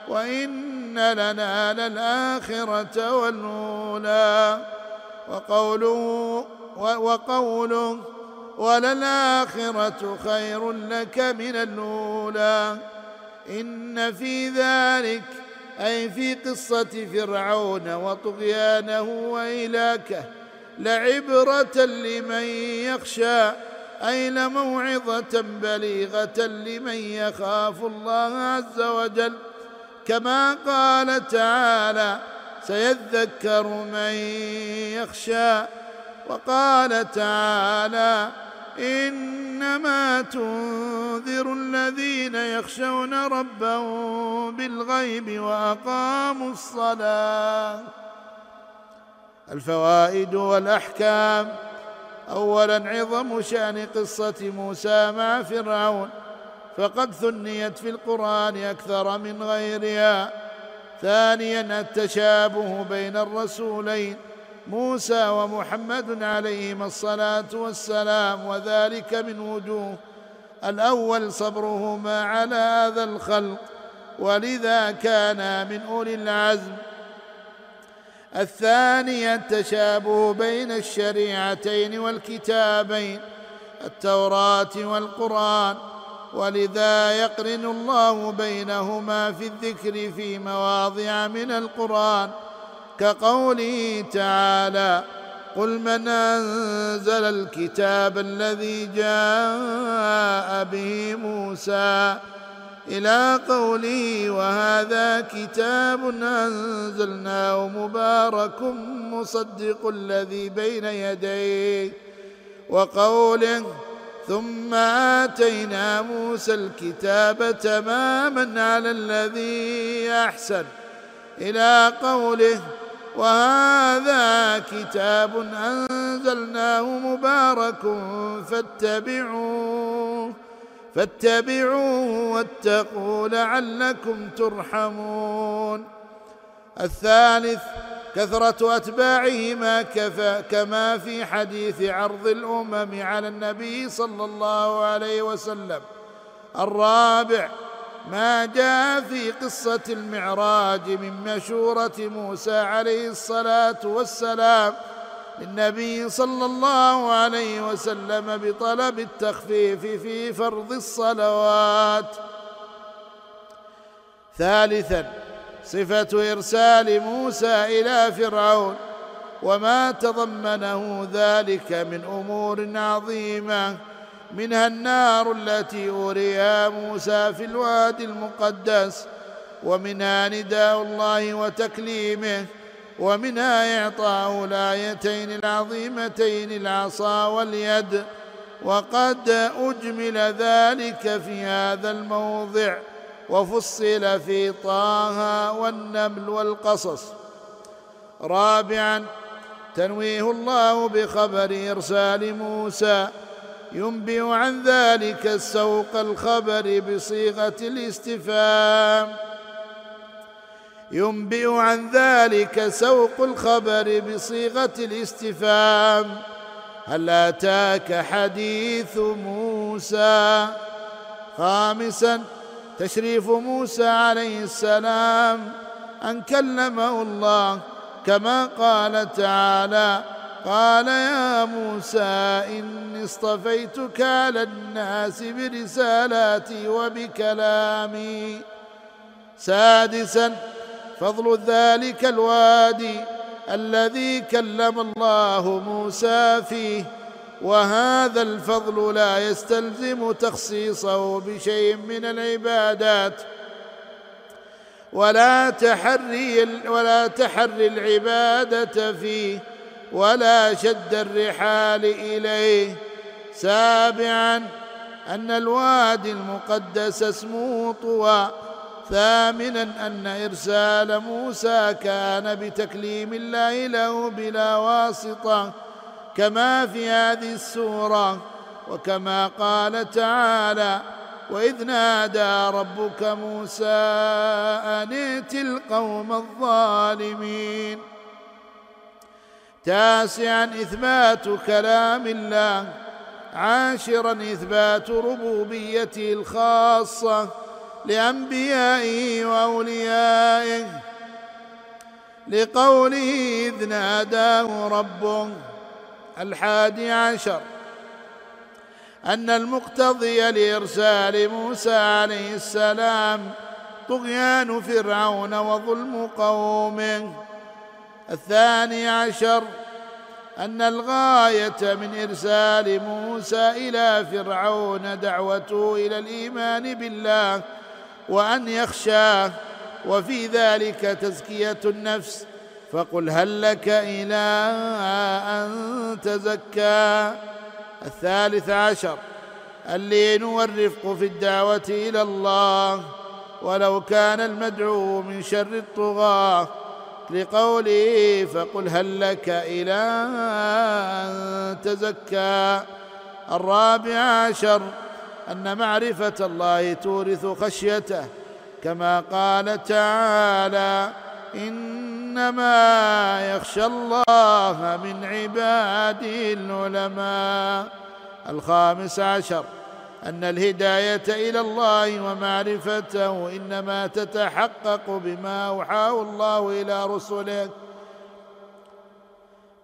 وإن 0.08 0.98
لنا 1.12 1.72
للآخرة 1.72 3.16
والأولى 3.16 4.58
وقوله 5.28 6.46
وقوله 6.76 7.98
وللآخرة 8.58 10.18
خير 10.24 10.72
لك 10.72 11.18
من 11.18 11.56
الأولى. 11.56 12.76
إن 13.50 14.12
في 14.12 14.48
ذلك 14.48 15.22
أي 15.80 16.10
في 16.10 16.34
قصة 16.34 17.06
فرعون 17.12 17.94
وطغيانه 17.94 19.02
وإلاكه 19.02 20.24
لعبرة 20.78 21.84
لمن 21.84 22.42
يخشى 22.86 23.50
أي 24.02 24.30
لموعظة 24.30 25.40
بليغة 25.40 26.46
لمن 26.46 26.94
يخاف 26.94 27.84
الله 27.84 28.36
عز 28.38 28.80
وجل. 28.80 29.34
كما 30.06 30.54
قال 30.66 31.28
تعالى 31.28 32.18
سيذكر 32.66 33.66
من 33.66 34.14
يخشى. 34.94 35.81
وقال 36.28 37.10
تعالى 37.12 38.28
إنما 38.78 40.22
تنذر 40.22 41.52
الذين 41.52 42.34
يخشون 42.34 43.26
ربهم 43.26 44.56
بالغيب 44.56 45.40
وأقاموا 45.40 46.52
الصلاة. 46.52 47.80
الفوائد 49.52 50.34
والأحكام. 50.34 51.56
اولا 52.30 52.88
عظم 52.88 53.42
شأن 53.42 53.86
قصة 53.94 54.52
موسى 54.56 55.12
مع 55.12 55.42
فرعون. 55.42 56.10
فقد 56.76 57.12
ثنيت 57.12 57.78
في 57.78 57.90
القرآن 57.90 58.64
أكثر 58.64 59.18
من 59.18 59.42
غيرها. 59.42 60.32
ثانيا 61.02 61.80
التشابه 61.80 62.82
بين 62.82 63.16
الرسولين. 63.16 64.16
موسى 64.66 65.28
ومحمد 65.28 66.22
عليهما 66.22 66.86
الصلاة 66.86 67.48
والسلام 67.54 68.46
وذلك 68.46 69.14
من 69.14 69.40
وجوه 69.40 69.94
الأول 70.64 71.32
صبرهما 71.32 72.24
على 72.24 72.54
هذا 72.54 73.04
الخلق 73.04 73.58
ولذا 74.18 74.90
كانا 74.90 75.64
من 75.64 75.80
أولي 75.82 76.14
العزم. 76.14 76.72
الثاني 78.36 79.34
التشابه 79.34 80.32
بين 80.32 80.72
الشريعتين 80.72 81.98
والكتابين 81.98 83.20
التوراة 83.84 84.76
والقرآن 84.76 85.76
ولذا 86.34 87.12
يقرن 87.12 87.64
الله 87.64 88.32
بينهما 88.32 89.32
في 89.32 89.46
الذكر 89.46 90.12
في 90.16 90.38
مواضع 90.38 91.28
من 91.28 91.50
القرآن. 91.50 92.30
كقوله 92.98 94.04
تعالى 94.12 95.04
قل 95.56 95.78
من 95.78 96.08
أنزل 96.08 97.24
الكتاب 97.24 98.18
الذي 98.18 98.86
جاء 98.86 100.64
به 100.64 101.14
موسى 101.14 102.16
إلى 102.88 103.40
قوله 103.48 104.30
وهذا 104.30 105.20
كتاب 105.20 106.08
أنزلناه 106.22 107.68
مبارك 107.68 108.62
مصدق 109.12 109.86
الذي 109.88 110.48
بين 110.48 110.84
يديه 110.84 111.92
وقوله 112.70 113.64
ثم 114.28 114.74
آتينا 115.24 116.02
موسى 116.02 116.54
الكتاب 116.54 117.58
تماما 117.58 118.62
على 118.62 118.90
الذي 118.90 120.10
أحسن 120.12 120.64
إلى 121.40 121.92
قوله 122.02 122.60
وهذا 123.16 124.58
كتاب 124.58 125.36
أنزلناه 125.54 126.82
مبارك 126.82 127.82
فاتبعوه 128.50 130.32
فاتبعوه 130.94 132.32
واتقوا 132.32 133.28
لعلكم 133.28 134.28
ترحمون. 134.36 135.84
الثالث 136.80 137.62
كثرة 138.14 138.76
أتباعهما 138.76 139.82
كما 140.50 140.98
في 140.98 141.24
حديث 141.24 141.82
عرض 141.82 142.26
الأمم 142.26 143.02
على 143.02 143.28
النبي 143.28 143.88
صلى 143.88 144.24
الله 144.24 144.84
عليه 144.84 145.22
وسلم. 145.22 145.80
الرابع 146.58 147.48
ما 148.10 148.46
جاء 148.46 149.00
في 149.00 149.30
قصة 149.30 149.80
المعراج 149.88 150.88
من 150.88 151.12
مشورة 151.24 151.92
موسى 151.98 152.56
عليه 152.58 153.08
الصلاة 153.08 153.78
والسلام 153.84 154.74
للنبي 155.38 156.08
صلى 156.08 156.44
الله 156.44 157.12
عليه 157.12 157.68
وسلم 157.68 158.36
بطلب 158.36 158.98
التخفيف 158.98 159.80
في 159.80 160.32
فرض 160.32 160.72
الصلوات. 160.72 162.16
ثالثا 164.38 165.12
صفة 165.64 166.32
إرسال 166.32 167.00
موسى 167.00 167.80
إلى 167.80 168.12
فرعون 168.12 168.76
وما 169.42 169.90
تضمنه 169.90 171.08
ذلك 171.12 171.72
من 171.72 172.04
أمور 172.04 172.72
عظيمة. 172.74 173.76
منها 174.32 174.66
النار 174.66 175.32
التي 175.32 175.90
أوريها 175.90 176.68
موسى 176.68 177.32
في 177.34 177.44
الوادي 177.44 178.04
المقدس 178.04 179.06
ومنها 179.64 180.28
نداء 180.28 180.82
الله 180.82 181.34
وتكليمه 181.34 182.46
ومنها 182.98 183.84
إعطاء 183.84 184.44
الآيتين 184.44 185.32
العظيمتين 185.32 186.52
العصا 186.52 187.26
واليد. 187.26 188.04
وقد 188.64 189.28
أجمل 189.58 190.18
ذلك 190.18 191.20
في 191.24 191.44
هذا 191.44 191.90
الموضع 191.90 192.76
وفصل 193.28 194.20
في 194.20 194.52
طه 194.64 195.52
والنمل 195.52 196.28
والقصص. 196.28 197.04
رابعا 198.20 199.04
تنويه 199.74 200.30
الله 200.30 200.88
بخبر 200.88 201.70
إرسال 201.70 202.38
موسى 202.38 203.08
ينبئ 203.74 204.22
عن 204.22 204.62
ذلك 204.62 205.26
السوق 205.26 205.96
الخبر 205.96 206.80
بصيغة 206.80 207.56
الاستفهام. 207.60 209.08
ينبئ 210.92 211.52
عن 211.52 211.90
ذلك 211.90 212.68
سوق 212.68 213.20
الخبر 213.20 214.00
بصيغة 214.00 214.74
الاستفهام. 214.78 216.16
هل 216.86 217.10
أتاك 217.10 218.04
حديث 218.10 218.96
موسى؟ 218.96 220.48
خامسا 221.38 222.22
تشريف 222.78 223.28
موسى 223.28 223.86
عليه 223.86 224.44
السلام 224.44 225.52
أن 226.04 226.22
كلمه 226.22 227.02
الله 227.02 227.60
كما 228.06 228.46
قال 228.46 229.12
تعالى 229.12 230.04
قال 230.44 230.88
يا 230.88 231.44
موسى 231.44 232.42
إني 232.48 233.04
اصطفيتك 233.04 234.00
على 234.00 234.42
الناس 234.42 235.22
برسالاتي 235.22 236.68
وبكلامي. 236.68 238.40
سادسا 239.38 240.36
فضل 241.00 241.38
ذلك 241.46 242.04
الوادي 242.04 243.00
الذي 243.50 244.20
كلم 244.20 244.80
الله 244.80 245.62
موسى 245.66 246.42
فيه 246.48 246.84
وهذا 247.42 248.22
الفضل 248.22 248.94
لا 248.94 249.28
يستلزم 249.28 250.12
تخصيصه 250.12 251.20
بشيء 251.20 251.76
من 251.76 252.04
العبادات. 252.04 253.22
ولا 254.92 255.50
تحري 255.50 256.42
ولا 256.68 257.06
تحري 257.06 257.66
العبادة 257.66 258.92
فيه. 258.92 259.51
ولا 259.92 260.54
شد 260.54 260.94
الرحال 260.94 261.84
إليه. 261.84 262.76
سابعا 263.34 264.36
أن 265.08 265.30
الوادي 265.30 266.12
المقدس 266.12 267.02
اسمه 267.02 267.74
طوى. 267.82 268.30
ثامنا 268.90 269.86
أن 269.86 270.06
إرسال 270.06 270.98
موسى 270.98 271.74
كان 271.74 272.34
بتكليم 272.34 273.12
الله 273.12 273.66
له 273.66 274.10
بلا 274.10 274.56
واسطة 274.56 275.52
كما 276.16 276.66
في 276.66 276.88
هذه 276.88 277.32
السورة. 277.34 278.22
وكما 278.70 279.26
قال 279.26 279.90
تعالى 279.90 280.80
وإذ 281.30 281.64
نادى 281.64 282.56
ربك 282.56 283.02
موسى 283.02 283.64
أن 284.64 284.92
ائت 284.92 285.34
القوم 285.34 286.12
الظالمين. 286.12 287.78
تاسعا 289.64 290.44
إثبات 290.44 291.28
كلام 291.46 292.06
الله 292.06 292.72
عاشرا 293.34 294.12
إثبات 294.12 294.90
ربوبيته 294.90 296.12
الخاصة 296.12 297.28
لأنبيائه 297.84 299.24
وأوليائه 299.24 300.66
لقوله 302.28 303.48
إذ 303.48 303.68
ناداه 303.68 304.68
ربه 304.68 305.28
الحادي 306.20 306.90
عشر 306.90 307.40
أن 309.04 309.30
المقتضي 309.30 310.30
لإرسال 310.30 311.28
موسى 311.28 311.74
عليه 311.74 312.34
السلام 312.34 313.30
طغيان 313.88 314.60
فرعون 314.60 315.34
وظلم 315.34 316.06
قومه. 316.16 317.14
الثاني 318.10 318.88
عشر 318.88 319.42
أن 320.38 320.62
الغاية 320.62 321.74
من 321.74 322.00
إرسال 322.02 322.80
موسى 322.80 323.50
إلى 323.50 324.06
فرعون 324.12 325.00
دعوته 325.00 325.74
إلى 325.86 325.98
الإيمان 325.98 326.74
بالله 326.74 327.42
وأن 328.08 328.48
يخشاه 328.48 329.30
وفي 329.86 330.26
ذلك 330.26 330.80
تزكية 330.80 331.60
النفس. 331.64 332.26
فقل 332.72 333.10
هل 333.10 333.42
لك 333.42 333.68
إلى 333.68 334.14
أن 335.28 335.98
تزكى؟ 336.02 337.14
الثالث 337.86 338.50
عشر 338.50 338.98
اللين 339.68 340.22
والرفق 340.22 340.94
في 340.94 341.04
الدعوة 341.06 341.62
إلى 341.68 342.02
الله 342.02 342.82
ولو 343.42 343.80
كان 343.80 344.20
المدعو 344.20 345.02
من 345.02 345.22
شر 345.22 345.46
الطغاة 345.52 346.48
لقوله 347.12 348.28
فقل 348.34 348.68
هل 348.68 349.00
لك 349.00 349.28
إلى 349.28 350.06
أن 351.04 351.56
تزكى؟ 351.62 352.60
الرابع 353.32 353.98
عشر 353.98 354.62
أن 355.30 355.58
معرفة 355.58 356.26
الله 356.26 356.72
تورث 356.72 357.26
خشيته 357.26 358.04
كما 358.62 359.00
قال 359.00 359.64
تعالى 359.64 360.90
إنما 361.34 362.56
يخشى 363.36 363.64
الله 363.64 364.80
من 364.84 365.04
عباده 365.04 366.32
العلماء. 366.32 367.66
الخامس 368.28 369.00
عشر 369.00 369.44
أن 370.04 370.24
الهداية 370.24 371.02
إلى 371.08 371.40
الله 371.40 372.00
ومعرفته 372.12 373.36
إنما 373.36 373.86
تتحقق 373.86 374.90
بما 374.90 375.48
أوحاه 375.48 376.02
الله 376.02 376.62
إلى 376.62 376.86
رسله 376.86 377.50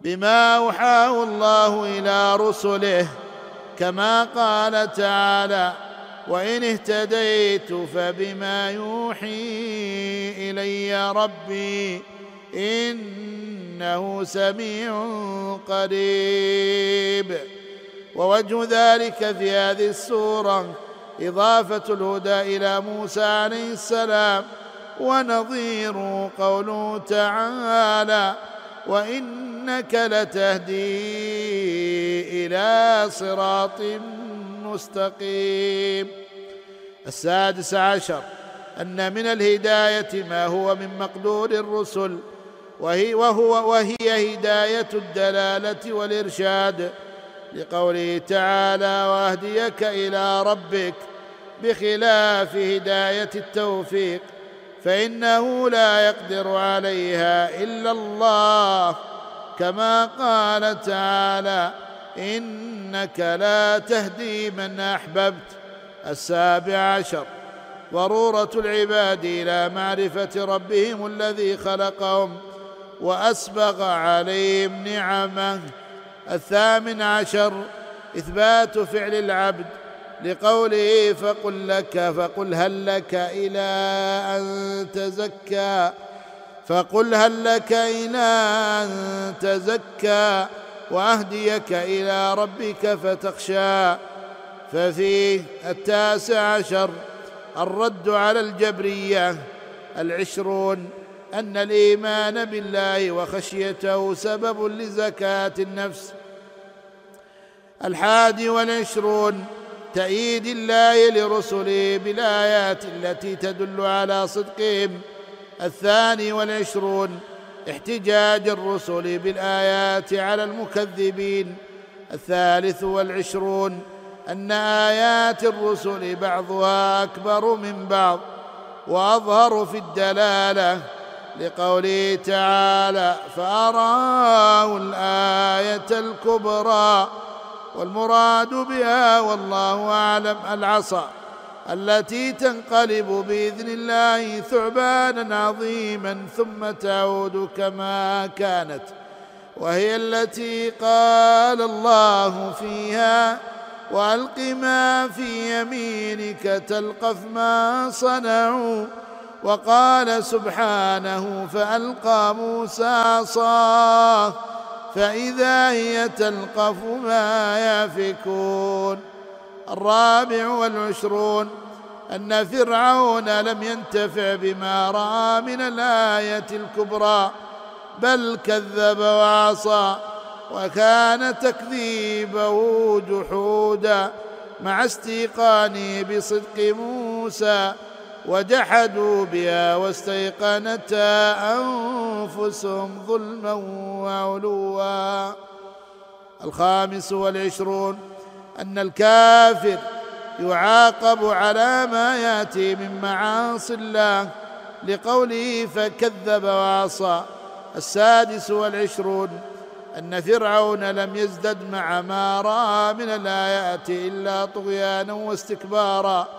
بما 0.01 0.57
أوحاه 0.57 1.23
الله 1.23 1.99
إلى 1.99 2.37
رسله 2.37 3.09
كما 3.79 4.25
قال 4.25 4.93
تعالى 4.93 5.73
وإن 6.29 6.65
اهتديت 6.65 7.73
فبما 7.73 8.71
يوحي 8.71 10.35
إلي 10.39 11.13
ربي 11.13 12.03
إنه 12.55 14.25
سميع 14.25 14.93
قريب 15.69 17.39
ووجه 18.19 18.65
ذلك 18.65 19.37
في 19.39 19.51
هذه 19.51 19.89
السورة 19.89 20.75
إضافة 21.21 21.95
الهدى 21.95 22.57
إلى 22.57 22.81
موسى 22.81 23.25
عليه 23.25 23.73
السلام 23.73 24.45
ونظير 25.01 25.95
قوله 26.39 26.99
تعالى 26.99 28.35
وإنك 28.87 29.95
لتهدي 29.95 30.77
إلى 32.47 33.07
صراط 33.11 33.81
مستقيم. 34.63 36.09
السادس 37.07 37.75
عشر 37.75 38.23
أن 38.81 39.15
من 39.15 39.27
الهداية 39.27 40.23
ما 40.23 40.47
هو 40.47 40.75
من 40.75 40.99
مقدور 40.99 41.51
الرسل 41.51 42.19
وهي 42.81 43.15
وهو 43.15 43.71
وهي 43.71 44.35
هداية 44.35 44.89
الدلالة 44.95 45.93
والإرشاد. 45.93 46.91
لقوله 47.55 48.21
تعالى 48.29 49.07
وأهديك 49.09 49.83
إلى 49.83 50.43
ربك 50.43 50.95
بخلاف 51.63 52.57
هداية 52.57 53.31
التوفيق 53.35 54.21
فإنه 54.85 55.71
لا 55.71 56.07
يقدر 56.07 56.49
عليها 56.57 57.63
إلا 57.63 57.91
الله 57.91 58.97
كما 59.59 60.07
قال 60.07 60.81
تعالى 60.81 61.73
إنك 62.19 63.21
لا 63.21 63.79
تهدي 63.79 64.51
من 64.51 64.81
أحببت. 64.81 65.35
السابع 66.07 66.79
عشر. 66.79 67.27
ضروره 67.93 68.51
العباد 68.55 69.25
إلى 69.25 69.69
معرفة 69.69 70.45
ربهم 70.45 71.07
الذي 71.07 71.57
خلقهم 71.57 72.37
وأسبغ 73.01 73.83
عليهم 73.83 74.85
نعمه. 74.85 75.61
الثامن 76.31 77.03
عشر 77.03 77.53
إثبات 78.17 78.79
فعل 78.79 79.15
العبد 79.15 79.67
لقوله 80.25 81.13
فقل 81.13 81.69
لك 81.69 82.13
فقل 82.17 82.55
هل 82.55 82.87
لك 82.87 83.15
إلى 83.15 83.69
أن 84.37 84.87
تزكى؟ 84.93 85.93
فقل 86.69 87.15
هل 87.15 87.45
لك 87.45 87.73
إلى 87.73 88.19
أن 88.83 89.35
تزكى؟ 89.41 90.47
وأهديك 90.91 91.73
إلى 91.73 92.35
ربك 92.35 92.95
فتخشى. 92.95 93.97
ففيه 94.73 95.43
التاسع 95.69 96.41
عشر 96.41 96.91
الرد 97.57 98.09
على 98.09 98.41
الجبرية 98.41 99.37
العشرون 99.99 100.91
أن 101.35 101.57
الإيمان 101.57 102.45
بالله 102.45 103.11
وخشيته 103.11 104.15
سبب 104.15 104.67
لزكاة 104.67 105.53
النفس. 105.59 106.13
الحادي 107.85 108.49
والعشرون 108.49 109.45
تأييد 109.95 110.47
الله 110.47 111.11
لرسله 111.11 112.01
بالآيات 112.05 112.85
التي 112.85 113.37
تدل 113.37 113.81
على 113.81 114.29
صدقهم. 114.29 115.01
الثاني 115.63 116.33
والعشرون 116.33 117.21
احتجاج 117.71 118.49
الرسل 118.49 119.19
بالآيات 119.19 120.15
على 120.15 120.45
المكذبين. 120.45 121.57
الثالث 122.13 122.83
والعشرون 122.83 123.83
أن 124.29 124.53
آيات 124.53 125.45
الرسل 125.45 126.17
بعضها 126.17 127.03
أكبر 127.03 127.55
من 127.55 127.87
بعض 127.87 128.21
وأظهر 128.87 129.67
في 129.67 129.79
الدلالة 129.79 130.81
لقوله 131.41 132.19
تعالى 132.25 133.17
فأراه 133.37 134.77
الآية 134.77 136.01
الكبرى 136.01 137.09
والمراد 137.79 138.55
بها 138.55 139.21
والله 139.21 139.91
أعلم 139.91 140.37
العصا 140.53 141.09
التي 141.71 142.33
تنقلب 142.33 143.25
بإذن 143.29 143.69
الله 143.69 144.41
ثعبانا 144.41 145.47
عظيما 145.47 146.27
ثم 146.37 146.71
تعود 146.71 147.49
كما 147.57 148.27
كانت 148.27 148.83
وهي 149.57 149.97
التي 149.97 150.71
قال 150.71 151.63
الله 151.63 152.53
فيها 152.53 153.39
وألق 153.91 154.39
ما 154.39 155.09
في 155.09 155.61
يمينك 155.61 156.43
تلقف 156.69 157.17
ما 157.35 157.91
صنعوا 157.91 158.87
وقال 159.43 160.25
سبحانه 160.25 161.49
فألقى 161.53 162.35
موسى 162.35 162.85
عصاه 162.85 164.33
فإذا 164.99 165.71
هي 165.71 166.09
تلقف 166.09 166.85
ما 166.85 167.59
يافكون. 167.59 168.99
الرابع 169.71 170.49
والعشرون 170.49 171.49
أن 172.15 172.47
فرعون 172.47 173.41
لم 173.41 173.63
ينتفع 173.63 174.35
بما 174.35 174.91
رأى 174.91 175.41
من 175.41 175.61
الآية 175.61 176.47
الكبرى 176.51 177.31
بل 177.99 178.39
كذب 178.45 178.99
وعصى 178.99 179.97
وكان 180.51 181.39
تكذيبه 181.39 183.01
جحودا 183.01 184.13
مع 184.61 184.85
استيقانه 184.85 186.03
بصدق 186.03 186.75
موسى. 186.77 187.73
وجحدوا 188.29 189.25
بها 189.25 189.77
واستيقنتها 189.77 191.53
أنفسهم 191.57 193.03
ظلما 193.07 193.53
وعلوا. 194.05 195.33
الخامس 196.45 197.13
والعشرون 197.13 197.99
أن 198.59 198.79
الكافر 198.79 199.79
يعاقب 200.41 201.25
على 201.25 201.87
ما 201.87 202.17
يأتي 202.17 202.75
من 202.75 203.01
معاصي 203.01 203.75
الله 203.75 204.29
لقوله 204.89 205.67
فكذب 205.75 206.45
وعصى. 206.45 207.23
السادس 207.77 208.51
والعشرون 208.51 209.41
أن 209.99 210.21
فرعون 210.21 210.91
لم 210.91 211.17
يزدد 211.17 211.59
مع 211.73 212.01
ما 212.01 212.41
رأى 212.41 212.95
من 212.95 213.09
الآيات 213.09 213.91
إلا 213.91 214.45
طغيانا 214.45 215.13
واستكبارا. 215.13 216.38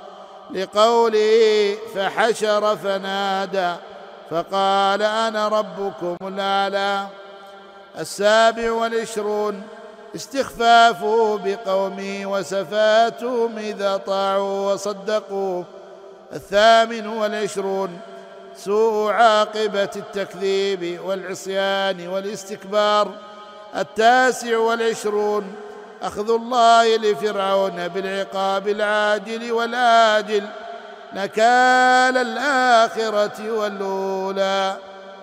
لقوله 0.52 1.78
فحشر 1.96 2.76
فنادى 2.76 3.76
فقال 4.30 5.02
أنا 5.02 5.48
ربكم 5.48 6.18
الأعلى 6.28 7.08
السابع 8.00 8.72
والعشرون 8.72 9.64
استخفافه 10.16 11.40
بقومه 11.44 12.26
وسفاتهم 12.26 13.58
إذا 13.58 13.98
طاعوا 13.98 14.74
وصدقوه 14.74 15.66
الثامن 16.34 17.08
والعشرون 17.08 18.00
سوء 18.56 19.12
عاقبة 19.12 19.90
التكذيب 19.96 21.00
والعصيان 21.06 22.08
والاستكبار 22.08 23.12
التاسع 23.76 24.58
والعشرون 24.58 25.56
أخذ 26.02 26.32
الله 26.32 26.98
لفرعون 26.98 27.88
بالعقاب 27.88 28.68
العاجل 28.68 29.52
والآجل 29.52 30.44
نكال 31.14 32.18
الآخرة 32.18 33.52
والأولى 33.52 34.78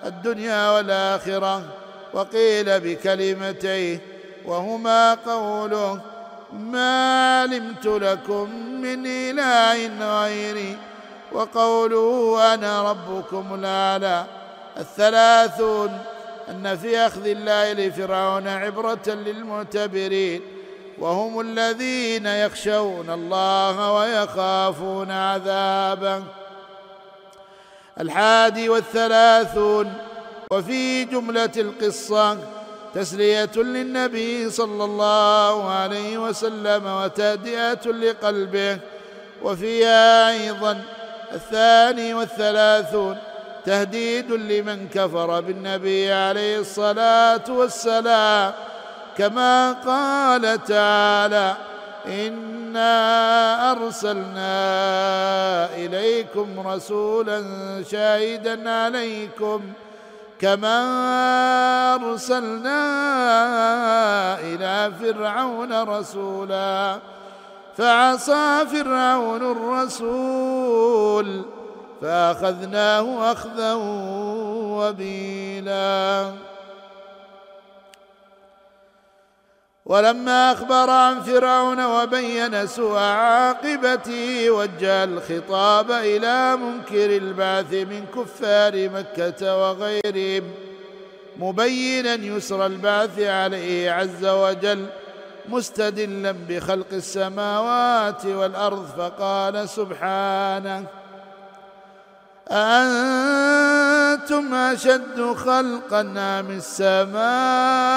الدنيا 0.05 0.71
والآخرة. 0.71 1.63
وقيل 2.17 2.81
بكلمتيه 2.81 4.01
وهما 4.45 5.15
قوله 5.15 6.01
ما 6.53 7.41
علمت 7.41 7.87
لكم 7.87 8.51
من 8.81 9.07
إله 9.07 10.23
غيري 10.23 10.77
وقوله 11.33 12.39
أنا 12.55 12.91
ربكم 12.91 13.55
الأعلى 13.55 14.25
الثلاثون 14.77 15.99
أن 16.51 16.77
في 16.77 16.99
أخذ 16.99 17.27
الله 17.27 17.73
لفرعون 17.73 18.49
عبرة 18.49 19.09
للمعتبرين 19.09 20.43
وهم 20.99 21.41
الذين 21.41 22.27
يخشون 22.27 23.11
الله 23.11 23.93
ويخافون 23.93 25.11
عذابه. 25.11 26.23
الحادي 28.01 28.69
والثلاثون 28.69 29.93
وفي 30.51 31.05
جملة 31.05 31.51
القصة 31.57 32.39
تسلية 32.95 33.51
للنبي 33.57 34.51
صلى 34.51 34.85
الله 34.85 35.71
عليه 35.71 36.19
وسلم 36.19 36.87
وتهدئه 36.87 37.91
لقلبه. 37.91 38.79
وفيها 39.43 40.31
أيضا 40.31 40.83
الثاني 41.33 42.15
والثلاثون 42.15 43.19
تهديد 43.67 44.33
لمن 44.33 44.89
كفر 44.89 45.41
بالنبي 45.41 46.13
عليه 46.13 46.59
الصلاة 46.59 47.45
والسلام. 47.49 48.53
كما 49.19 49.73
قال 49.73 50.65
تعالى 50.65 51.55
انا 52.07 53.73
ارسلنا 53.73 54.55
اليكم 55.75 56.69
رسولا 56.69 57.45
شاهدا 57.91 58.71
عليكم 58.71 59.61
كما 60.41 60.79
ارسلنا 61.95 62.81
إلى 64.41 64.93
فرعون 65.01 65.83
رسولا 65.83 66.99
فعصى 67.77 68.67
فرعون 68.73 69.43
الرسول 69.53 71.43
فاخذناه 72.03 73.33
اخذا 73.33 73.75
وبيلا 74.77 76.33
ولما 79.87 80.53
أخبر 80.53 80.91
عن 80.91 81.23
فرعون 81.23 81.85
وبين 81.85 82.67
سوء 82.67 82.99
عاقبته 82.99 84.51
وجه 84.51 85.05
الخطاب 85.05 85.91
إلى 85.91 86.57
منكر 86.57 87.17
البعث 87.17 87.73
من 87.73 88.07
كفار 88.17 88.89
مكة 88.89 89.57
وغيرهم 89.57 90.45
مبينا 91.37 92.15
يسر 92.15 92.67
البعث 92.67 93.21
عليه 93.21 93.91
عز 93.91 94.25
وجل 94.25 94.87
مستدلا 95.49 96.35
بخلق 96.49 96.87
السماوات 96.93 98.27
والأرض 98.27 98.87
فقال 98.99 99.69
سبحانه 99.69 100.85
أأنتم 102.51 104.55
أشد 104.55 105.35
خلقا 105.37 106.01
أم 106.01 106.51
السماء؟ 106.51 107.97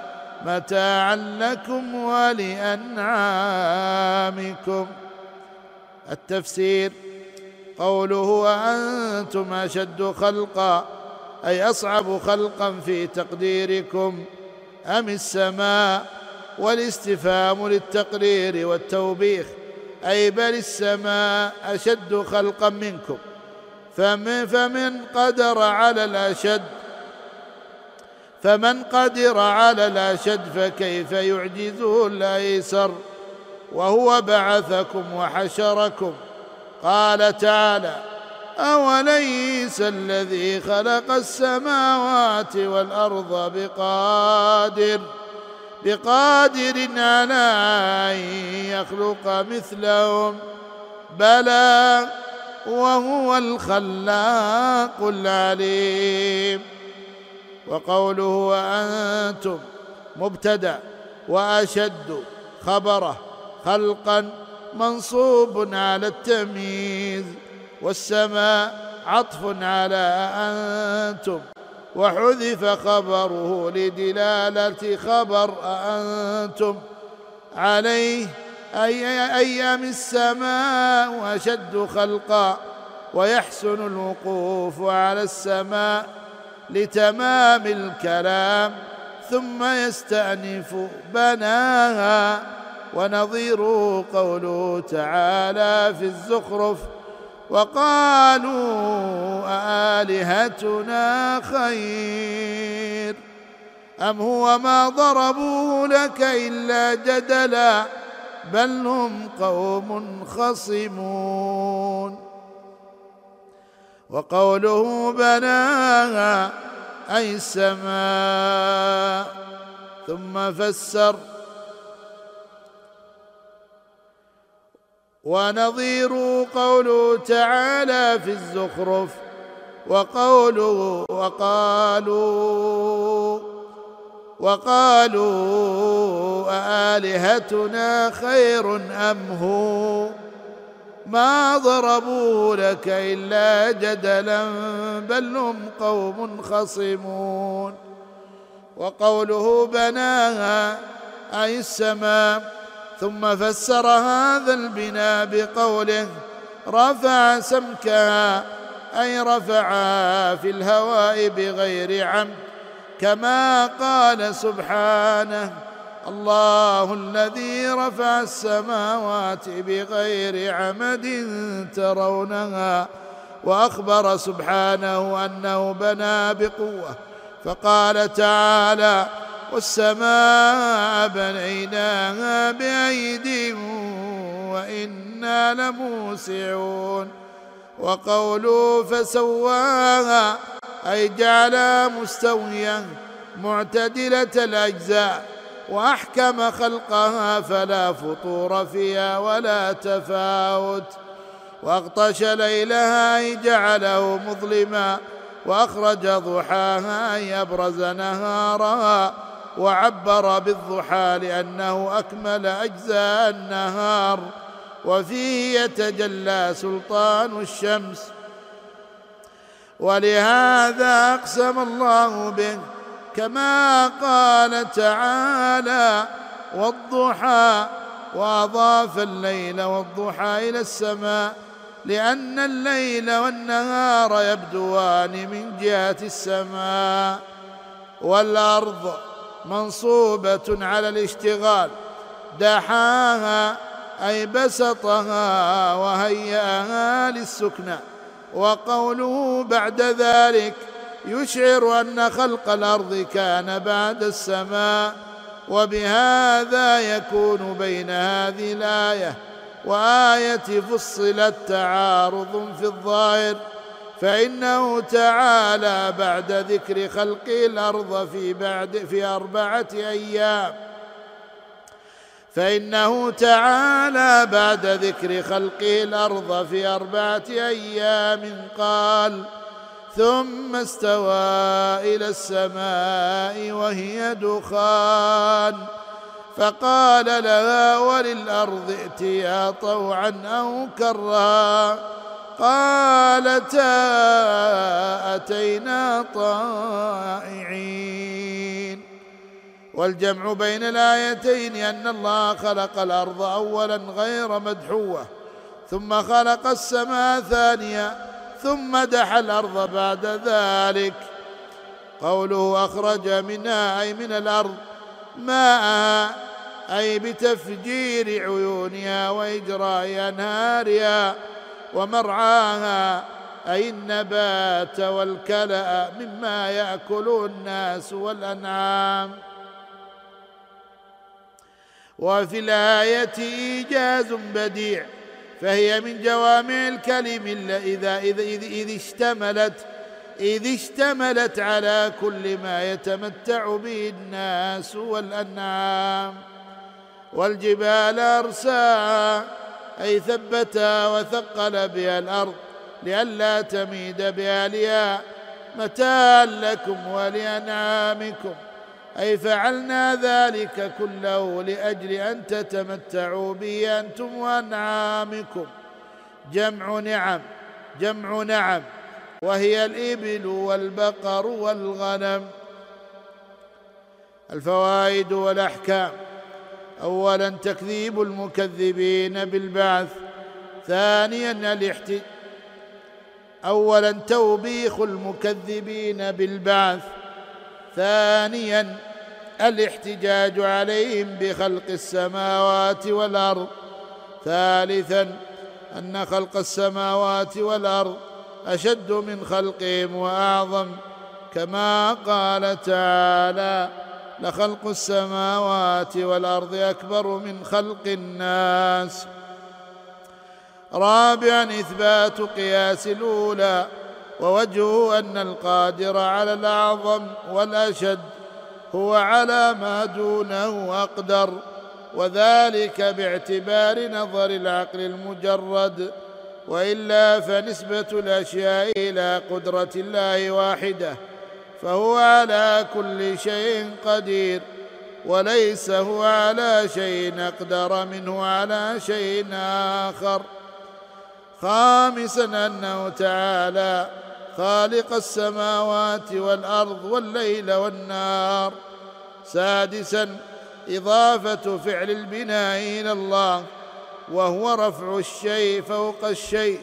متاعا 0.45 1.15
لكم 1.15 1.95
ولأنعامكم. 1.95 3.01
التفسير 6.11 6.91
قوله 7.79 8.17
وأنتم 8.17 9.53
أشد 9.53 10.13
خلقا 10.17 10.85
أي 11.45 11.69
أصعب 11.69 12.17
خلقا 12.17 12.79
في 12.85 13.07
تقديركم 13.07 14.25
أم 14.85 15.09
السماء 15.09 16.05
والاستفهام 16.59 17.67
للتقرير 17.67 18.67
والتوبيخ 18.67 19.45
أي 20.05 20.31
بل 20.31 20.41
السماء 20.41 21.53
أشد 21.63 22.23
خلقا 22.31 22.69
منكم. 22.69 23.17
فمن, 23.97 24.47
فمن 24.47 25.01
قدر 25.15 25.61
على 25.61 26.03
الأشد 26.03 26.61
فمن 28.43 28.83
قدر 28.83 29.39
على 29.39 29.87
الاشد 29.87 30.41
فكيف 30.55 31.11
يعجزه 31.11 32.07
الأيسر؟ 32.07 32.91
وهو 33.71 34.21
بعثكم 34.21 35.13
وحشركم. 35.13 36.13
قال 36.83 37.37
تعالى 37.37 37.95
أوليس 38.59 39.81
الذي 39.81 40.61
خلق 40.61 41.11
السماوات 41.11 42.55
والأرض 42.55 43.53
بقادر 43.55 44.99
بقادر 45.85 46.87
على 46.97 47.33
أن 48.11 48.17
يخلق 48.65 49.45
مثلهم؟ 49.51 50.39
بلى 51.19 52.07
وهو 52.67 53.37
الخلاق 53.37 55.01
العليم. 55.01 56.80
وقوله 57.71 58.23
وأنتم 58.23 59.59
مبتدأ 60.15 60.79
وأشد 61.27 62.23
خبره 62.65 63.17
خلقا 63.65 64.29
منصوب 64.73 65.73
على 65.73 66.07
التمييز 66.07 67.25
والسماء 67.81 68.91
عطف 69.07 69.39
على 69.61 70.29
أنتم 70.35 71.39
وحذف 71.95 72.65
خبره 72.65 73.69
لدلالة 73.75 74.97
خبر 74.97 75.53
أنتم 75.63 76.75
عليه 77.55 78.27
أي 78.75 79.35
أيام 79.37 79.83
السماء 79.83 81.11
وأشد 81.11 81.87
خلقا 81.95 82.57
ويحسن 83.13 83.87
الوقوف 83.87 84.81
على 84.81 85.21
السماء 85.21 86.20
لتمام 86.71 87.63
الكلام 87.65 88.73
ثم 89.29 89.63
يستأنف 89.63 90.75
بناها 91.13 92.41
ونظيره 92.93 94.05
قوله 94.13 94.83
تعالى 94.89 95.95
في 95.99 96.05
الزخرف 96.05 96.77
وقالوا 97.49 98.51
آلهتنا 100.01 101.41
خير؟ 101.43 103.15
أم 104.01 104.21
هو 104.21 104.57
ما 104.57 104.89
ضربوه 104.89 105.87
لك 105.87 106.21
إلا 106.21 106.95
جدلا 106.95 107.83
بل 108.53 108.87
هم 108.87 109.29
قوم 109.39 110.25
خصمون؟ 110.25 112.30
وقوله 114.11 115.11
بناها 115.11 116.51
أي 117.09 117.35
السماء 117.35 119.25
ثم 120.07 120.53
فسر 120.53 121.15
ونظير 125.23 126.09
قوله 126.55 127.17
تعالى 127.17 128.19
في 128.19 128.31
الزخرف 128.31 129.09
وقوله 129.87 131.05
وقالوا 131.09 132.51
وقالوا 134.39 135.81
آلهتنا 136.97 138.11
خير 138.11 138.75
أم 138.75 139.37
هو؟ 139.41 140.20
ما 141.11 141.57
ضربوا 141.57 142.55
لك 142.55 142.87
إلا 142.87 143.71
جدلا 143.71 144.43
بل 145.09 145.37
هم 145.37 145.69
قوم 145.79 146.41
خصمون. 146.41 147.91
وقوله 148.77 149.67
بناها 149.67 150.79
أي 151.33 151.59
السماء 151.59 152.53
ثم 152.99 153.35
فسر 153.35 153.87
هذا 153.87 154.53
البناء 154.53 155.25
بقوله 155.25 156.07
رفع 156.67 157.39
سمكها 157.39 158.43
أي 159.01 159.21
رفعها 159.21 160.35
في 160.35 160.49
الهواء 160.49 161.27
بغير 161.27 162.07
عمد 162.07 162.35
كما 162.99 163.65
قال 163.67 164.35
سبحانه 164.35 165.53
الله 166.07 166.93
الذي 166.93 167.67
رفع 167.67 168.21
السماوات 168.21 169.49
بغير 169.49 170.53
عمد 170.53 171.05
ترونها 171.75 172.87
وأخبر 173.43 174.17
سبحانه 174.17 175.25
أنه 175.25 175.71
بنى 175.71 176.33
بقوة. 176.33 176.95
فقال 177.43 178.13
تعالى 178.13 179.07
والسماء 179.53 181.07
بنيناها 181.07 182.51
بأيد 182.51 183.55
وإنا 184.53 185.53
لموسعون. 185.53 187.11
وقولوا 187.79 188.83
فسواها 188.83 190.37
أي 190.91 191.07
جعلها 191.07 191.87
مستويا 191.87 192.85
معتدلة 193.43 194.31
الأجزاء. 194.35 195.30
وأحكم 195.71 196.51
خلقها 196.51 197.41
فلا 197.41 197.93
فطور 197.93 198.65
فيها 198.65 199.17
ولا 199.17 199.71
تفاوت. 199.71 200.93
وأغطش 201.63 202.23
ليلها 202.23 203.17
أي 203.17 203.35
جعله 203.35 204.19
مظلما 204.27 204.97
وأخرج 205.45 206.07
ضحاها 206.07 207.15
أي 207.15 207.41
أبرز 207.41 207.81
نهارها. 207.81 209.13
وعبر 209.57 210.39
بالضحى 210.39 211.19
لأنه 211.21 211.99
أكمل 211.99 212.45
أجزاء 212.45 213.29
النهار. 213.29 214.19
وفيه 214.85 215.59
يتجلى 215.59 216.53
سلطان 216.55 217.41
الشمس. 217.41 218.01
ولهذا 219.79 221.13
أقسم 221.13 221.59
الله 221.59 222.29
به 222.29 222.59
كما 223.15 223.87
قال 223.87 224.71
تعالى 224.71 226.07
والضحى 226.55 227.67
وأضاف 228.15 228.99
الليل 228.99 229.61
والضحى 229.61 230.49
إلى 230.49 230.59
السماء 230.59 231.33
لأن 231.85 232.39
الليل 232.39 233.11
والنهار 233.11 234.23
يبدوان 234.23 235.11
من 235.11 235.57
جهة 235.61 235.97
السماء 236.01 237.19
والأرض 238.01 238.93
منصوبة 239.45 240.57
على 240.61 240.89
الاشتغال 240.89 241.69
دحاها 242.39 243.57
أي 244.07 244.25
بسطها 244.25 245.73
وهياها 245.73 247.11
للسكنى 247.11 247.77
وقوله 248.33 249.43
بعد 249.43 249.81
ذلك 249.81 250.53
يشعر 251.05 251.81
أن 251.81 252.09
خلق 252.09 252.49
الأرض 252.49 253.05
كان 253.13 253.59
بعد 253.59 254.03
السماء 254.03 254.95
وبهذا 255.49 256.95
يكون 256.95 257.55
بين 257.59 257.89
هذه 257.89 258.53
الآية. 258.53 259.13
وآية 259.65 260.61
فصلت 260.61 261.35
تعارض 261.47 262.55
في 262.59 262.65
الظاهر 262.65 263.35
فإنه 264.01 264.79
تعالى 264.79 265.93
بعد 265.99 266.31
ذكر 266.31 266.89
خلق 266.89 267.27
الأرض 267.27 268.09
في 268.11 268.33
بعد 268.33 268.77
في 268.89 269.05
أربعة 269.05 269.67
أيام. 269.73 270.53
فإنه 272.35 273.11
تعالى 273.11 274.31
بعد 274.31 274.65
ذكر 274.65 275.21
خلقه 275.21 275.83
الأرض 275.83 276.47
في 276.49 276.67
أربعة 276.67 277.23
أيام 277.29 278.47
قال 278.57 279.23
ثم 279.95 280.55
استوى 280.55 281.95
إلى 281.95 282.07
السماء 282.07 283.51
وهي 283.51 284.15
دخان. 284.15 285.55
فقال 286.37 287.05
لها 287.05 287.77
وللأرض 287.77 288.75
ائتيا 288.79 289.51
طوعا 289.51 290.13
أو 290.25 290.67
كرها. 290.77 291.79
قالتا 292.39 293.65
أتينا 295.15 296.05
طائعين. 296.15 297.91
والجمع 299.73 300.33
بين 300.33 300.63
الآيتين 300.63 301.55
أن 301.55 301.87
الله 301.87 302.35
خلق 302.35 302.79
الأرض 302.79 303.21
اولا 303.21 303.75
غير 303.75 304.39
مدحوة 304.39 305.05
ثم 305.69 306.01
خلق 306.01 306.47
السماء 306.47 307.21
ثانية 307.21 308.10
ثم 308.43 308.83
دحى 308.83 309.19
الأرض 309.19 309.71
بعد 309.73 310.05
ذلك. 310.05 310.93
قوله 312.01 312.65
أخرج 312.65 313.09
منها 313.09 313.81
أي 313.81 313.93
من 313.93 314.11
الأرض 314.11 314.55
ماءها 315.17 316.15
أي 316.69 316.99
بتفجير 316.99 318.07
عيونها 318.07 319.09
وإجراء 319.09 319.85
أنهارها 319.85 321.15
ومرعاها 321.73 323.05
أي 323.47 323.69
النبات 323.69 324.79
والكلأ 324.79 325.89
مما 325.99 326.51
ياكله 326.51 327.25
الناس 327.25 327.93
والأنعام. 327.93 329.11
وفي 331.99 332.39
الآية 332.39 333.17
إيجاز 333.17 334.13
بديع 334.13 334.85
فهي 335.41 335.81
من 335.81 336.01
جوامع 336.01 336.67
الكلم 336.67 337.27
إذا 337.49 337.97
إذا 337.97 337.97
إذ, 337.97 338.43
إذ 338.43 338.75
اشتملت 338.75 339.53
إذ 340.19 340.53
اشتملت 340.53 341.39
على 341.39 341.91
كل 342.01 342.37
ما 342.37 342.71
يتمتع 342.71 343.55
به 343.55 343.93
الناس 343.97 344.75
والأنعام 344.75 346.15
والجبال 347.13 347.99
أرساها 347.99 349.25
أي 349.81 349.99
ثبتها 349.99 350.87
وثقل 350.87 351.67
بها 351.67 351.99
الأرض 351.99 352.33
لئلا 352.83 353.41
تميد 353.41 354.01
بأهلها 354.01 355.01
متاعا 355.55 356.25
لكم 356.25 356.87
ولأنعامكم. 356.87 358.33
أي 358.99 359.17
فعلنا 359.17 359.95
ذلك 359.95 360.71
كله 360.79 361.43
لأجل 361.43 361.91
أن 361.91 362.27
تتمتعوا 362.27 363.33
به 363.33 363.79
أنتم 363.79 364.17
وأنعامكم. 364.17 365.45
جمع 366.33 366.79
نعم 366.79 367.21
جمع 367.79 368.23
نعم 368.23 368.61
وهي 369.21 369.65
الإبل 369.65 370.25
والبقر 370.25 371.27
والغنم. 371.27 372.27
الفوائد 374.33 375.11
والأحكام. 375.11 375.91
أولا 376.81 377.29
تكذيب 377.29 378.01
المكذبين 378.01 379.25
بالبعث. 379.25 379.87
ثانيا 380.67 381.31
الاحتجاج 381.53 382.01
أولا 383.45 383.91
توبيخ 383.91 384.79
المكذبين 384.79 386.11
بالبعث. 386.11 386.81
ثانيا 387.75 388.77
الاحتجاج 389.41 390.39
عليهم 390.39 391.07
بخلق 391.19 391.63
السماوات 391.69 392.87
والأرض. 392.87 393.47
ثالثا 394.25 395.15
أن 395.77 396.05
خلق 396.05 396.37
السماوات 396.37 397.37
والأرض 397.37 397.95
أشد 398.47 398.91
من 398.91 399.25
خلقهم 399.25 399.95
وأعظم. 399.95 400.67
كما 401.33 401.93
قال 401.93 402.61
تعالى 402.61 403.69
لخلق 404.19 404.67
السماوات 404.67 405.97
والأرض 405.97 406.55
أكبر 406.55 407.07
من 407.07 407.43
خلق 407.43 407.87
الناس. 407.87 409.07
رابعا 410.73 411.43
إثبات 411.43 412.21
قياس 412.21 412.87
الأولى. 412.87 413.67
ووجهه 414.21 414.99
أن 414.99 415.17
القادر 415.17 415.97
على 415.97 416.33
الأعظم 416.33 417.07
والأشد 417.31 417.99
هو 418.75 418.93
على 418.93 419.53
ما 419.61 419.85
دونه 419.85 420.83
أقدر 420.83 421.33
وذلك 421.93 422.81
باعتبار 422.81 423.87
نظر 423.87 424.25
العقل 424.25 424.79
المجرد 424.79 425.91
وإلا 426.47 427.19
فنسبة 427.19 427.85
الأشياء 427.91 428.71
إلى 428.77 429.21
قدرة 429.31 429.69
الله 429.75 430.31
واحدة 430.31 430.95
فهو 431.61 431.97
على 431.97 432.65
كل 432.73 433.19
شيء 433.19 433.71
قدير 433.85 434.41
وليس 435.05 435.69
هو 435.69 436.03
على 436.03 436.69
شيء 436.73 437.13
أقدر 437.19 437.85
منه 437.85 438.25
على 438.25 438.79
شيء 438.85 439.25
آخر. 439.33 440.21
خامسا 441.41 442.25
أنه 442.25 442.89
تعالى 442.89 443.89
خالق 444.37 444.93
السماوات 444.93 446.13
والأرض 446.13 446.85
والليل 446.85 447.53
والنار 447.53 448.53
سادسا 449.25 450.17
إضافة 450.69 451.57
فعل 451.57 451.91
البناء 451.91 452.57
إلى 452.57 452.91
الله 452.91 453.43
وهو 454.11 454.53
رفع 454.53 454.97
الشيء 454.97 455.61
فوق 455.61 456.05
الشيء. 456.05 456.61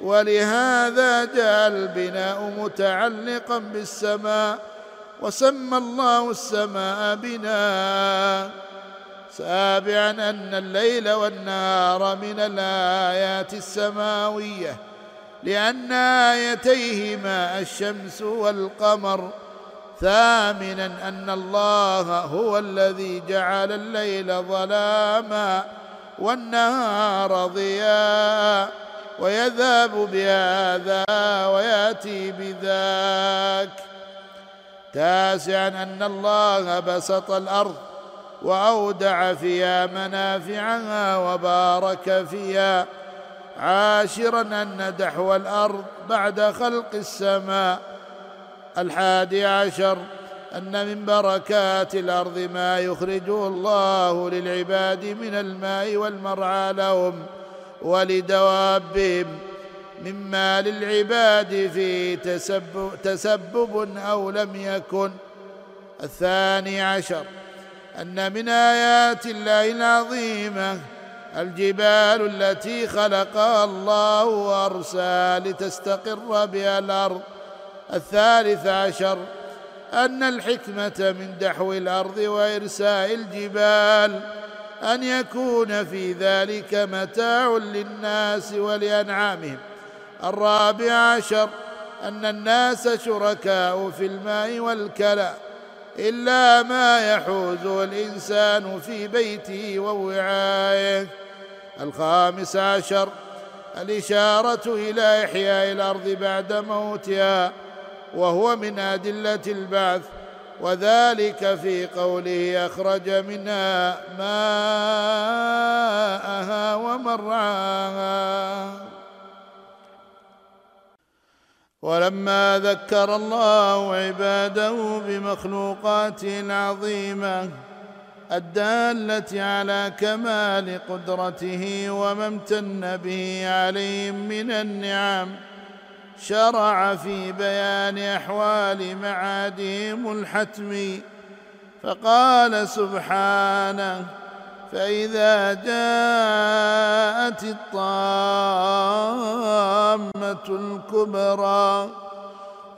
ولهذا 0.00 1.24
جاء 1.24 1.68
البناء 1.68 2.54
متعلقا 2.58 3.58
بالسماء 3.58 4.58
وسمى 5.20 5.78
الله 5.78 6.30
السماء 6.30 7.16
بناء. 7.16 8.50
سابعا 9.32 10.10
أن 10.10 10.54
الليل 10.54 11.12
والنهار 11.12 12.16
من 12.16 12.40
الآيات 12.40 13.54
السماوية. 13.54 14.76
لأن 15.42 15.92
آيتيهما 15.92 17.58
الشمس 17.58 18.22
والقمر 18.22 19.30
ثامنا 20.00 21.08
أن 21.08 21.30
الله 21.30 22.20
هو 22.20 22.58
الذي 22.58 23.22
جعل 23.28 23.72
الليل 23.72 24.42
ظلاما 24.42 25.64
والنهار 26.18 27.46
ضياء 27.46 28.72
ويذهب 29.18 30.08
بهذا 30.12 31.04
ويأتي 31.46 32.32
بذاك. 32.32 33.70
تاسعا 34.92 35.68
أن 35.68 36.02
الله 36.02 36.80
بسط 36.80 37.30
الأرض 37.30 37.74
وأودع 38.42 39.34
فيها 39.34 39.86
منافعها 39.86 41.16
وبارك 41.16 42.26
فيها. 42.30 42.86
عاشرا 43.60 44.40
أن 44.40 44.94
دحو 44.98 45.36
الأرض 45.36 45.84
بعد 46.08 46.40
خلق 46.40 46.94
السماء. 46.94 47.80
الحادي 48.78 49.44
عشر 49.44 49.98
أن 50.54 50.86
من 50.86 51.04
بركات 51.04 51.94
الأرض 51.94 52.38
ما 52.38 52.78
يخرجه 52.78 53.46
الله 53.46 54.30
للعباد 54.30 55.04
من 55.04 55.34
الماء 55.34 55.96
والمرعى 55.96 56.72
لهم 56.72 57.22
ولدوابهم 57.82 59.38
مما 60.04 60.60
للعباد 60.60 61.70
فيه 61.74 62.16
تسبب, 62.16 62.90
تسبب 63.02 63.96
أو 63.98 64.30
لم 64.30 64.56
يكن. 64.56 65.10
الثاني 66.02 66.82
عشر 66.82 67.24
أن 68.00 68.32
من 68.32 68.48
آيات 68.48 69.26
الله 69.26 69.70
العظيمة 69.70 70.80
الجبال 71.36 72.42
التي 72.42 72.88
خلقها 72.88 73.64
الله 73.64 74.24
وأرسى 74.24 75.38
لتستقر 75.44 76.46
بها 76.46 76.78
الأرض. 76.78 77.20
الثالث 77.94 78.66
عشر 78.66 79.18
أن 79.92 80.22
الحكمة 80.22 81.14
من 81.20 81.34
دحو 81.40 81.72
الأرض 81.72 82.18
وإرساء 82.18 83.14
الجبال 83.14 84.20
أن 84.82 85.02
يكون 85.02 85.84
في 85.84 86.12
ذلك 86.12 86.74
متاع 86.74 87.48
للناس 87.48 88.52
ولأنعامهم. 88.52 89.58
الرابع 90.24 90.92
عشر 90.92 91.48
أن 92.02 92.24
الناس 92.24 92.88
شركاء 92.88 93.90
في 93.90 94.06
الماء 94.06 94.58
والكلى 94.58 95.34
إلا 95.98 96.62
ما 96.62 97.14
يحوزه 97.14 97.84
الإنسان 97.84 98.80
في 98.80 99.08
بيته 99.08 99.78
ووعائه. 99.78 101.06
الخامس 101.80 102.56
عشر 102.56 103.08
الإشارة 103.76 104.74
إلى 104.74 105.24
إحياء 105.24 105.72
الأرض 105.72 106.08
بعد 106.08 106.52
موتها 106.52 107.52
وهو 108.14 108.56
من 108.56 108.78
أدلة 108.78 109.40
البعث 109.46 110.02
وذلك 110.60 111.58
في 111.62 111.86
قوله 111.86 112.66
أخرج 112.66 113.10
منها 113.10 114.00
ماءها 114.18 114.34
ومرعاها. 116.74 118.70
ولما 121.82 122.60
ذكر 122.64 123.16
الله 123.16 123.94
عباده 123.94 124.98
بمخلوقاته 125.06 126.40
العظيمه 126.40 127.48
الدالة 128.32 129.42
على 129.42 129.92
كمال 129.98 130.80
قدرته 130.88 131.86
وما 131.90 132.26
امتن 132.26 132.96
به 132.96 133.48
عليهم 133.48 134.14
من 134.14 134.50
النعم. 134.50 135.28
شرع 136.22 136.96
في 136.96 137.32
بيان 137.32 137.98
أحوال 137.98 138.96
معادهم 138.96 140.12
الحتم 140.12 141.00
فقال 141.82 142.68
سبحانه 142.68 144.06
فإذا 144.72 145.54
جاءت 145.54 147.44
الطامة 147.44 148.70
الكبرى 150.48 151.90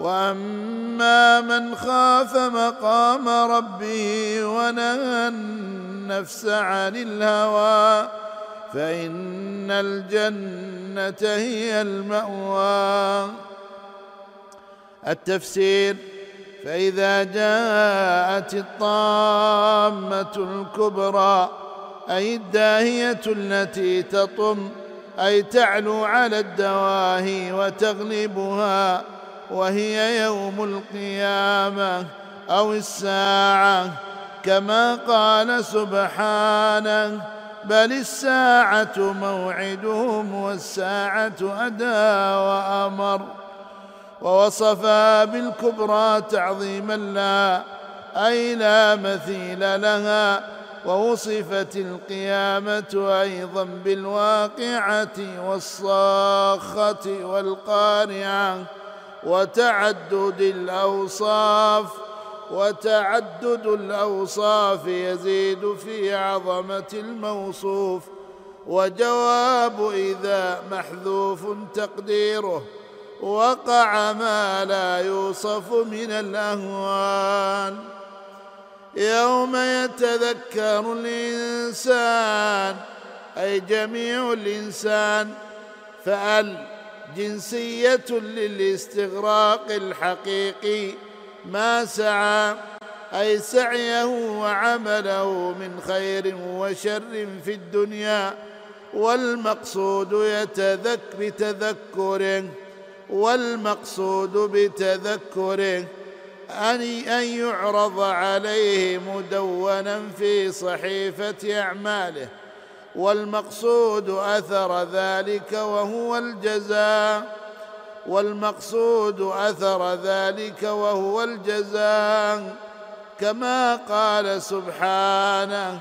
وأما 0.00 1.40
من 1.40 1.74
خاف 1.74 2.36
مقام 2.36 3.28
ربه 3.28 4.40
ونهى 4.44 5.28
النفس 5.28 6.46
عن 6.46 6.96
الهوى 6.96 8.08
فإن 8.72 9.70
الجنة 9.70 11.28
هي 11.28 11.82
المأوى. 11.82 13.30
التفسير 15.08 15.96
فإذا 16.64 17.24
جاءت 17.24 18.54
الطامة 18.54 20.36
الكبرى 20.36 21.50
أي 22.10 22.34
الداهية 22.34 23.20
التي 23.26 24.02
تطم 24.02 24.68
أي 25.18 25.42
تعلو 25.42 26.04
على 26.04 26.38
الدواهي 26.38 27.52
وتغلبها 27.52 29.04
وهي 29.52 30.24
يوم 30.24 30.64
القيامة 30.64 32.04
أو 32.50 32.72
الساعة 32.72 33.90
كما 34.42 34.94
قال 34.94 35.64
سبحانه 35.64 37.20
بل 37.64 37.92
الساعة 37.92 38.98
موعدهم 38.98 40.34
والساعة 40.34 41.66
أدى 41.66 41.84
وأمر. 42.46 43.20
ووصفها 44.22 45.24
بالكبرى 45.24 46.20
تعظيما 46.20 46.96
لها 46.96 47.64
أي 48.26 48.54
لا 48.54 48.96
مثيل 48.96 49.60
لها. 49.60 50.44
ووصفت 50.86 51.76
القيامة 51.76 53.20
أيضا 53.22 53.64
بالواقعة 53.84 55.46
والصاخة 55.46 57.24
والقارعة. 57.24 58.56
وتعدد 59.24 60.40
الأوصاف 60.40 61.86
وتعدد 62.50 63.66
الأوصاف 63.66 64.86
يزيد 64.86 65.74
في 65.74 66.14
عظمة 66.14 66.88
الموصوف 66.92 68.02
وجواب 68.66 69.90
إذا 69.90 70.62
محذوف 70.70 71.40
تقديره 71.74 72.62
وقع 73.20 74.12
ما 74.12 74.64
لا 74.64 74.98
يوصف 74.98 75.72
من 75.72 76.10
الأهوال. 76.10 77.76
يوم 78.96 79.56
يتذكر 79.56 80.92
الإنسان 80.92 82.76
أي 83.36 83.60
جميع 83.60 84.32
الإنسان 84.32 85.30
فأل 86.04 86.79
جنسية 87.16 88.10
للاستغراق 88.10 89.66
الحقيقي. 89.70 90.94
ما 91.44 91.84
سعى 91.84 92.54
أي 93.12 93.38
سعيه 93.38 94.04
وعمله 94.40 95.54
من 95.60 95.80
خير 95.86 96.36
وشر 96.46 97.26
في 97.44 97.54
الدنيا. 97.54 98.34
والمقصود 98.94 100.12
يتذك 100.12 101.00
بتذكره 101.18 102.44
والمقصود 103.10 104.32
بتذكره. 104.32 105.84
أن 106.50 106.80
أن 107.08 107.24
يعرض 107.24 108.00
عليه 108.00 108.98
مدونا 108.98 110.02
في 110.18 110.52
صحيفة 110.52 111.60
أعماله. 111.60 112.28
والمقصود 112.94 114.10
أثر 114.10 114.82
ذلك 114.82 115.52
وهو 115.52 116.16
الجزاء. 116.16 117.36
والمقصود 118.06 119.20
أثر 119.20 119.94
ذلك 119.94 120.62
وهو 120.62 121.24
الجزاء. 121.24 122.56
كما 123.20 123.76
قال 123.76 124.42
سبحانه 124.42 125.80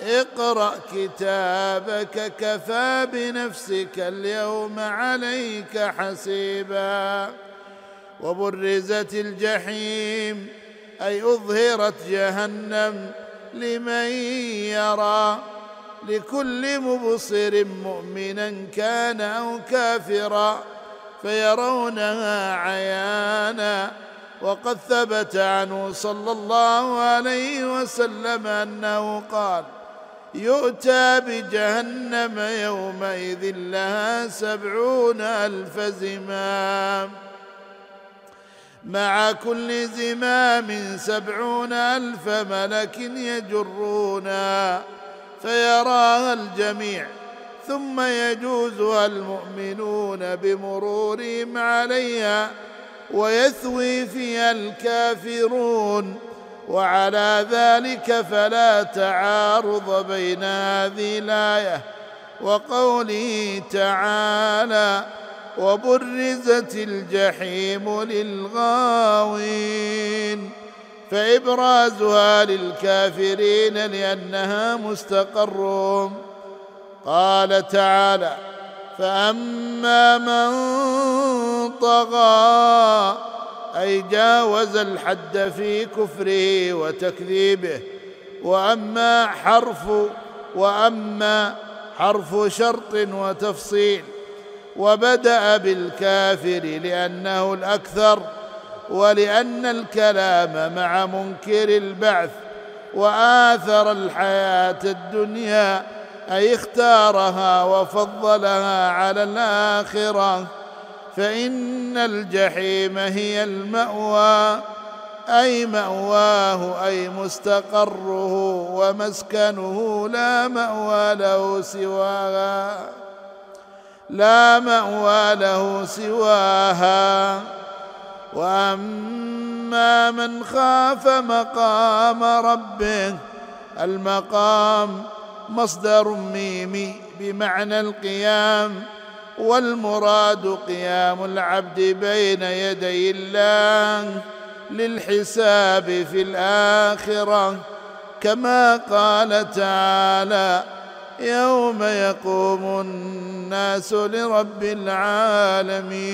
اقرأ 0.00 0.74
كتابك 0.92 2.32
كفى 2.38 3.08
بنفسك 3.12 3.98
اليوم 3.98 4.78
عليك 4.78 5.78
حسيبا. 5.78 7.30
وبرزت 8.20 9.14
الجحيم 9.14 10.48
أي 11.02 11.22
أظهرت 11.22 11.94
جهنم 12.08 13.12
لمن 13.54 14.10
يرى. 14.72 15.38
لكل 16.08 16.80
مبصر 16.80 17.64
مؤمنا 17.64 18.54
كان 18.76 19.20
أو 19.20 19.58
كافرا 19.70 20.62
فيرونها 21.22 22.54
عيانا. 22.54 23.92
وقد 24.42 24.78
ثبت 24.88 25.36
عنه 25.36 25.92
صلى 25.92 26.32
الله 26.32 27.00
عليه 27.00 27.80
وسلم 27.80 28.46
أنه 28.46 29.22
قال 29.32 29.64
يؤتى 30.34 31.20
بجهنم 31.20 32.38
يومئذ 32.38 33.54
لها 33.56 34.28
سبعون 34.28 35.20
ألف 35.20 35.80
زمام. 35.80 37.10
مع 38.84 39.32
كل 39.32 39.86
زمام 39.88 40.96
سبعون 40.96 41.72
ألف 41.72 42.28
ملك 42.28 42.98
يجرونا 42.98 44.82
فيراها 45.42 46.32
الجميع 46.32 47.06
ثم 47.66 48.00
يجوزها 48.00 49.06
المؤمنون 49.06 50.36
بمرورهم 50.36 51.58
عليها 51.58 52.50
ويثوي 53.10 54.06
فيها 54.06 54.50
الكافرون. 54.50 56.30
وعلى 56.68 57.46
ذلك 57.50 58.20
فلا 58.30 58.82
تعارض 58.82 60.06
بين 60.06 60.44
هذه 60.44 61.18
الآية 61.18 61.80
وقوله 62.40 63.62
تعالى 63.72 65.06
وبرزت 65.58 66.74
الجحيم 66.74 68.02
للغاوين 68.02 69.40
فإبرازها 71.10 72.44
للكافرين 72.44 73.74
لأنها 73.74 74.76
مستقر. 74.76 76.10
قال 77.06 77.68
تعالى 77.68 78.36
فأما 78.98 80.18
من 80.18 80.50
طغى 81.80 83.18
أي 83.76 84.02
جاوز 84.02 84.76
الحد 84.76 85.52
في 85.56 85.86
كفره 85.86 86.72
وتكذيبه 86.72 87.80
وأما 88.42 89.26
حرف 89.26 89.86
وأما 90.54 91.56
حرف 91.98 92.54
شرط 92.56 92.94
وتفصيل 92.94 94.04
وبدأ 94.76 95.56
بالكافر 95.56 96.60
لأنه 96.82 97.54
الأكثر. 97.54 98.22
ولأن 98.90 99.66
الكلام 99.66 100.74
مع 100.74 101.06
منكر 101.06 101.76
البعث 101.76 102.30
وآثر 102.94 103.92
الحياة 103.92 104.78
الدنيا 104.84 105.86
أي 106.30 106.54
اختارها 106.54 107.64
وفضلها 107.64 108.90
على 108.90 109.22
الآخرة. 109.22 110.46
فإن 111.16 111.96
الجحيم 111.96 112.98
هي 112.98 113.44
المأوى 113.44 114.62
أي 115.28 115.66
مأواه 115.66 116.86
أي 116.86 117.08
مستقره 117.08 118.32
ومسكنه 118.70 120.08
لا 120.08 120.48
مأوى 120.48 121.14
له 121.14 121.62
سواها. 121.62 122.78
لا 124.10 124.58
مأوى 124.58 125.34
له 125.34 125.84
سواها. 125.86 127.40
وأما 128.32 130.10
من 130.10 130.44
خاف 130.44 131.08
مقام 131.08 132.22
ربه 132.22 133.16
المقام 133.80 135.02
مصدر 135.48 136.08
ميمي 136.08 136.94
بمعنى 137.20 137.80
القيام 137.80 138.82
والمراد 139.38 140.58
قيام 140.68 141.24
العبد 141.24 141.80
بين 141.80 142.42
يدي 142.42 143.10
الله 143.10 144.22
للحساب 144.70 146.06
في 146.12 146.22
الآخرة. 146.22 147.56
كما 148.20 148.76
قال 148.76 149.50
تعالى 149.50 150.64
يوم 151.20 151.82
يقوم 151.82 152.80
الناس 152.80 153.92
لرب 153.92 154.62
العالمين. 154.62 156.10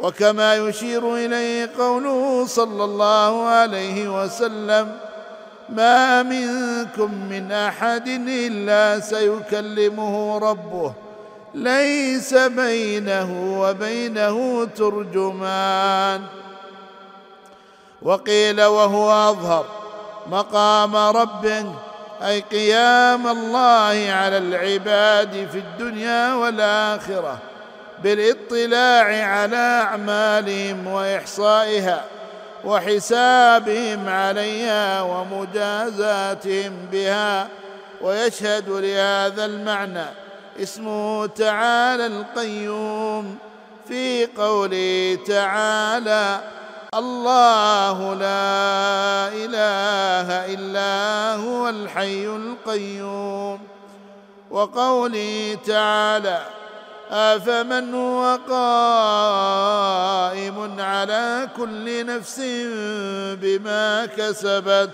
وكما 0.00 0.56
يشير 0.56 1.14
إليه 1.14 1.70
قوله 1.78 2.46
صلى 2.46 2.84
الله 2.84 3.44
عليه 3.44 4.22
وسلم 4.22 4.96
ما 5.68 6.22
منكم 6.22 7.14
من 7.14 7.52
أحد 7.52 8.08
إلا 8.28 9.00
سيكلمه 9.00 10.38
ربه 10.38 10.92
ليس 11.54 12.34
بينه 12.34 13.60
وبينه 13.60 14.64
ترجمان. 14.64 16.22
وقيل 18.02 18.62
وهو 18.62 19.30
أظهر 19.30 19.64
مقام 20.30 20.96
ربه 20.96 21.74
أي 22.22 22.40
قيام 22.40 23.26
الله 23.26 23.96
على 24.10 24.38
العباد 24.38 25.48
في 25.52 25.58
الدنيا 25.58 26.34
والآخرة. 26.34 27.47
بالاطلاع 28.02 29.24
على 29.24 29.56
أعمالهم 29.56 30.86
وإحصائها 30.86 32.04
وحسابهم 32.64 34.08
عليها 34.08 35.02
ومجازاتهم 35.02 36.72
بها 36.92 37.48
ويشهد 38.00 38.68
لهذا 38.68 39.44
المعنى 39.44 40.06
اسمه 40.62 41.26
تعالى 41.26 42.06
القيوم 42.06 43.38
في 43.88 44.26
قوله 44.26 45.18
تعالى 45.26 46.40
الله 46.94 48.14
لا 48.14 49.28
إله 49.28 50.54
إلا 50.54 51.34
هو 51.34 51.68
الحي 51.68 52.26
القيوم 52.26 53.60
وقوله 54.50 55.58
تعالى 55.66 56.57
أفمن 57.10 57.94
هو 57.94 58.38
قائم 58.50 59.60
على 60.80 61.48
كل 61.56 62.06
نفس 62.06 62.40
بما 63.40 64.06
كسبت؟ 64.06 64.90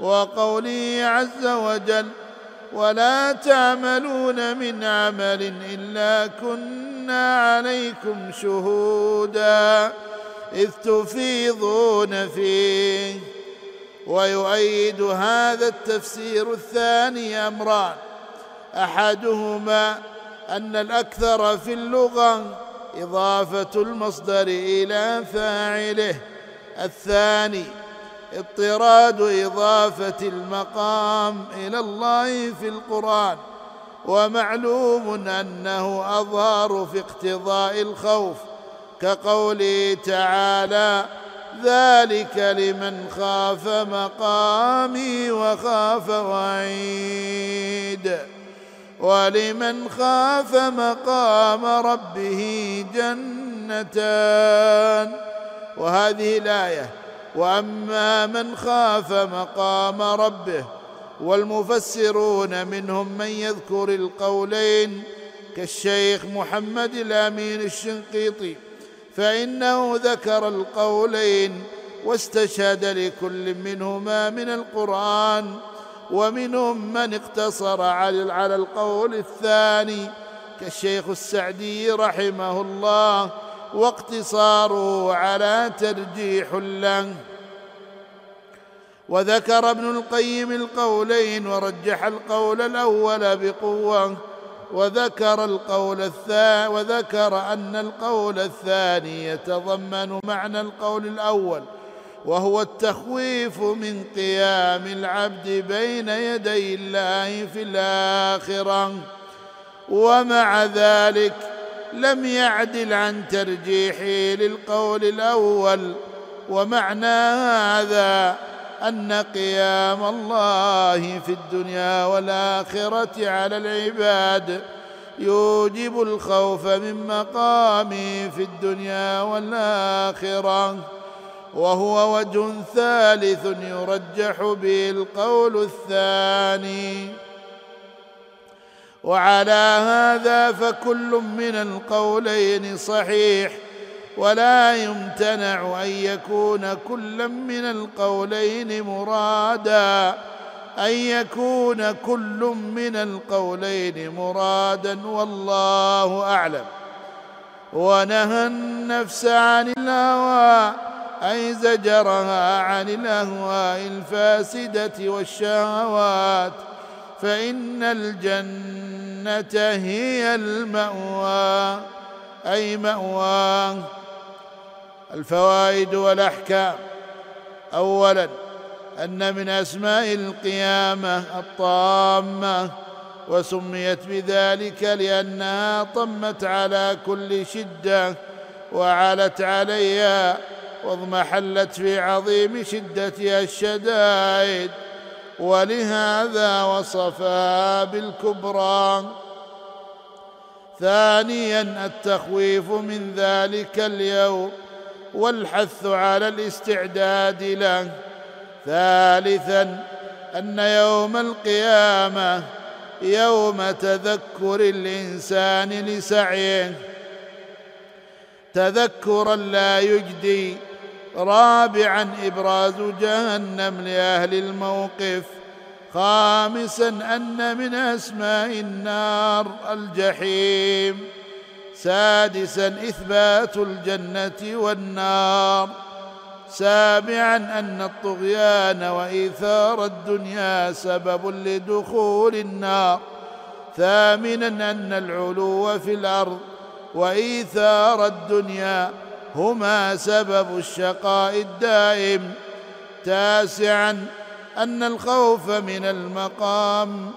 وقوله 0.00 1.00
عز 1.02 1.46
وجل 1.46 2.06
ولا 2.72 3.32
تعملون 3.32 4.56
من 4.58 4.84
عمل 4.84 5.52
إلا 5.70 6.26
كنا 6.26 7.56
عليكم 7.56 8.32
شهودا 8.42 9.92
إذ 10.52 10.70
تفيضون 10.84 12.28
فيه. 12.28 13.20
ويؤيد 14.06 15.02
هذا 15.02 15.68
التفسير 15.68 16.52
الثاني 16.52 17.36
أمران 17.36 17.94
أحدهما 18.74 19.98
أن 20.52 20.76
الأكثر 20.76 21.58
في 21.58 21.72
اللغة 21.72 22.58
إضافة 22.94 23.82
المصدر 23.82 24.46
إلى 24.48 25.24
فاعله. 25.32 26.14
الثاني 26.78 27.64
اضطراد 28.32 29.20
إضافة 29.20 30.28
المقام 30.28 31.44
إلى 31.56 31.78
الله 31.78 32.52
في 32.52 32.68
القرآن. 32.68 33.36
ومعلوم 34.04 35.28
أنه 35.28 36.18
أظهر 36.20 36.86
في 36.92 36.98
اقتضاء 37.00 37.80
الخوف 37.80 38.36
كقوله 39.00 39.96
تعالى 40.04 41.04
ذلك 41.64 42.36
لمن 42.36 43.08
خاف 43.10 43.68
مقامي 43.68 45.30
وخاف 45.30 46.08
وعيد. 46.08 47.02
ولمن 49.02 49.88
خاف 49.88 50.54
مقام 50.54 51.64
ربه 51.64 52.40
جنتان. 52.94 54.32
وهذه 55.76 56.38
الآية 56.38 56.90
وأما 57.36 58.26
من 58.26 58.56
خاف 58.56 59.12
مقام 59.12 60.02
ربه 60.02 60.64
والمفسرون 61.20 62.66
منهم 62.66 63.08
من 63.18 63.26
يذكر 63.26 63.88
القولين 63.88 65.02
كالشيخ 65.56 66.24
محمد 66.24 66.94
الأمين 66.94 67.60
الشنقيطي 67.60 68.56
فإنه 69.16 69.96
ذكر 69.96 70.48
القولين 70.48 71.62
واستشهد 72.04 72.84
لكل 72.84 73.54
منهما 73.54 74.30
من 74.30 74.48
القرآن. 74.48 75.56
ومنهم 76.12 76.92
من 76.92 77.14
اقتصر 77.14 77.82
على 78.30 78.54
القول 78.54 79.14
الثاني 79.14 80.10
كالشيخ 80.60 81.08
السعدي 81.08 81.90
رحمه 81.90 82.60
الله 82.60 83.30
واقتصاره 83.74 85.14
على 85.14 85.72
ترجيح 85.78 86.54
له. 86.54 87.14
وذكر 89.08 89.70
ابن 89.70 89.90
القيم 89.96 90.52
القولين 90.52 91.46
ورجح 91.46 92.04
القول 92.04 92.60
الأول 92.60 93.36
بقوة 93.36 94.16
وذكر 94.72 95.44
القول 95.44 96.00
الثاني 96.00 96.74
وذكر 96.74 97.38
أن 97.52 97.76
القول 97.76 98.38
الثاني 98.38 99.26
يتضمن 99.28 100.20
معنى 100.24 100.60
القول 100.60 101.06
الأول. 101.06 101.62
وهو 102.24 102.62
التخويف 102.62 103.60
من 103.60 104.04
قيام 104.16 104.86
العبد 104.86 105.48
بين 105.68 106.08
يدي 106.08 106.74
الله 106.74 107.46
في 107.46 107.62
الآخرة. 107.62 108.94
ومع 109.88 110.64
ذلك 110.64 111.34
لم 111.92 112.24
يعدل 112.24 112.92
عن 112.92 113.28
ترجيحه 113.28 114.42
للقول 114.42 115.04
الأول. 115.04 115.94
ومعنى 116.50 117.06
هذا 117.06 118.36
أن 118.82 119.12
قيام 119.34 120.04
الله 120.04 121.18
في 121.18 121.32
الدنيا 121.32 122.04
والآخرة 122.04 123.28
على 123.28 123.56
العباد. 123.56 124.60
يوجب 125.18 126.02
الخوف 126.02 126.66
من 126.66 127.06
مقامه 127.06 128.30
في 128.36 128.42
الدنيا 128.42 129.22
والآخرة. 129.22 131.01
وهو 131.54 132.16
وجه 132.16 132.52
ثالث 132.74 133.46
يرجح 133.46 134.42
به 134.42 134.90
القول 134.90 135.62
الثاني. 135.62 137.08
وعلى 139.04 139.82
هذا 139.86 140.52
فكل 140.52 141.20
من 141.36 141.54
القولين 141.54 142.76
صحيح 142.76 143.52
ولا 144.16 144.76
يمتنع 144.76 145.82
أن 145.82 145.88
يكون 145.88 146.74
كلا 146.88 147.26
من 147.26 147.64
القولين 147.64 148.82
مرادا. 148.82 150.14
أن 150.78 150.90
يكون 150.90 151.92
كل 151.92 152.54
من 152.74 152.96
القولين 152.96 154.08
مرادا 154.14 155.06
والله 155.06 156.22
أعلم. 156.24 156.64
ونهى 157.72 158.46
النفس 158.46 159.24
عن 159.24 159.72
الهوى 159.78 160.74
أي 161.22 161.54
زجرها 161.54 162.58
عن 162.60 162.88
الأهواء 162.88 163.86
الفاسدة 163.86 165.10
والشهوات 165.10 166.52
فإن 167.22 167.82
الجنة 167.82 169.60
هي 169.86 170.34
المأوى. 170.34 171.80
أي 172.46 172.76
ماواه 172.76 173.76
الفوائد 175.14 175.94
والأحكام. 175.94 176.74
اولا 177.74 178.28
أن 178.98 179.34
من 179.34 179.48
أسماء 179.48 180.14
القيامة 180.14 181.18
الطامة 181.18 182.70
وسميت 183.28 184.06
بذلك 184.06 184.82
لأنها 184.82 185.82
طمت 185.82 186.44
على 186.44 186.96
كل 187.06 187.46
شدة 187.46 188.14
وعلت 188.72 189.40
عليها 189.40 190.38
واضمحلت 190.84 191.72
في 191.72 191.98
عظيم 191.98 192.64
شدتها 192.64 193.40
الشدائد 193.40 194.70
ولهذا 195.38 196.62
وصفها 196.62 197.84
بالكبرى. 197.84 199.04
ثانيا 200.80 201.62
التخويف 201.86 202.70
من 202.70 203.14
ذلك 203.16 203.78
اليوم 203.78 204.52
والحث 205.14 205.86
على 205.86 206.28
الاستعداد 206.28 207.42
له. 207.42 207.90
ثالثا 208.66 209.86
أن 210.34 210.58
يوم 210.58 211.16
القيامة 211.16 212.42
يوم 213.02 213.70
تذكر 213.70 214.60
الإنسان 214.60 215.70
لسعيه. 215.70 216.72
تذكرا 218.54 219.36
لا 219.36 219.80
يجدي 219.80 220.56
رابعا 221.16 222.08
إبراز 222.24 222.74
جهنم 223.00 223.80
لأهل 223.80 224.34
الموقف 224.34 225.22
خامسا 225.94 226.88
أن 226.88 227.58
من 227.58 227.74
أسماء 227.74 228.60
النار 228.60 229.46
الجحيم 229.72 231.00
سادسا 231.74 232.66
إثبات 232.66 233.56
الجنة 233.56 234.56
والنار 234.56 235.68
سابعا 236.48 237.36
أن 237.36 237.82
الطغيان 237.82 238.82
وإيثار 238.82 239.84
الدنيا 239.84 240.72
سبب 240.72 241.26
لدخول 241.46 242.34
النار 242.34 243.00
ثامنا 243.76 244.70
أن 244.70 244.92
العلو 244.92 245.78
في 245.78 245.94
الأرض 245.94 246.38
وإيثار 246.94 248.06
الدنيا 248.06 248.90
هما 249.34 249.96
سبب 249.96 250.58
الشقاء 250.58 251.40
الدائم. 251.40 252.34
تاسعا 253.04 254.06
أن 254.58 254.82
الخوف 254.82 255.50
من 255.50 255.84
المقام 255.84 257.10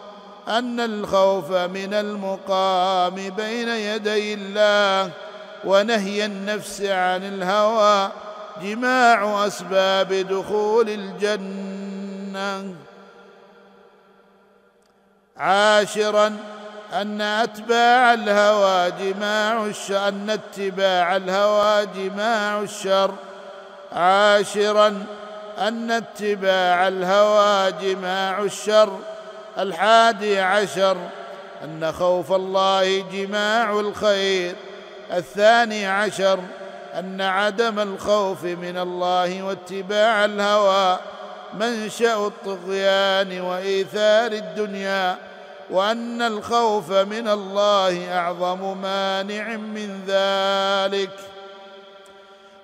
أن 0.48 0.80
الخوف 0.80 1.52
من 1.52 1.94
المقام 1.94 3.16
بين 3.16 3.70
يدي 3.70 4.34
الله 4.34 5.12
ونهي 5.66 6.26
النفس 6.26 6.82
عن 6.82 7.24
الهوى 7.24 8.12
جماع 8.62 9.48
أسباب 9.48 10.14
دخول 10.14 10.90
الجنة. 10.90 12.76
عاشرا 15.38 16.38
أن 17.02 17.22
أتباع 17.22 18.14
الهوى 18.14 18.92
جماع 18.92 19.66
الشر 19.66 20.08
أن 20.08 20.30
اتباع 20.30 21.16
الهوى 21.16 21.86
جماع 21.86 22.62
الشر. 22.62 23.12
عاشرا 23.94 25.04
أن 25.60 25.92
اتباع 25.92 26.88
الهوى 26.88 27.72
جماع 27.72 28.44
الشر. 28.44 29.00
الحادي 29.60 30.40
عشر 30.40 30.98
أن 31.64 31.92
خوف 31.92 32.32
الله 32.32 33.04
جماع 33.12 33.80
الخير. 33.80 34.56
الثاني 35.14 35.88
عشر 35.88 36.40
أن 37.00 37.22
عدم 37.22 37.80
الخوف 37.80 38.44
من 38.44 38.78
الله 38.78 39.44
واتباع 39.44 40.26
الهوى 40.26 41.00
منشأ 41.54 42.28
الطغيان 42.28 43.42
وإيثار 43.42 44.32
الدنيا. 44.32 45.18
وأن 45.70 46.22
الخوف 46.22 46.92
من 46.92 47.28
الله 47.28 48.18
أعظم 48.18 48.82
مانع 48.82 49.56
من 49.56 50.02
ذلك. 50.08 51.20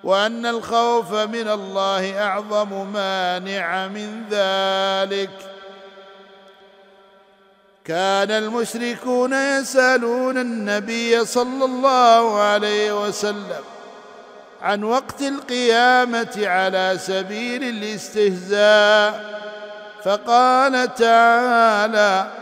وأن 0.04 0.46
الخوف 0.46 1.14
من 1.14 1.48
الله 1.48 2.22
أعظم 2.22 2.92
مانع 2.92 3.88
من 3.88 4.24
ذلك. 4.30 5.30
كان 7.84 8.30
المشركون 8.30 9.32
يسألون 9.32 10.38
النبي 10.38 11.24
صلى 11.24 11.64
الله 11.64 12.40
عليه 12.40 13.06
وسلم 13.06 13.62
عن 14.62 14.84
وقت 14.84 15.22
القيامة 15.22 16.32
على 16.36 16.96
سبيل 17.00 17.64
الاستهزاء 17.64 19.42
فقال 20.04 20.94
تعالى 20.94 22.41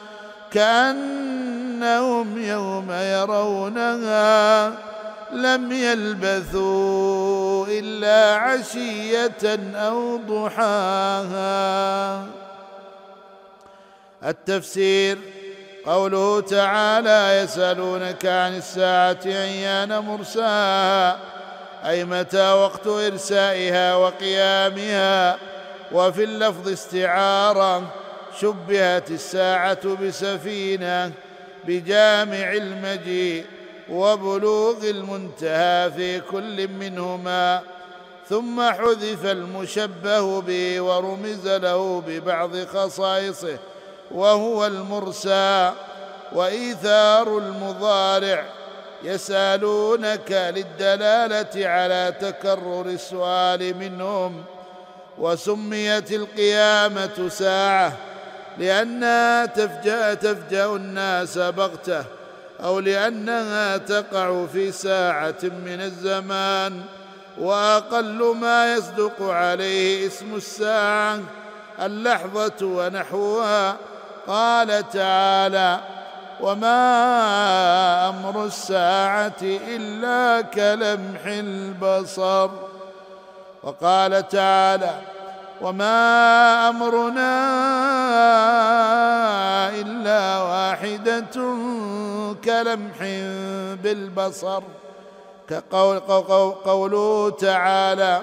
كأنهم 0.51 2.43
يوم 2.43 2.91
يرونها 2.91 4.67
لم 5.31 5.71
يلبثوا 5.71 7.67
إلا 7.67 8.35
عشية 8.35 9.59
أو 9.75 10.17
ضحاها. 10.17 12.25
التفسير 14.25 15.17
قوله 15.85 16.41
تعالى 16.41 17.41
يسألونك 17.43 18.25
عن 18.25 18.57
الساعة 18.57 19.19
أيان 19.25 19.99
مرساها 19.99 21.19
أي 21.85 22.05
متى 22.05 22.51
وقت 22.51 22.87
إرسائها 22.87 23.95
وقيامها 23.95 25.37
وفي 25.91 26.23
اللفظ 26.23 26.69
استعارة. 26.69 28.00
شبهت 28.39 29.11
الساعة 29.11 29.95
بسفينة 29.95 31.11
بجامع 31.67 32.53
المجيء 32.53 33.45
وبلوغ 33.89 34.89
المنتهى 34.89 35.91
في 35.91 36.19
كل 36.19 36.67
منهما 36.67 37.61
ثم 38.29 38.61
حذف 38.61 39.25
المشبه 39.25 40.41
به 40.41 40.81
ورمز 40.81 41.47
له 41.47 42.03
ببعض 42.07 42.65
خصائصه 42.65 43.57
وهو 44.11 44.65
المرسى. 44.65 45.71
وإيثار 46.33 47.37
المضارع 47.37 48.45
يسألونك 49.03 50.31
للدلالة 50.31 51.67
على 51.67 52.13
تكرر 52.21 52.85
السؤال 52.85 53.77
منهم. 53.77 54.43
وسميت 55.17 56.11
القيامة 56.11 57.29
ساعة 57.29 58.10
لانها 58.57 59.45
تفجا 59.45 60.13
تفجأ 60.13 60.65
الناس 60.65 61.37
بغتة 61.37 62.03
أو 62.63 62.79
لأنها 62.79 63.77
تقع 63.77 64.45
في 64.45 64.71
ساعة 64.71 65.43
من 65.43 65.81
الزمان. 65.81 66.81
وأقل 67.37 68.35
ما 68.35 68.73
يصدق 68.73 69.21
عليه 69.21 70.07
اسم 70.07 70.35
الساعة 70.35 71.19
اللحظة 71.81 72.65
ونحوها. 72.65 73.77
قال 74.27 74.89
تعالى 74.89 75.79
وما 76.41 78.09
أمر 78.09 78.45
الساعة 78.45 79.41
إلا 79.41 80.41
كلمح 80.41 81.25
البصر. 81.25 82.49
وقال 83.63 84.27
تعالى 84.27 84.91
وما 85.61 86.69
أمرنا 86.69 87.33
إلا 89.69 90.37
واحدة 90.37 91.35
كلمح 92.45 92.97
بالبصر. 93.83 94.63
كقول 95.49 95.99
قوله 96.65 97.29
تعالى 97.29 98.21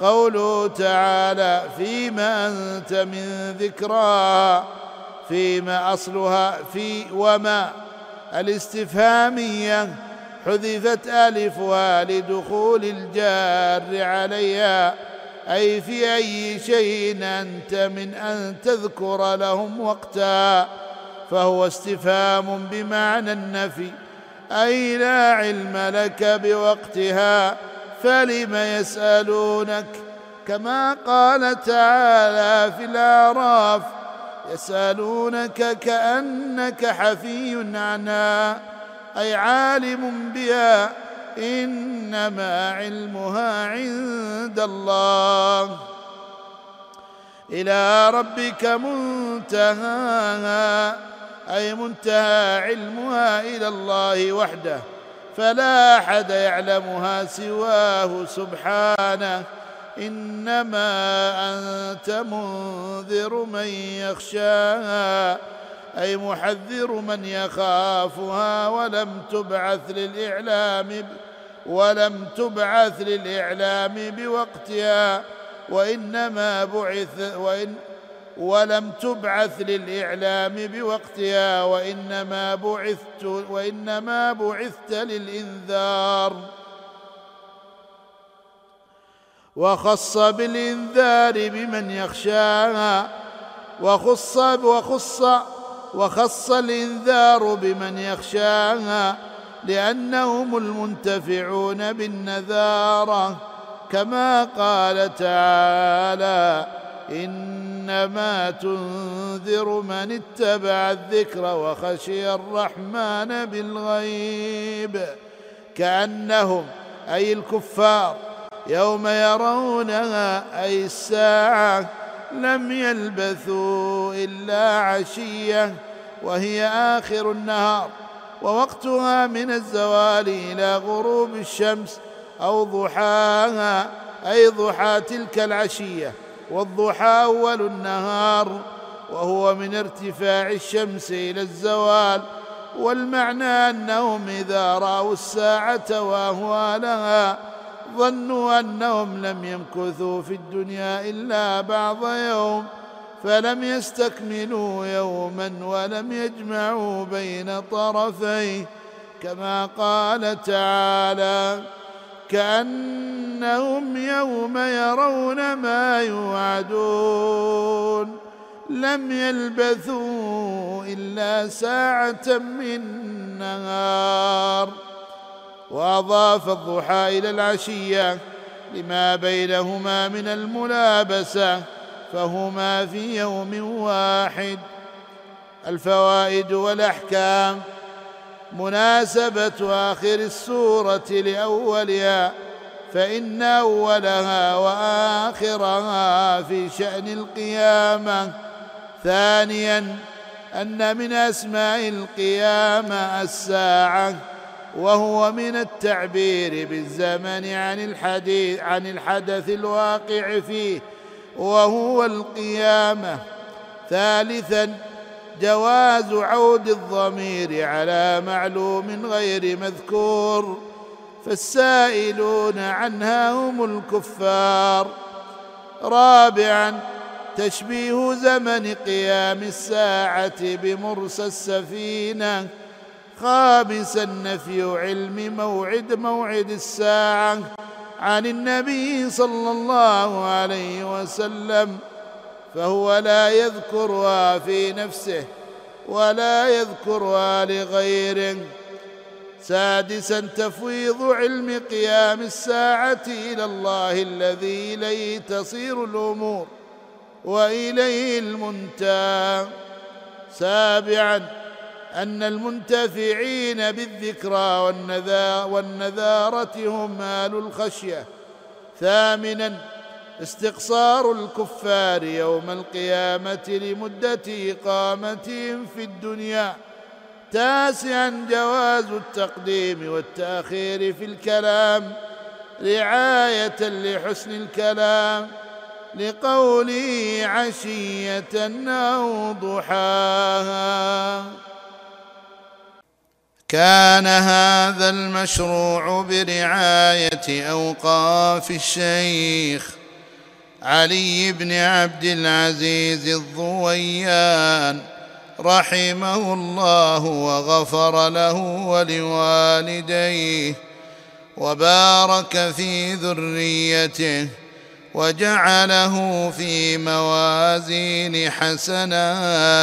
قوله 0.00 0.68
تعالى 0.68 1.62
فيما 1.76 2.46
أنت 2.48 2.92
من 2.92 3.56
ذكراها 3.60 4.64
فيما 5.28 5.92
أصلها 5.92 6.58
في 6.72 7.04
وما. 7.12 7.70
الاستفهامية 8.34 9.94
حذفت 10.46 11.06
ألفها 11.06 12.04
لدخول 12.04 12.84
الجار 12.84 14.02
عليها. 14.02 14.94
أي 15.48 15.80
في 15.80 16.14
أي 16.14 16.58
شيء 16.58 17.18
أنت 17.22 17.74
من 17.74 18.14
أن 18.14 18.54
تذكر 18.64 19.36
لهم 19.36 19.80
وقتا 19.80 20.68
فهو 21.30 21.66
استفهام 21.66 22.66
بمعنى 22.70 23.32
النفي. 23.32 23.90
أي 24.52 24.96
لا 24.96 25.32
علم 25.32 25.76
لك 25.76 26.40
بوقتها 26.42 27.56
فلم 28.02 28.54
يسألونك؟ 28.54 29.86
كما 30.46 30.96
قال 31.06 31.62
تعالى 31.64 32.72
في 32.78 32.84
الأعراف 32.84 33.82
يسألونك 34.52 35.78
كأنك 35.78 36.86
حفي 36.86 37.66
عنها 37.74 38.60
أي 39.18 39.34
عالم 39.34 40.32
بها. 40.34 41.03
إنما 41.38 42.70
علمها 42.70 43.66
عند 43.68 44.60
الله. 44.60 45.78
إلى 47.50 48.10
ربك 48.10 48.64
منتهاها 48.64 50.16
أي 51.50 51.74
منتهى 51.74 52.58
علمها 52.58 53.40
إلى 53.40 53.68
الله 53.68 54.32
وحده. 54.32 54.78
فلا 55.36 55.98
أحد 55.98 56.30
يعلمها 56.30 57.24
سواه 57.24 58.24
سبحانه. 58.24 59.42
إنما 59.98 60.90
أنت 61.54 62.10
منذر 62.10 63.44
من 63.44 63.66
يخشاها. 64.00 65.38
أي 65.98 66.16
محذر 66.16 66.92
من 66.92 67.24
يخافها 67.24 68.68
ولم 68.68 69.22
تبعث 69.30 69.80
للإعلام 69.90 71.08
ولم 71.66 72.26
تبعث 72.36 73.00
للإعلام 73.00 74.10
بوقتها 74.10 75.24
وإنما 75.68 76.64
بعث 76.64 77.36
وإن 77.36 77.74
ولم 78.36 78.90
تبعث 78.90 79.60
للإعلام 79.60 80.54
بوقتها 80.66 81.62
وإنما 81.62 82.54
بعثت 82.54 83.24
وإنما 83.24 84.32
بعثت 84.32 84.90
للإنذار. 84.90 86.36
وخص 89.56 90.18
بالإنذار 90.18 91.48
بمن 91.48 91.90
يخشاها 91.90 93.08
وخص 93.82 94.36
وخص 94.36 95.22
وخص 95.94 96.50
الإنذار 96.50 97.54
بمن 97.54 97.98
يخشاها 97.98 99.16
لأنهم 99.64 100.56
المنتفعون 100.56 101.92
بالنذارة. 101.92 103.36
كما 103.90 104.44
قال 104.44 105.14
تعالى 105.14 106.66
إنما 107.10 108.50
تنذر 108.50 109.68
من 109.80 110.20
اتبع 110.20 110.90
الذكر 110.90 111.44
وخشي 111.56 112.34
الرحمن 112.34 113.44
بالغيب. 113.44 115.06
كأنهم 115.74 116.66
أي 117.08 117.32
الكفار 117.32 118.16
يوم 118.66 119.06
يرونها 119.06 120.62
أي 120.64 120.84
الساعة 120.84 121.90
لم 122.32 122.72
يلبثوا 122.72 124.14
إلا 124.14 124.78
عشية. 124.78 125.74
وهي 126.24 126.66
آخر 126.66 127.30
النهار 127.30 127.88
ووقتها 128.42 129.26
من 129.26 129.50
الزوال 129.50 130.28
إلى 130.28 130.76
غروب 130.76 131.34
الشمس 131.34 131.98
أو 132.40 132.64
ضحاها 132.64 133.90
أي 134.26 134.48
ضحى 134.48 135.00
تلك 135.00 135.38
العشية 135.38 136.12
والضحى 136.50 137.24
أول 137.24 137.66
النهار 137.66 138.60
وهو 139.12 139.54
من 139.54 139.74
ارتفاع 139.74 140.50
الشمس 140.50 141.10
إلى 141.10 141.40
الزوال 141.40 142.22
والمعنى 142.78 143.44
أنهم 143.44 144.28
إذا 144.28 144.78
رأوا 144.78 145.12
الساعة 145.12 146.00
وأهوالها 146.02 147.38
ظنوا 147.96 148.60
أنهم 148.60 149.26
لم 149.26 149.44
يمكثوا 149.44 150.22
في 150.22 150.34
الدنيا 150.34 151.10
إلا 151.10 151.60
بعض 151.60 152.06
يوم. 152.06 152.64
فلم 153.24 153.64
يستكملوا 153.64 154.86
يوما 154.86 155.52
ولم 155.62 156.12
يجمعوا 156.12 157.04
بين 157.04 157.60
طرفيه 157.60 158.66
كما 159.22 159.66
قال 159.66 160.42
تعالى 160.42 161.62
كأنهم 162.28 163.96
يوم 163.96 164.58
يرون 164.58 165.54
ما 165.54 166.02
يوعدون. 166.02 167.14
لم 168.70 169.10
يلبثوا 169.10 170.84
إلا 170.84 171.48
ساعة 171.48 172.38
من 172.38 172.80
نهار. 173.38 174.68
وأضاف 175.70 176.48
الضحى 176.48 177.18
إلى 177.18 177.30
العشية 177.30 178.18
لما 178.74 179.16
بينهما 179.16 180.08
من 180.08 180.28
الملابسة. 180.28 181.73
فهما 182.14 182.86
في 182.86 183.16
يوم 183.16 183.80
واحد. 183.80 184.58
الفوائد 185.66 186.52
والأحكام. 186.52 187.62
مناسبة 188.58 189.92
آخر 189.92 190.14
السورة 190.14 191.10
لأولها 191.10 192.32
فإن 192.92 193.42
أولها 193.42 194.56
وآخرها 194.56 196.42
في 196.42 196.68
شأن 196.78 197.08
القيامة. 197.08 198.32
ثانيا 199.04 199.96
أن 200.54 200.96
من 200.96 201.12
أسماء 201.12 201.88
القيامة 201.88 203.22
الساعة 203.22 204.14
وهو 204.76 205.32
من 205.32 205.56
التعبير 205.56 206.68
بالزمن 206.68 207.52
عن 207.52 207.84
الحديث 207.84 208.60
عن 208.60 208.86
الحدث 208.86 209.48
الواقع 209.48 210.40
فيه. 210.40 210.80
وهو 211.38 212.04
القيامة. 212.04 213.18
ثالثا 213.90 214.78
جواز 215.42 216.12
عود 216.12 216.68
الضمير 216.68 217.64
على 217.68 218.22
معلوم 218.26 219.06
غير 219.06 219.58
مذكور. 219.58 220.58
فالسائلون 221.26 222.58
عنها 222.58 223.32
هم 223.32 223.64
الكفار. 223.64 224.86
رابعا 225.82 226.80
تشبيه 227.36 228.14
زمن 228.14 228.74
قيام 228.86 229.42
الساعة 229.42 230.56
بمرسى 230.56 231.24
السفينة. 231.26 232.46
خامسا 233.20 234.04
نفي 234.04 234.62
علم 234.62 235.36
موعد 235.36 235.92
موعد 235.92 236.50
الساعة. 236.50 237.38
عن 237.98 238.26
النبي 238.26 239.10
صلى 239.10 239.50
الله 239.50 240.24
عليه 240.24 241.00
وسلم 241.02 241.78
فهو 242.54 242.98
لا 242.98 243.30
يذكرها 243.30 244.38
في 244.38 244.72
نفسه 244.72 245.24
ولا 245.88 246.48
يذكرها 246.48 247.44
لغيره. 247.44 248.36
سادسا 249.42 250.20
تفويض 250.20 251.02
علم 251.02 251.60
قيام 251.70 252.20
الساعة 252.20 253.04
إلى 253.06 253.44
الله 253.44 254.02
الذي 254.02 254.74
إليه 254.74 255.18
تصير 255.18 255.84
الأمور 255.84 256.46
وإليه 257.24 258.18
المنتهى. 258.18 259.46
سابعا 260.32 261.43
أن 261.94 262.22
المنتفعين 262.22 263.72
بالذكرى 263.72 264.74
والنذارة 265.50 266.52
هم 266.56 267.02
آل 267.02 267.34
الخشية. 267.34 268.04
ثامنا 268.80 269.60
استقصار 270.22 271.12
الكفار 271.12 272.02
يوم 272.02 272.50
القيامة 272.50 273.48
لمدة 273.48 274.20
إقامتهم 274.28 275.66
في 275.76 275.84
الدنيا. 275.84 276.56
تاسعا 277.32 278.26
جواز 278.30 278.84
التقديم 278.84 279.92
والتأخير 279.92 280.92
في 280.92 281.04
الكلام. 281.04 281.92
رعاية 282.62 283.56
لحسن 283.60 284.30
الكلام. 284.30 285.28
لقوله 285.94 287.20
عشية 287.22 288.68
أو 288.68 289.32
ضحاها. 289.32 291.24
كان 293.54 294.06
هذا 294.06 294.90
المشروع 294.90 296.02
برعاية 296.02 297.50
أوقاف 297.50 298.50
الشيخ 298.50 299.70
علي 300.62 301.32
بن 301.32 301.52
عبد 301.52 302.04
العزيز 302.04 303.08
الضويان 303.08 304.80
رحمه 305.40 306.34
الله 306.34 307.04
وغفر 307.04 308.08
له 308.08 308.34
ولوالديه 308.66 310.54
وبارك 311.36 312.52
في 312.56 312.94
ذريته 312.94 314.28
وجعله 314.94 316.30
في 316.30 316.78
موازين 316.78 318.30
حسناتهم. 318.30 319.54